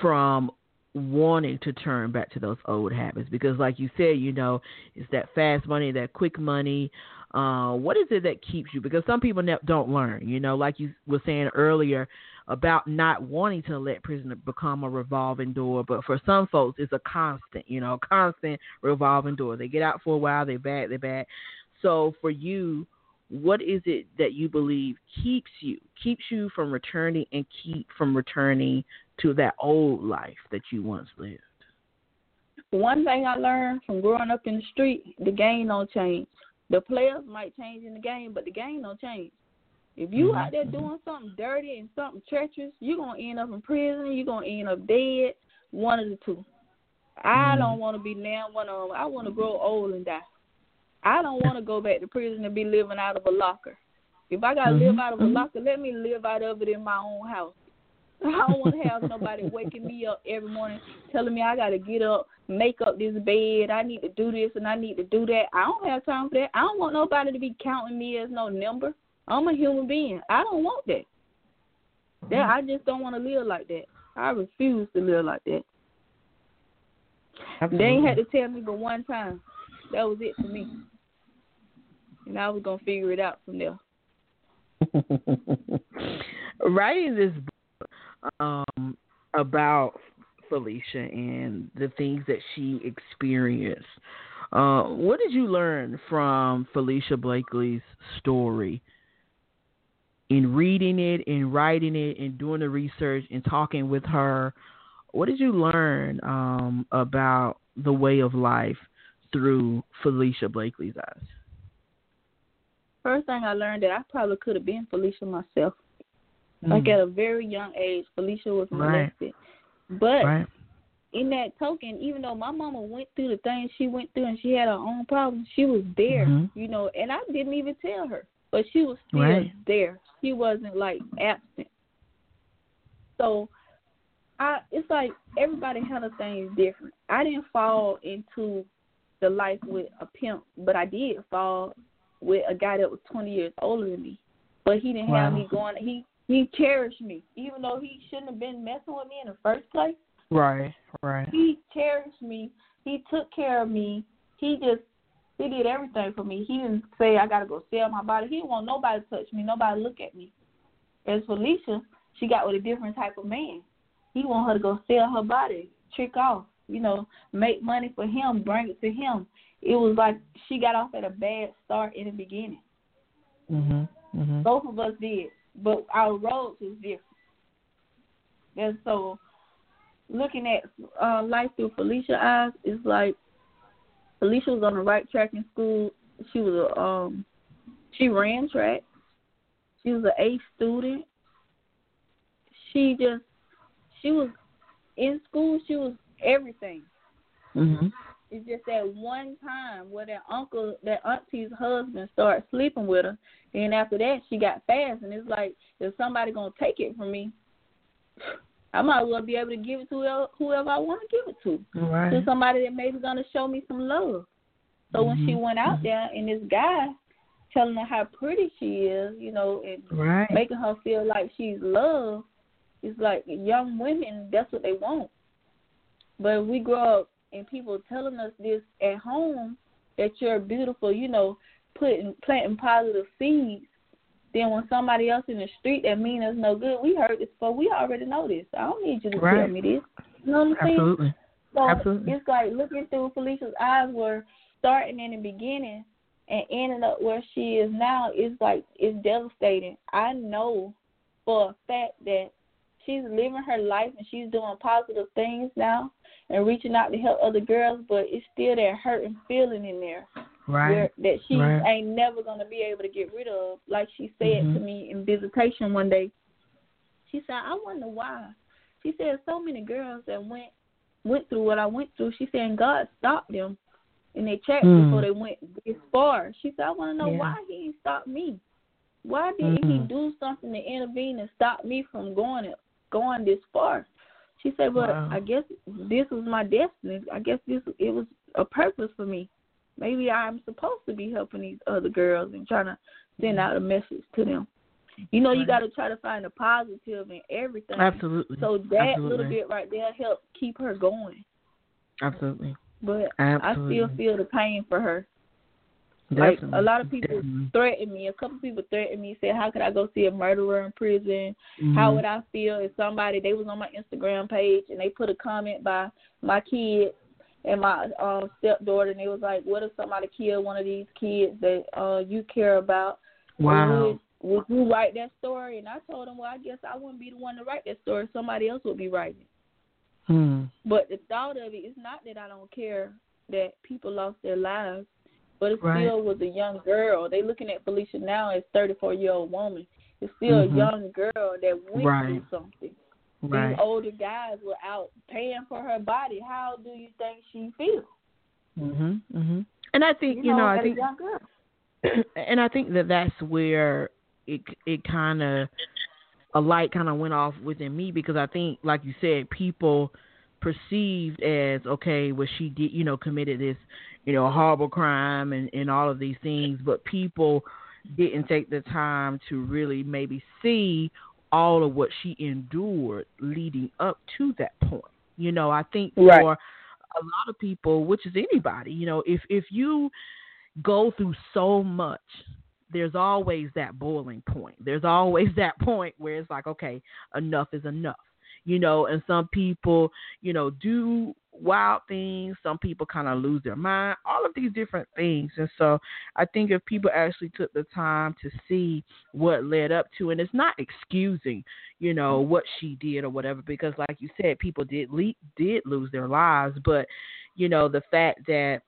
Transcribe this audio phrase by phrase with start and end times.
[0.00, 0.52] from
[0.94, 3.28] wanting to turn back to those old habits?
[3.30, 4.60] Because, like you said, you know,
[4.94, 6.90] it's that fast money, that quick money.
[7.34, 8.80] Uh, what is it that keeps you?
[8.80, 10.28] Because some people ne- don't learn.
[10.28, 12.08] You know, like you were saying earlier
[12.48, 16.92] about not wanting to let prison become a revolving door, but for some folks, it's
[16.92, 17.64] a constant.
[17.68, 19.56] You know, constant revolving door.
[19.56, 21.26] They get out for a while, they back, they back.
[21.80, 22.86] So for you,
[23.32, 28.14] what is it that you believe keeps you keeps you from returning and keep from
[28.14, 28.84] returning
[29.20, 31.40] to that old life that you once lived?
[32.70, 36.26] One thing I learned from growing up in the street, the game don't change.
[36.70, 39.32] The players might change in the game, but the game don't change.
[39.96, 40.72] If you Mhm, out there mhm.
[40.72, 44.12] doing something dirty and something treacherous, you're gonna end up in prison.
[44.12, 45.34] You're gonna end up dead.
[45.70, 46.44] One of the two.
[47.22, 47.58] I Mhm.
[47.58, 48.96] don't want to be now one of them.
[48.96, 50.20] I want to grow old and die.
[51.02, 53.78] I don't want to go back to prison and be living out of a locker.
[54.30, 55.34] If I gotta live Mhm, out of a mhm.
[55.34, 57.54] locker, let me live out of it in my own house.
[58.26, 61.70] I don't want to have nobody waking me up every morning telling me I got
[61.70, 63.70] to get up, make up this bed.
[63.70, 65.44] I need to do this and I need to do that.
[65.52, 66.50] I don't have time for that.
[66.54, 68.94] I don't want nobody to be counting me as no number.
[69.28, 70.20] I'm a human being.
[70.28, 71.02] I don't want that.
[72.30, 73.84] That I just don't want to live like that.
[74.16, 75.62] I refuse to live like that.
[77.70, 79.40] They ain't had to tell me but one time.
[79.92, 80.68] That was it for me.
[82.26, 83.78] And I was gonna figure it out from there.
[86.64, 87.51] Writing this book
[88.40, 88.96] um,
[89.34, 89.94] about
[90.48, 93.86] Felicia and the things that she experienced,
[94.52, 97.80] uh, what did you learn from Felicia Blakely's
[98.18, 98.82] story
[100.28, 104.52] in reading it, in writing it, in doing the research, and talking with her?
[105.12, 108.76] What did you learn um, about the way of life
[109.32, 111.24] through Felicia Blakely's eyes?
[113.02, 115.74] First thing I learned that I probably could have been Felicia myself.
[116.70, 118.80] Like at a very young age, Felicia was Mm.
[118.80, 119.12] Right.
[119.20, 119.34] molested.
[119.90, 120.46] But right.
[121.12, 124.38] in that token, even though my mama went through the things she went through and
[124.38, 126.50] she had her own problems, she was there, Mhm.
[126.54, 128.26] you know, and I didn't even tell her.
[128.50, 129.52] But she was still Right.
[129.66, 129.98] there.
[130.20, 131.68] She wasn't like absent.
[133.18, 133.48] So
[134.38, 136.94] I it's like everybody had handles things different.
[137.08, 138.64] I didn't fall into
[139.20, 141.74] the life with a pimp, but I did fall
[142.20, 144.18] with a guy that was twenty years older than me.
[144.64, 147.22] But he didn't have me going he he cherished me.
[147.36, 149.94] Even though he shouldn't have been messing with me in the first place.
[150.30, 150.72] Right.
[151.02, 151.28] Right.
[151.30, 152.50] He cherished me.
[152.84, 154.04] He took care of me.
[154.38, 154.82] He just
[155.38, 156.44] he did everything for me.
[156.46, 158.28] He didn't say I gotta go sell my body.
[158.28, 160.30] He didn't want nobody to touch me, nobody to look at me.
[161.06, 161.38] As for
[162.20, 163.62] she got with a different type of man.
[164.14, 168.06] He want her to go sell her body, trick off, you know, make money for
[168.06, 169.26] him, bring it to him.
[169.62, 170.18] It was like
[170.48, 172.60] she got off at a bad start in the beginning.
[173.50, 173.88] Mhm.
[174.14, 174.42] Mhm.
[174.42, 177.00] Both of us did, but our roads is different.
[178.56, 179.18] And so,
[180.08, 180.70] looking at
[181.02, 183.14] uh, life through Felicia's eyes, it's like
[184.18, 185.90] Felicia was on the right track in school.
[186.32, 187.24] She was a um,
[187.92, 188.82] She ran track.
[189.82, 191.04] She was an A student.
[192.72, 193.22] She just
[194.00, 194.28] she was
[194.96, 195.58] in school.
[195.66, 196.82] She was everything.
[197.54, 197.92] Mhm.
[198.32, 203.18] It's just that one time where that uncle, that auntie's husband started sleeping with her,
[203.52, 207.10] and after that she got fast, and it's like if somebody gonna take it from
[207.10, 207.30] me,
[208.72, 211.08] I might as well be able to give it to whoever, whoever I want to
[211.14, 212.10] give it to, Right.
[212.10, 214.24] to somebody that maybe gonna show me some love.
[214.92, 215.42] So when she Mhm.
[215.42, 216.88] went out there, and this guy
[217.52, 220.30] telling her how pretty she is, you know, and Right.
[220.30, 222.24] making her feel like she's loved,
[222.82, 225.10] it's like young women, that's what they want.
[226.18, 229.56] But if we grow up and people telling us this at home
[229.98, 231.38] that you're beautiful, you know,
[231.78, 233.64] putting planting positive seeds,
[234.34, 237.28] then when somebody else in the street that mean us no good, we heard this
[237.28, 237.54] before.
[237.54, 238.46] We already know this.
[238.56, 239.80] I don't need you to tell me this.
[240.24, 240.78] You know what I'm saying?
[240.78, 241.14] Absolutely.
[241.54, 242.12] So Absolutely.
[242.12, 244.24] it's like looking through Felicia's eyes were
[244.58, 245.84] starting in the beginning
[246.28, 249.76] and ending up where she is now is like it's devastating.
[249.92, 250.72] I know
[251.24, 252.30] for a fact that
[252.84, 255.92] she's living her life and she's doing positive things now
[256.30, 259.80] and reaching out to help other girls, but it's still that hurt and feeling in
[259.80, 260.06] there
[260.48, 260.90] Right.
[260.98, 261.62] that she Right.
[261.66, 263.60] ain't never gonna be able to get rid of.
[263.68, 264.54] Like she said Mhm.
[264.54, 266.10] to me in visitation one day.
[267.10, 268.30] She said, I wonder why.
[268.82, 270.52] She said so many girls that went
[271.04, 272.12] went through what I went through.
[272.12, 273.58] She said God stopped them
[274.14, 274.84] in their tracks Mm.
[274.84, 276.32] before they went this far.
[276.40, 277.18] She said, I wanna know Yeah.
[277.18, 278.38] why he ain't stopped me.
[279.02, 279.88] Why didn't he Mhm.
[279.88, 282.58] do something to intervene and stop me from going it
[282.92, 283.86] going this far?
[284.42, 285.08] She said, "Well, Wow.
[285.10, 287.02] I guess this was my destiny.
[287.12, 289.28] I guess this it was a purpose for me.
[289.78, 292.78] Maybe I'm supposed to be helping these other girls and trying to
[293.20, 293.40] send mm-hmm.
[293.40, 294.46] out a message to them.
[295.10, 297.80] You know, you got to try to find a positive in everything.
[297.80, 298.36] Absolutely.
[298.40, 299.16] So that Absolutely.
[299.16, 301.24] little bit right there helped keep her going.
[302.02, 302.54] Absolutely.
[302.82, 303.80] But Absolutely.
[303.80, 305.06] I still feel the pain for her.
[306.20, 307.48] Like a lot of people Definitely.
[307.52, 308.08] threatened me.
[308.08, 311.34] A couple people threatened me, said, "How could I go see a murderer in prison?
[311.60, 311.74] Mhm.
[311.74, 315.10] How would I feel if somebody they was on my Instagram page and they put
[315.10, 315.90] a comment by
[316.20, 316.94] my kid
[317.44, 320.86] and my um stepdaughter and they was like, What if somebody killed one of these
[320.98, 322.98] kids that uh you care about?
[323.38, 323.86] Wow.
[323.86, 325.58] Would, would you write that story?
[325.58, 327.80] And I told them, Well, I guess I wouldn't be the one to write that
[327.82, 329.26] story, somebody else would be writing it.
[330.06, 330.44] Hmm.
[330.64, 332.92] But the thought of it is not that I don't care
[333.30, 334.86] that people lost their lives,
[335.42, 335.86] but it Right.
[335.86, 337.08] still was a young girl.
[337.08, 339.66] They looking at Felicia now as thirty four year old woman.
[340.00, 340.52] It's still Mhm.
[340.52, 342.06] a young girl that went Right.
[342.06, 342.76] through something.
[343.22, 343.48] Right.
[343.48, 346.20] These older guys were out paying for her body.
[346.20, 347.84] How do you think she feels?
[348.56, 349.00] Mhm.
[349.12, 349.44] Mhm.
[349.74, 351.20] And I think You, you know, I think a young girl.
[352.14, 353.90] and I think that that's where
[354.28, 355.48] it it kind of
[356.34, 359.92] a light kind of went off within me because I think, like you said, people
[360.40, 363.56] perceived as okay, well, she did, you know, committed this,
[364.04, 367.42] you know, horrible crime and and all of these things, but people
[367.96, 370.90] didn't take the time to really maybe see
[371.32, 374.84] all of what she endured leading up to that point.
[375.16, 376.22] You know, I think for Right.
[376.22, 376.24] a
[377.04, 379.90] lot of people, which is anybody, you know, if if you
[380.62, 382.00] go through so much,
[382.72, 384.56] there's always that boiling point.
[384.64, 386.82] There's always that point where it's like, okay,
[387.14, 387.96] enough is enough.
[388.44, 392.36] You know, and some people, you know, do wild things.
[392.42, 393.96] Some people kind of lose their mind.
[394.06, 395.30] All of these different things.
[395.36, 395.78] And so
[396.16, 400.20] I think if people actually took the time to see what led up to, and
[400.20, 401.44] it's not excusing,
[401.78, 405.62] you know, what she did or whatever, because like you said, people did le- did
[405.66, 406.86] lose their lives, but
[407.34, 408.60] you know, the fact that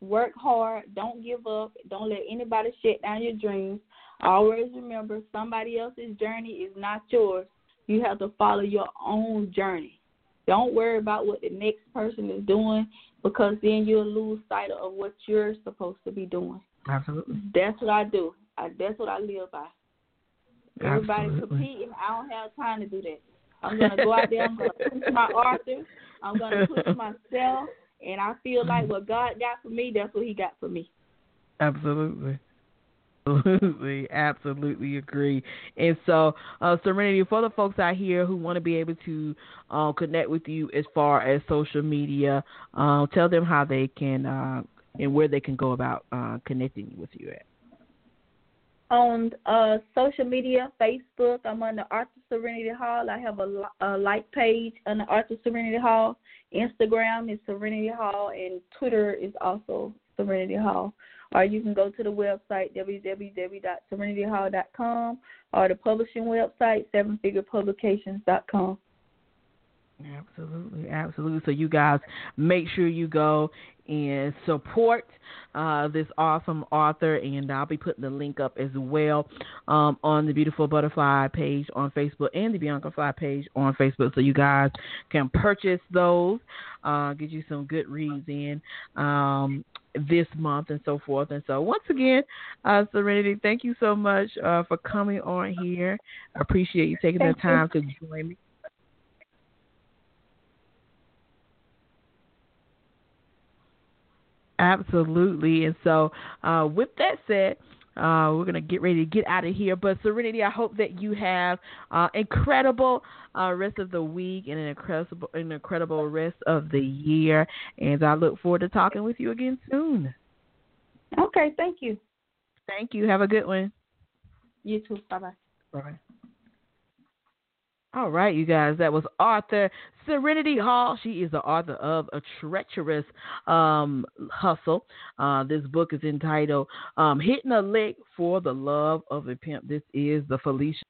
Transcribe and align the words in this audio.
Work 0.00 0.32
hard. 0.36 0.84
Don't 0.94 1.24
give 1.24 1.46
up. 1.46 1.72
Don't 1.88 2.08
let 2.08 2.20
anybody 2.30 2.70
shut 2.82 3.02
down 3.02 3.22
your 3.22 3.32
dreams. 3.34 3.80
Always 4.22 4.66
remember 4.74 5.20
somebody 5.32 5.78
else's 5.78 6.16
journey 6.18 6.50
is 6.50 6.72
not 6.76 7.02
yours. 7.08 7.46
You 7.86 8.02
have 8.02 8.18
to 8.18 8.32
follow 8.38 8.62
your 8.62 8.88
own 9.04 9.52
journey. 9.54 10.00
Don't 10.46 10.74
worry 10.74 10.98
about 10.98 11.26
what 11.26 11.40
the 11.40 11.50
next 11.50 11.80
person 11.92 12.30
is 12.30 12.44
doing 12.46 12.86
because 13.22 13.56
then 13.62 13.84
you'll 13.86 14.06
lose 14.06 14.40
sight 14.48 14.70
of 14.70 14.92
what 14.92 15.14
you're 15.26 15.54
supposed 15.64 15.98
to 16.04 16.12
be 16.12 16.26
doing. 16.26 16.60
Absolutely. 16.88 17.40
That's 17.54 17.80
what 17.80 17.90
I 17.90 18.04
do. 18.04 18.34
I, 18.56 18.70
that's 18.78 18.98
what 18.98 19.08
I 19.08 19.18
live 19.18 19.50
by. 19.50 19.66
Everybody 20.82 21.24
Absolutely. 21.24 21.48
competing. 21.48 21.90
I 22.00 22.16
don't 22.16 22.30
have 22.30 22.54
time 22.56 22.80
to 22.80 22.86
do 22.86 23.02
that. 23.02 23.20
I'm 23.62 23.78
gonna 23.78 23.96
go 23.96 24.12
out 24.12 24.30
there. 24.30 24.44
I'm 24.44 24.56
gonna 24.56 24.70
push 24.90 25.12
my 25.12 25.26
author. 25.26 25.84
I'm 26.22 26.38
gonna 26.38 26.66
push 26.66 26.86
myself. 26.96 27.68
And 28.06 28.20
I 28.20 28.34
feel 28.44 28.64
like 28.64 28.88
what 28.88 29.08
God 29.08 29.40
got 29.40 29.60
for 29.62 29.70
me, 29.70 29.92
that's 29.94 30.14
what 30.14 30.24
He 30.24 30.34
got 30.34 30.54
for 30.60 30.68
me. 30.68 30.90
Absolutely. 31.60 32.38
Absolutely, 33.26 34.10
absolutely 34.10 34.96
agree. 34.96 35.42
And 35.76 35.96
so, 36.06 36.34
uh, 36.60 36.76
Sereniti, 36.84 37.28
for 37.28 37.42
the 37.42 37.50
folks 37.50 37.78
out 37.78 37.96
here 37.96 38.24
who 38.24 38.36
want 38.36 38.56
to 38.56 38.60
be 38.60 38.76
able 38.76 38.94
to 39.04 39.34
uh, 39.70 39.92
connect 39.92 40.30
with 40.30 40.46
you 40.46 40.70
as 40.74 40.84
far 40.94 41.20
as 41.20 41.42
social 41.48 41.82
media, 41.82 42.42
uh, 42.74 43.06
tell 43.12 43.28
them 43.28 43.44
how 43.44 43.64
they 43.64 43.88
can 43.88 44.24
uh, 44.24 44.62
and 44.98 45.12
where 45.12 45.28
they 45.28 45.40
can 45.40 45.56
go 45.56 45.72
about 45.72 46.06
uh, 46.12 46.38
connecting 46.46 46.92
with 46.96 47.10
you 47.12 47.30
at. 47.30 47.42
On 48.90 49.30
uh, 49.44 49.76
social 49.94 50.24
media, 50.24 50.72
Facebook, 50.80 51.40
I'm 51.44 51.62
on 51.62 51.76
the 51.76 51.86
Arthur 51.90 52.08
Sereniti 52.32 52.74
Hall. 52.74 53.10
I 53.10 53.18
have 53.18 53.38
a, 53.38 53.64
a 53.82 53.98
like 53.98 54.30
page 54.32 54.72
on 54.86 54.96
the 54.98 55.04
Arthur 55.04 55.34
Sereniti 55.46 55.78
Hall. 55.80 56.16
Instagram 56.54 57.30
is 57.30 57.38
Sereniti 57.46 57.94
Hall, 57.94 58.30
and 58.30 58.62
Twitter 58.78 59.12
is 59.12 59.34
also 59.40 59.92
Sereniti 60.18 60.58
Hall. 60.60 60.92
Or 61.32 61.44
you 61.44 61.60
can 61.60 61.74
go 61.74 61.90
to 61.90 62.02
the 62.02 62.10
website 62.10 62.74
www.serenitihall.com 62.74 65.18
or 65.52 65.68
the 65.68 65.74
publishing 65.74 66.24
website 66.24 66.86
sevenfigurepublications.com. 66.94 68.78
Absolutely, 70.16 70.88
absolutely. 70.88 71.40
So 71.44 71.50
you 71.50 71.68
guys 71.68 71.98
make 72.36 72.68
sure 72.74 72.86
you 72.86 73.08
go 73.08 73.50
and 73.88 74.34
support 74.46 75.06
uh, 75.54 75.88
this 75.88 76.06
awesome 76.16 76.64
author, 76.70 77.16
and 77.16 77.50
I'll 77.50 77.66
be 77.66 77.76
putting 77.76 78.02
the 78.02 78.10
link 78.10 78.40
up 78.40 78.56
as 78.58 78.70
well 78.74 79.26
um, 79.66 79.98
on 80.02 80.26
the 80.26 80.32
Beautiful 80.32 80.68
Butterfly 80.68 81.28
page 81.28 81.66
on 81.74 81.90
Facebook 81.92 82.28
and 82.34 82.54
the 82.54 82.58
Bianca 82.58 82.90
Fly 82.90 83.12
page 83.12 83.46
on 83.56 83.74
Facebook, 83.74 84.14
so 84.14 84.20
you 84.20 84.34
guys 84.34 84.70
can 85.10 85.30
purchase 85.30 85.80
those, 85.90 86.38
uh, 86.84 87.14
get 87.14 87.30
you 87.30 87.42
some 87.48 87.64
good 87.64 87.88
reads 87.88 88.28
in. 88.28 88.60
Um, 88.96 89.64
this 90.08 90.26
month 90.36 90.70
and 90.70 90.80
so 90.84 91.00
forth. 91.04 91.30
And 91.30 91.42
so, 91.46 91.60
once 91.60 91.82
again, 91.90 92.22
uh, 92.64 92.84
Sereniti, 92.94 93.40
thank 93.42 93.64
you 93.64 93.74
so 93.80 93.96
much 93.96 94.28
uh, 94.44 94.62
for 94.64 94.76
coming 94.76 95.20
on 95.22 95.56
here. 95.60 95.98
I 96.36 96.40
appreciate 96.40 96.88
you 96.88 96.96
taking 97.02 97.18
Thank 97.18 97.36
the 97.36 97.42
time 97.42 97.68
to 97.70 97.80
join 97.80 98.28
me. 98.28 98.36
Absolutely. 104.58 105.66
And 105.66 105.74
so, 105.84 106.10
uh, 106.42 106.68
with 106.72 106.88
that 106.98 107.16
said, 107.26 107.56
uh, 107.96 108.32
we're 108.34 108.44
gonna 108.44 108.60
get 108.60 108.80
ready 108.80 109.04
to 109.04 109.10
get 109.10 109.26
out 109.26 109.44
of 109.44 109.54
here. 109.54 109.74
But 109.76 110.00
Sereniti, 110.02 110.44
I 110.44 110.50
hope 110.50 110.76
that 110.76 111.00
you 111.00 111.12
have 111.12 111.58
uh, 111.90 112.08
incredible 112.14 113.02
uh, 113.36 113.52
rest 113.52 113.78
of 113.78 113.90
the 113.90 114.02
week 114.02 114.44
and 114.48 114.58
an 114.58 114.66
incredible, 114.66 115.30
an 115.34 115.52
incredible 115.52 116.08
rest 116.08 116.36
of 116.46 116.70
the 116.70 116.80
year. 116.80 117.46
And 117.78 118.02
I 118.04 118.14
look 118.14 118.40
forward 118.40 118.60
to 118.60 118.68
talking 118.68 119.02
with 119.02 119.18
you 119.18 119.32
again 119.32 119.58
soon. 119.70 120.14
Okay, 121.18 121.54
thank 121.56 121.78
you. 121.80 121.96
Thank 122.66 122.94
you. 122.94 123.08
Have 123.08 123.20
a 123.20 123.26
good 123.26 123.46
one. 123.46 123.72
You 124.62 124.80
too. 124.80 124.98
Bye 125.08 125.18
bye. 125.18 125.32
Bye. 125.72 125.98
All 127.94 128.10
right, 128.10 128.34
you 128.34 128.44
guys, 128.44 128.76
that 128.78 128.92
was 128.92 129.04
author 129.18 129.70
Sereniti 130.06 130.60
Hall. 130.60 130.98
She 131.02 131.22
is 131.22 131.30
the 131.30 131.40
author 131.40 131.74
of 131.74 132.06
A 132.12 132.20
Treacherous 132.38 133.04
um, 133.46 134.04
Hustle. 134.30 134.84
Uh, 135.18 135.44
this 135.44 135.62
book 135.68 135.94
is 135.94 136.02
entitled 136.02 136.68
um, 136.98 137.18
Hitting 137.18 137.52
a 137.52 137.62
Lick 137.62 137.96
for 138.14 138.42
the 138.42 138.52
Love 138.52 139.02
of 139.10 139.28
a 139.28 139.36
Pimp. 139.36 139.66
This 139.66 139.80
is 139.94 140.22
the 140.28 140.36
Felicia 140.42 140.82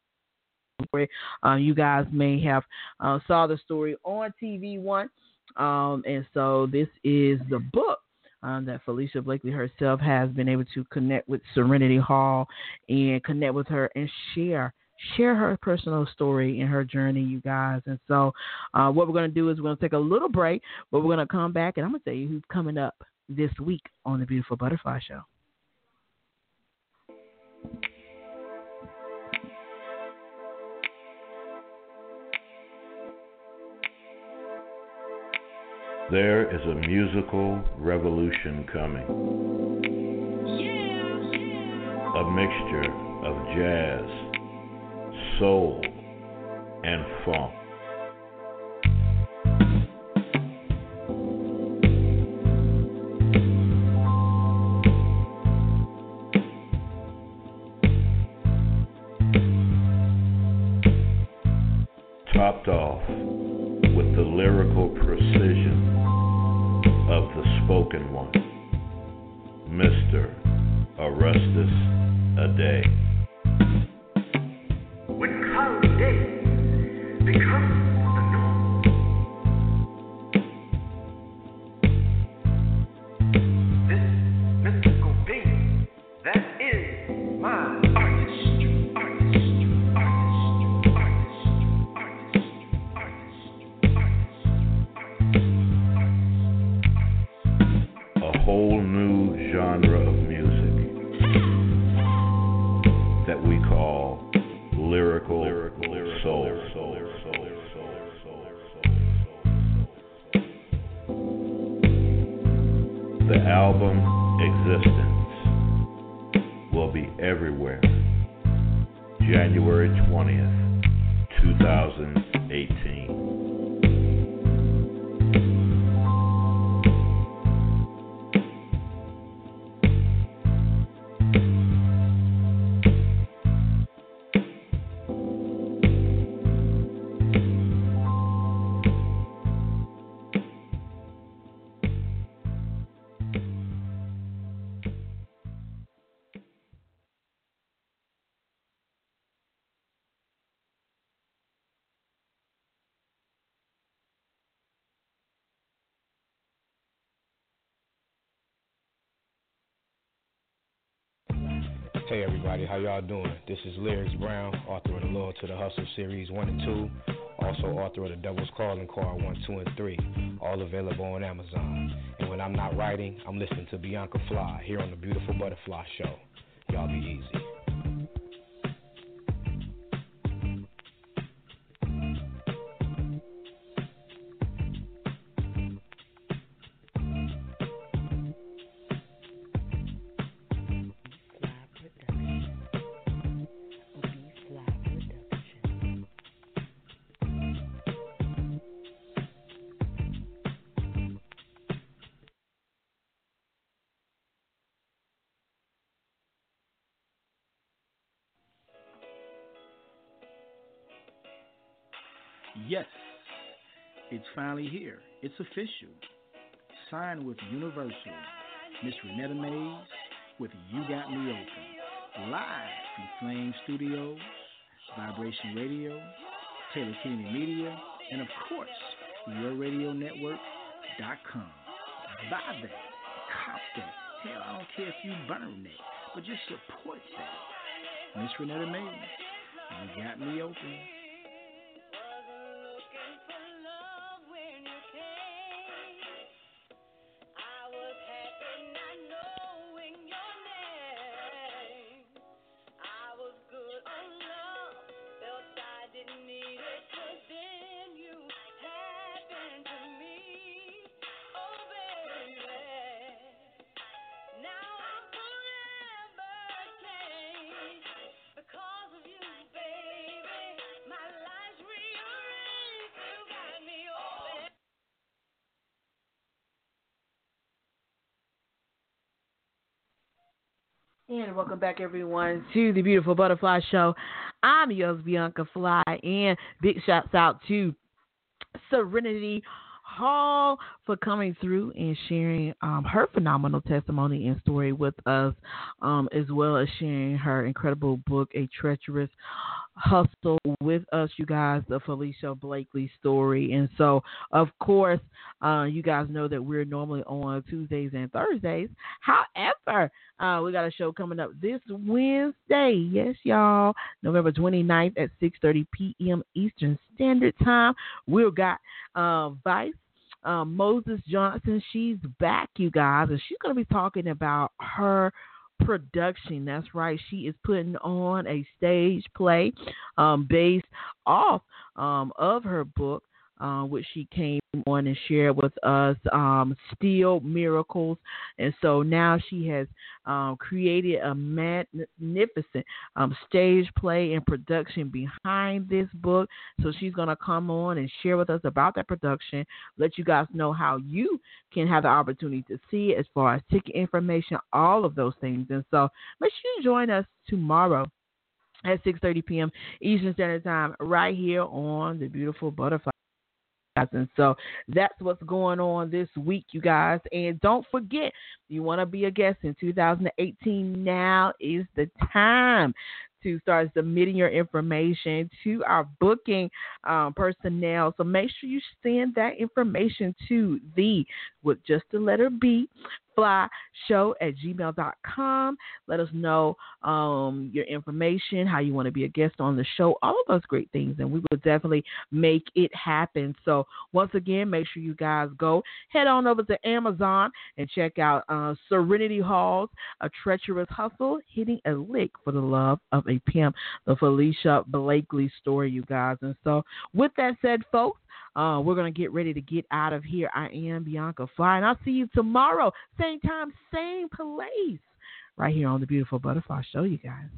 story. 0.89 1.09
Uh, 1.47 1.55
you 1.55 1.73
guys 1.73 2.05
may 2.11 2.43
have 2.43 2.65
uh, 2.99 3.21
saw 3.29 3.47
the 3.47 3.59
story 3.59 3.97
on 4.03 4.35
TV 4.43 4.81
One. 4.81 5.09
Um, 5.57 6.03
and 6.05 6.27
so 6.35 6.67
this 6.67 6.89
is 7.05 7.39
the 7.49 7.61
book 7.73 8.01
um, 8.43 8.65
that 8.67 8.81
Felicia 8.85 9.23
Blakely 9.23 9.53
herself 9.53 10.01
has 10.01 10.31
been 10.31 10.49
able 10.49 10.65
to 10.75 10.85
connect 10.87 11.29
with 11.29 11.43
Sereniti 11.57 12.01
Hall 12.01 12.49
and 12.89 13.23
connect 13.23 13.55
with 13.55 13.69
her 13.69 13.89
and 13.95 14.11
share 14.35 14.75
share 15.17 15.35
her 15.35 15.57
personal 15.61 16.07
story 16.13 16.61
and 16.61 16.69
her 16.69 16.85
journey, 16.85 17.23
you 17.23 17.41
guys. 17.41 17.81
And 17.87 17.99
so, 18.09 18.33
uh, 18.75 18.91
what 18.91 19.07
we're 19.07 19.15
going 19.15 19.31
to 19.31 19.35
do 19.35 19.51
is 19.51 19.59
we're 19.59 19.65
going 19.65 19.77
to 19.77 19.83
take 19.83 19.93
a 19.93 19.99
little 19.99 20.29
break, 20.29 20.63
but 20.91 21.01
we're 21.01 21.15
going 21.15 21.27
to 21.27 21.27
come 21.27 21.53
back 21.53 21.77
and 21.77 21.85
I'm 21.85 21.93
going 21.93 22.01
to 22.01 22.11
tell 22.11 22.19
you 22.19 22.29
who's 22.29 22.43
coming 22.53 22.79
up 22.79 22.95
this 23.29 23.51
week 23.61 23.83
on 24.05 24.21
the 24.21 24.27
Beautiful 24.27 24.57
Butterfly 24.57 25.01
Show. 25.07 25.23
There 36.11 36.49
is 36.55 36.63
a 36.63 36.75
musical 36.89 37.63
revolution 37.77 38.67
coming. 38.73 39.05
A 42.17 42.31
mixture 42.31 42.91
of 43.27 43.37
jazz, 43.55 44.38
soul, 45.39 45.81
and 46.85 47.05
funk. 47.25 47.53
Topped 62.35 62.69
off 62.69 63.03
with 63.97 64.15
the 64.15 64.23
lyrical 64.23 64.89
precision 64.91 65.95
of 67.11 67.29
the 67.35 67.61
spoken 67.65 68.13
one, 68.13 68.33
Mr. 69.69 70.35
Arestus 70.99 71.73
Ade. 72.39 73.08
Days 77.39 77.78
Hey 162.09 162.25
everybody, 162.25 162.65
how 162.65 162.77
y'all 162.77 163.03
doing? 163.03 163.31
This 163.47 163.59
is 163.67 163.75
Lyrics 163.77 164.15
Brown, 164.15 164.55
author 164.67 164.97
of 164.97 165.03
the 165.03 165.09
Loyal 165.09 165.35
to 165.43 165.47
the 165.47 165.55
Hustle 165.55 165.85
series 165.95 166.31
1 166.31 166.49
and 166.49 166.59
2, 167.07 167.15
also 167.45 167.67
author 167.67 168.05
of 168.05 168.11
the 168.11 168.17
Devil's 168.17 168.49
Calling 168.57 168.89
Card 168.89 169.23
1, 169.23 169.45
2, 169.47 169.53
and 169.59 169.69
3, 169.77 170.39
all 170.41 170.63
available 170.63 171.05
on 171.05 171.23
Amazon. 171.23 171.95
And 172.19 172.31
when 172.31 172.41
I'm 172.41 172.55
not 172.55 172.75
writing, 172.79 173.21
I'm 173.29 173.39
listening 173.39 173.67
to 173.73 173.77
Bianca 173.77 174.19
Fly 174.27 174.63
here 174.65 174.81
on 174.81 174.89
the 174.89 174.97
Beautiful 174.97 175.35
Butterfly 175.35 175.85
Show. 175.99 176.15
Y'all 176.71 176.89
be 176.89 176.95
easy. 176.95 177.48
Finally 214.59 214.77
here. 214.77 214.99
It's 215.23 215.35
official. 215.39 215.95
Signed 216.91 217.25
with 217.25 217.37
Universal. 217.53 217.95
Miss 218.85 218.95
Renetta 219.07 219.39
Mays 219.39 219.87
with 220.39 220.51
You 220.73 220.81
Got 220.89 221.11
Me 221.11 221.31
Open. 221.31 222.27
Live 222.31 222.69
from 222.97 223.09
Flame 223.21 223.55
Studios, 223.65 224.19
Vibration 224.97 225.55
Radio, 225.55 226.01
Taylor 226.75 226.97
Kennedy 227.03 227.31
Media, 227.33 227.79
and 228.13 228.21
of 228.21 228.29
course, 228.49 228.69
YourRadioNetwork.com. 229.29 231.51
Buy 232.31 232.61
that. 232.63 232.71
Cop 233.45 233.61
that. 233.77 233.93
Hell, 234.25 234.43
I 234.45 234.47
don't 234.57 234.69
care 234.77 234.89
if 234.89 234.95
you 235.05 235.13
burn 235.29 235.63
that, 235.63 235.81
but 236.15 236.25
just 236.25 236.41
support 236.49 236.99
that. 237.17 237.35
Miss 238.23 238.33
Renetta 238.41 238.69
Mays, 238.71 239.09
You 239.97 240.03
Got 240.03 240.19
Me 240.21 240.43
Open. 240.43 240.98
And 281.11 281.35
welcome 281.35 281.59
back, 281.59 281.81
everyone, 281.81 282.45
to 282.53 282.71
the 282.75 282.83
Beautiful 282.83 283.15
Butterfly 283.15 283.61
Show. 283.71 283.95
I'm 284.43 284.71
yours, 284.71 285.01
Bianca 285.03 285.49
Fly, 285.55 285.83
and 286.03 286.37
big 286.61 286.83
shouts 286.85 287.15
out 287.15 287.41
to 287.49 287.75
Sereniti 288.71 289.41
Hall 289.83 290.59
for 290.85 290.99
coming 290.99 291.35
through 291.41 291.73
and 291.79 291.97
sharing 292.11 292.53
um, 292.61 292.85
her 292.85 293.09
phenomenal 293.15 293.63
testimony 293.63 294.29
and 294.29 294.39
story 294.43 294.75
with 294.75 294.93
us, 295.07 295.33
um, 295.81 296.11
as 296.13 296.27
well 296.31 296.59
as 296.59 296.69
sharing 296.79 297.17
her 297.17 297.47
incredible 297.47 297.97
book, 298.07 298.29
A 298.35 298.47
Treacherous 298.49 299.09
Hustle, 299.79 300.39
with 300.61 300.83
us, 300.93 301.11
you 301.17 301.27
guys, 301.27 301.63
the 301.69 301.81
Felicia 301.81 302.35
Blakely 302.35 302.91
story. 302.99 303.53
And 303.53 303.69
so, 303.79 304.03
of 304.33 304.49
course, 304.61 305.01
uh, 305.43 305.65
you 305.65 305.83
guys 305.83 306.07
know 306.11 306.29
that 306.29 306.43
we're 306.43 306.65
normally 306.65 307.03
on 307.03 307.43
Tuesdays 307.49 307.93
and 307.95 308.11
Thursdays. 308.13 308.69
However, 309.01 309.91
uh, 310.19 310.43
we 310.43 310.53
got 310.53 310.67
a 310.67 310.71
show 310.73 310.93
coming 310.93 311.21
up 311.21 311.31
this 311.41 311.61
Wednesday. 311.71 312.89
Yes, 312.91 313.15
y'all. 313.23 313.73
November 314.03 314.33
29th 314.33 314.99
at 314.99 315.11
6.30 315.23 315.67
p.m. 315.73 316.23
Eastern 316.35 316.79
Standard 316.95 317.35
Time. 317.45 317.75
We've 318.07 318.35
got 318.35 318.59
uh, 318.95 319.31
Vice 319.45 319.73
um, 320.25 320.57
Moses 320.57 321.01
Johnson. 321.09 321.63
She's 321.73 321.97
back, 322.19 322.51
you 322.57 322.71
guys, 322.71 323.09
and 323.11 323.21
she's 323.29 323.39
going 323.43 323.55
to 323.55 323.61
be 323.61 323.73
talking 323.73 324.09
about 324.09 324.53
her 324.59 325.13
production. 325.61 326.45
That's 326.45 326.75
right. 326.75 326.99
She 327.11 327.27
is 327.29 327.35
putting 327.45 327.77
on 327.79 328.27
a 328.27 328.47
stage 328.57 329.05
play 329.17 329.53
um, 329.97 330.27
based 330.29 330.67
off 331.07 331.43
um, 331.77 332.13
of 332.17 332.45
her 332.45 332.65
book, 332.65 333.03
uh, 333.41 333.63
which 333.63 333.87
she 333.95 334.07
came 334.15 334.41
on 334.67 334.87
and 334.87 334.97
shared 335.07 335.37
with 335.37 335.53
us, 335.65 335.97
um, 336.13 336.57
Still 336.75 337.21
Miracles. 337.21 337.99
And 338.39 338.55
so 338.63 338.83
now 338.83 339.19
she 339.29 339.47
has 339.49 339.67
um, 340.07 340.37
created 340.39 341.01
a 341.01 341.15
magnificent 341.15 342.65
um, 342.97 343.17
stage 343.29 343.69
play 343.79 344.15
and 344.15 344.25
production 344.25 344.89
behind 344.89 345.69
this 345.69 345.89
book. 345.95 346.29
So 346.63 346.73
she's 346.79 346.95
going 346.95 347.09
to 347.09 347.17
come 347.17 347.51
on 347.51 347.79
and 347.79 347.91
share 348.03 348.17
with 348.17 348.31
us 348.31 348.41
about 348.45 348.75
that 348.77 348.89
production, 348.89 349.45
let 349.77 349.99
you 349.99 350.05
guys 350.05 350.27
know 350.33 350.53
how 350.53 350.79
you 350.79 351.21
can 351.53 351.67
have 351.69 351.83
the 351.83 351.89
opportunity 351.89 352.43
to 352.49 352.59
see 352.71 352.93
it 352.93 352.99
as 352.99 353.07
far 353.15 353.35
as 353.35 353.43
ticket 353.51 353.75
information, 353.75 354.39
all 354.53 354.85
of 354.85 354.95
those 354.95 355.15
things. 355.21 355.47
And 355.51 355.65
so 355.71 355.89
make 356.21 356.33
sure 356.33 356.51
you 356.57 356.65
join 356.65 356.91
us 356.91 357.05
tomorrow 357.29 357.85
at 358.65 358.83
6:30 358.85 359.25
p.m. 359.25 359.53
Eastern 359.81 360.15
Standard 360.15 360.45
Time 360.45 360.75
right 360.81 361.17
here 361.17 361.43
on 361.43 361.99
the 361.99 362.09
beautiful 362.09 362.51
butterfly 362.51 362.91
and 363.93 364.09
so 364.17 364.35
that's 364.69 364.95
what's 365.01 365.23
going 365.23 365.61
on 365.61 365.91
this 365.91 366.09
week, 366.17 366.47
you 366.51 366.61
guys. 366.61 367.01
And 367.13 367.41
don't 367.41 367.67
forget, 367.71 368.13
you 368.49 368.63
want 368.63 368.81
to 368.81 368.87
be 368.87 369.05
a 369.05 369.11
guest 369.11 369.39
in 369.43 369.55
2018, 369.61 370.85
now 370.85 371.33
is 371.41 371.65
the 371.77 371.91
time 372.13 372.75
to 373.23 373.39
start 373.41 373.71
submitting 373.75 374.17
your 374.17 374.29
information 374.29 375.29
to 375.45 375.63
our 375.67 375.89
booking 376.01 376.51
um, 376.85 377.13
personnel. 377.15 377.93
So 377.97 378.05
make 378.05 378.31
sure 378.39 378.49
you 378.49 378.61
send 378.83 379.15
that 379.17 379.37
information 379.39 380.15
to 380.29 380.61
the 380.77 381.05
with 381.43 381.59
just 381.67 381.85
the 381.93 381.99
letter 381.99 382.31
B 382.31 382.69
fly 383.19 383.49
show 383.89 384.15
at 384.21 384.35
gmail.com. 384.37 385.57
Let 385.89 385.99
us 385.99 386.09
know 386.13 386.57
um, 386.83 387.51
your 387.53 387.65
information, 387.65 388.47
how 388.47 388.61
you 388.61 388.73
want 388.73 388.87
to 388.87 388.93
be 388.93 389.05
a 389.05 389.09
guest 389.09 389.35
on 389.41 389.57
the 389.57 389.67
show, 389.77 389.97
all 390.03 390.11
of 390.13 390.27
those 390.29 390.47
great 390.47 390.71
things, 390.71 390.97
and 391.01 391.11
we 391.11 391.19
will 391.19 391.39
definitely 391.39 391.85
make 392.13 392.45
it 392.55 392.71
happen. 392.75 393.35
So, 393.45 393.67
once 393.93 394.13
again, 394.15 394.49
make 394.49 394.67
sure 394.69 394.83
you 394.83 394.95
guys 394.95 395.29
go 395.37 395.63
head 395.89 396.07
on 396.07 396.29
over 396.29 396.45
to 396.45 396.69
Amazon 396.69 397.31
and 397.57 397.69
check 397.69 397.99
out 397.99 398.23
uh, 398.29 398.55
Sereniti 398.71 399.21
Hall's 399.21 399.71
A 400.01 400.09
Treacherous 400.23 400.69
Hustle, 400.71 401.19
Hitting 401.33 401.61
a 401.67 401.73
Lick 401.73 402.13
for 402.23 402.33
the 402.33 402.41
Love 402.41 402.79
of 402.93 403.05
a 403.09 403.19
Pimp, 403.27 403.57
the 403.87 403.97
Felicia 403.97 404.63
Blakely 404.69 405.31
story, 405.41 405.71
you 405.71 405.83
guys. 405.83 406.19
And 406.23 406.37
so, 406.45 406.63
with 406.95 407.11
that 407.17 407.35
said, 407.43 407.63
folks, 407.73 408.01
uh, 408.37 408.61
we're 408.61 408.75
going 408.75 408.93
to 408.93 408.99
get 408.99 409.13
ready 409.13 409.33
to 409.35 409.41
get 409.41 409.65
out 409.71 409.93
of 409.93 410.05
here. 410.05 410.31
I 410.35 410.49
am 410.49 410.85
Bianca 410.85 411.27
Fly, 411.37 411.57
and 411.57 411.67
I'll 411.67 411.79
see 411.85 411.93
you 411.93 412.09
tomorrow, 412.15 412.73
same 413.01 413.21
time, 413.21 413.53
same 413.73 414.09
place, 414.09 414.81
right 415.37 415.55
here 415.55 415.69
on 415.69 415.81
the 415.81 415.87
Beautiful 415.87 416.19
Butterfly 416.19 416.63
Show, 416.73 416.83
you 416.85 416.99
guys. 416.99 417.29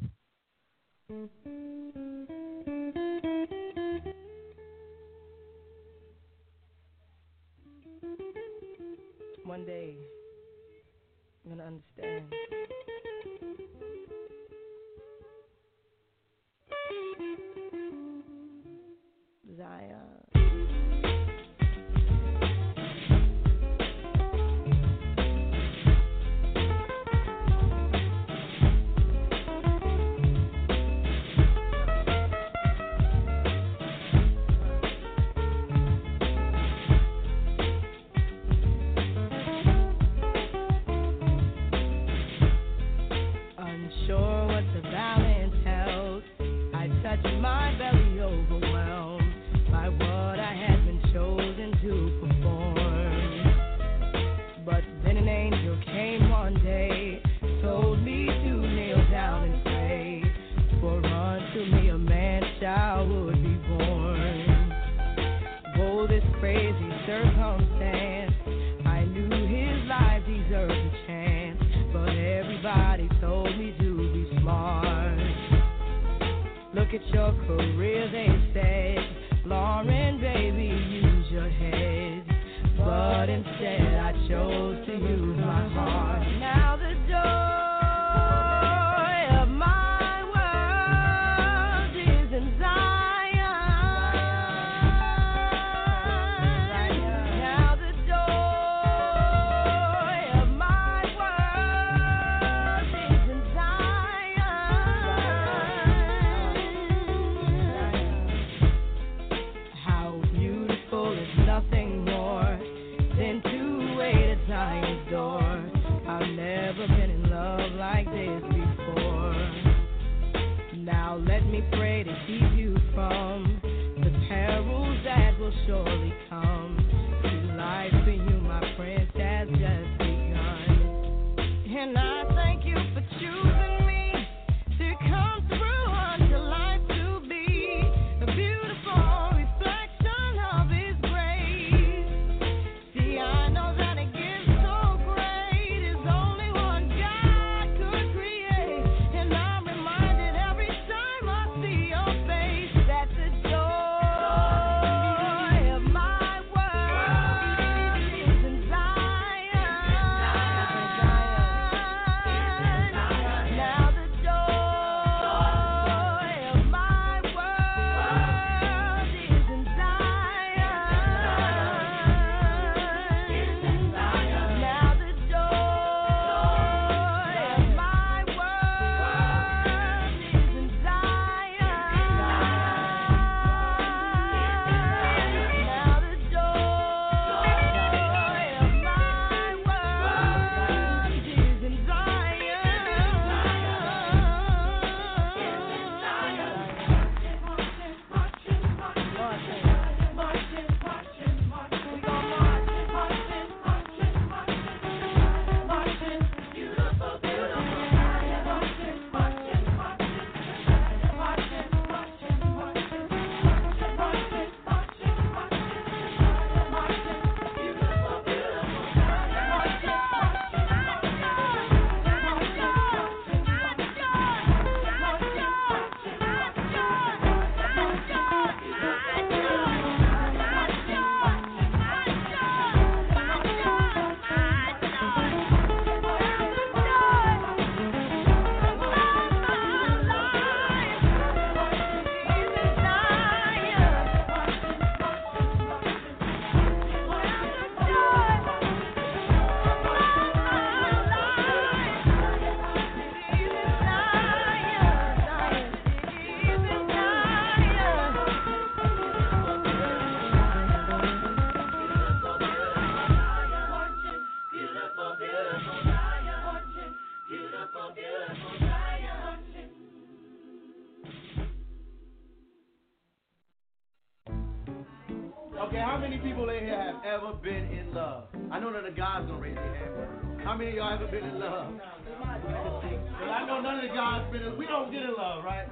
People 276.22 276.49
in 276.51 276.64
here 276.64 276.76
have 276.76 277.05
ever 277.05 277.33
been 277.42 277.64
in 277.72 277.95
love? 277.95 278.25
I 278.51 278.61
know 278.61 278.72
that 278.72 278.84
the 278.84 278.91
guys 278.91 279.26
don't 279.26 279.41
raise 279.41 279.55
their 279.55 279.75
hand. 279.75 280.41
How 280.45 280.57
many 280.57 280.71
of 280.71 280.76
y'all 280.76 280.95
ever 280.95 281.07
been 281.07 281.25
in 281.25 281.41
love? 281.41 281.72
Well, 281.75 283.30
I 283.30 283.47
know 283.47 283.61
none 283.61 283.84
of 283.84 283.91
the 283.91 283.95
guys 283.95 284.30
been 284.33 284.42
in. 284.42 284.59
We 284.59 284.67
don't 284.67 284.91
get 284.92 285.03
in 285.03 285.14
love, 285.17 285.45
right? 285.45 285.67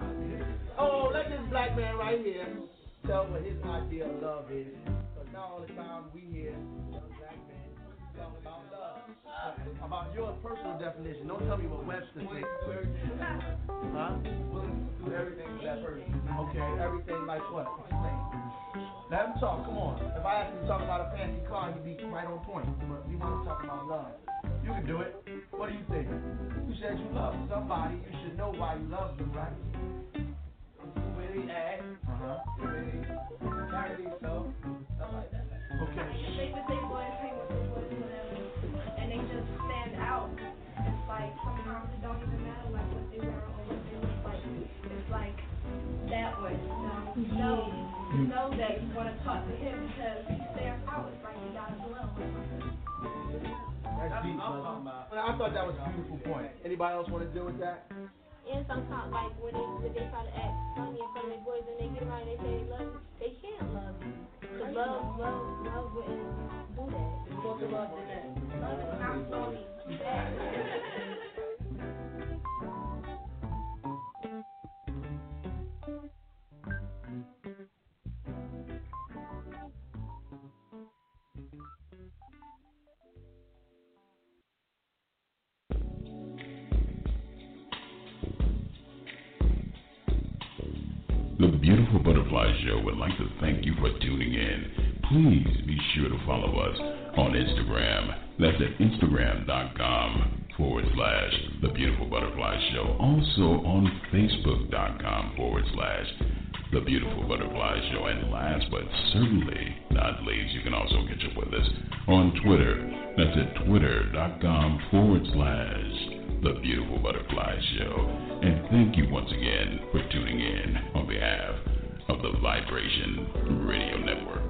Oh, 0.79 1.11
let 1.13 1.29
this 1.29 1.41
black 1.51 1.77
man 1.77 1.97
right 1.97 2.21
here 2.25 2.47
tell 3.07 3.27
what 3.27 3.43
his 3.43 3.57
idea 3.65 4.09
of 4.09 4.23
love 4.23 4.51
is. 4.53 4.67
Because 4.85 5.33
now 5.33 5.53
all 5.53 5.65
the 5.67 5.73
time 5.75 6.05
we 6.15 6.21
hear 6.33 6.55
about 9.85 10.13
your 10.15 10.33
personal 10.45 10.79
definition. 10.79 11.27
Don't 11.27 11.45
tell 11.47 11.57
me 11.57 11.67
what 11.67 11.87
Webster 11.87 12.21
thinks. 12.21 12.49
Huh? 13.95 14.21
Do 14.21 15.15
everything 15.15 15.49
for 15.57 15.65
that 15.65 15.81
person. 15.85 16.05
Okay, 16.51 16.69
everything 16.83 17.27
like 17.27 17.41
what? 17.53 17.67
Explain. 17.89 18.19
Let 19.11 19.33
him 19.33 19.41
talk. 19.41 19.65
Come 19.65 19.79
on. 19.79 19.97
If 20.13 20.25
I 20.25 20.45
ask 20.45 20.53
him 20.53 20.61
to 20.61 20.67
talk 20.69 20.83
about 20.83 21.09
a 21.09 21.17
fancy 21.17 21.41
car, 21.49 21.73
he'd 21.73 21.97
be 21.97 22.05
right 22.13 22.27
on 22.27 22.45
point. 22.45 22.69
But 22.89 23.09
we 23.09 23.17
want 23.17 23.41
to 23.41 23.49
talk 23.49 23.65
about 23.65 23.89
love. 23.89 24.13
You 24.63 24.73
can 24.77 24.87
do 24.87 25.01
it. 25.01 25.17
What 25.51 25.71
do 25.71 25.75
you 25.75 25.85
think? 25.89 26.09
You 26.69 26.75
said 26.83 27.01
you 27.01 27.09
love 27.17 27.35
somebody. 27.49 27.97
You 27.97 28.19
should 28.23 28.37
know 28.37 28.53
why 28.53 28.77
you 28.77 28.85
love 28.93 29.17
them, 29.17 29.33
right? 29.33 29.57
The 30.13 31.01
way 31.17 31.29
they 31.33 31.51
act. 31.51 31.83
Uh 32.05 32.13
huh. 32.21 32.37
The 32.61 32.67
way 32.69 32.85
they 32.85 33.71
carry 33.73 34.05
themselves. 34.05 34.53
Stuff 35.01 35.17
like 35.17 35.33
that. 35.33 35.49
Okay. 35.89 36.88
Know, 47.35 47.73
you 48.15 48.27
know, 48.31 48.51
that 48.55 48.83
you 48.83 48.89
want 48.95 49.11
to 49.11 49.17
talk 49.25 49.43
to 49.47 49.55
him 49.57 49.91
because 49.91 50.23
he 50.29 50.37
stands 50.55 50.87
out. 50.87 51.11
It's 51.11 51.25
like 51.25 51.39
he 51.43 51.51
got 51.51 51.73
a 51.73 51.79
glow. 51.83 52.07
That's 53.99 54.15
deep, 54.23 54.37
brother. 54.37 55.19
I 55.19 55.35
thought 55.37 55.53
that 55.55 55.67
was 55.67 55.75
a 55.83 55.91
beautiful 55.91 56.19
point. 56.23 56.51
Anybody 56.65 56.95
else 56.95 57.11
want 57.11 57.27
to 57.27 57.31
deal 57.35 57.47
with 57.47 57.59
that? 57.59 57.91
And 58.49 58.65
sometimes, 58.67 59.13
like 59.13 59.35
when 59.43 59.53
they 59.53 59.67
when 59.83 59.93
they 59.93 60.07
try 60.09 60.25
to 60.25 60.33
act 60.33 60.57
funny 60.79 61.01
in 61.03 61.09
front 61.13 61.29
of 61.29 61.37
their 61.37 61.45
boys 61.45 61.65
and 61.69 61.77
they 61.77 61.89
get 61.93 62.09
around 62.09 62.25
and 62.25 62.31
they 62.33 62.39
say 62.41 62.53
they 62.65 62.71
love 62.71 62.89
you, 62.89 63.01
they 63.21 63.33
can't 63.45 63.69
love 63.75 63.97
you. 64.01 64.15
Cause 64.57 64.73
love, 64.73 65.21
love, 65.21 65.43
love 65.69 65.87
wouldn't 65.93 66.17
do 66.73 66.85
that. 66.89 67.11
It's 67.29 67.43
more 67.45 67.59
to 67.61 67.67
love 67.69 67.91
than 67.93 68.07
that. 68.09 68.25
Love 68.63 68.81
is 68.81 68.97
not 69.03 69.21
phony. 69.29 69.67
Beautiful 91.89 92.13
Butterfly 92.13 92.53
Show 92.67 92.83
would 92.85 92.99
like 92.99 93.17
to 93.17 93.27
thank 93.41 93.65
you 93.65 93.75
for 93.77 93.89
tuning 94.01 94.35
in. 94.35 95.01
Please 95.09 95.67
be 95.67 95.79
sure 95.95 96.11
to 96.11 96.27
follow 96.27 96.61
us 96.61 96.77
on 97.17 97.33
Instagram. 97.33 98.15
That's 98.39 98.61
at 98.61 98.77
Instagram.com 98.79 100.45
forward 100.59 100.85
slash 100.95 101.33
The 101.63 101.69
Beautiful 101.69 102.05
Butterfly 102.05 102.61
Show. 102.75 102.95
Also 103.01 103.65
on 103.65 104.03
Facebook.com 104.13 105.33
forward 105.35 105.65
slash 105.73 106.07
The 106.75 106.81
Beautiful 106.81 107.27
Butterfly 107.27 107.81
Show. 107.91 108.05
And 108.05 108.31
last 108.31 108.67
but 108.71 108.85
certainly 109.15 109.77
not 109.91 110.23
least, 110.25 110.53
you 110.53 110.61
can 110.61 110.75
also 110.75 111.07
catch 111.09 111.25
up 111.25 111.39
with 111.39 111.55
us 111.55 111.69
on 112.07 112.39
Twitter. 112.45 112.85
That's 113.17 113.39
at 113.39 113.65
Twitter.com 113.65 114.89
forward 114.91 115.23
slash 115.33 116.43
the 116.45 116.61
Beautiful 116.61 116.99
Butterfly 116.99 117.57
Show. 117.79 117.97
And 118.43 118.69
thank 118.69 118.99
you 118.99 119.09
once 119.11 119.33
again 119.33 119.81
for 119.91 120.07
tuning 120.13 120.39
in 120.39 120.77
on 120.95 121.09
behalf 121.09 121.78
of 122.25 122.33
the 122.33 122.39
Vibration 122.41 123.67
Radio 123.67 123.99
Network. 123.99 124.48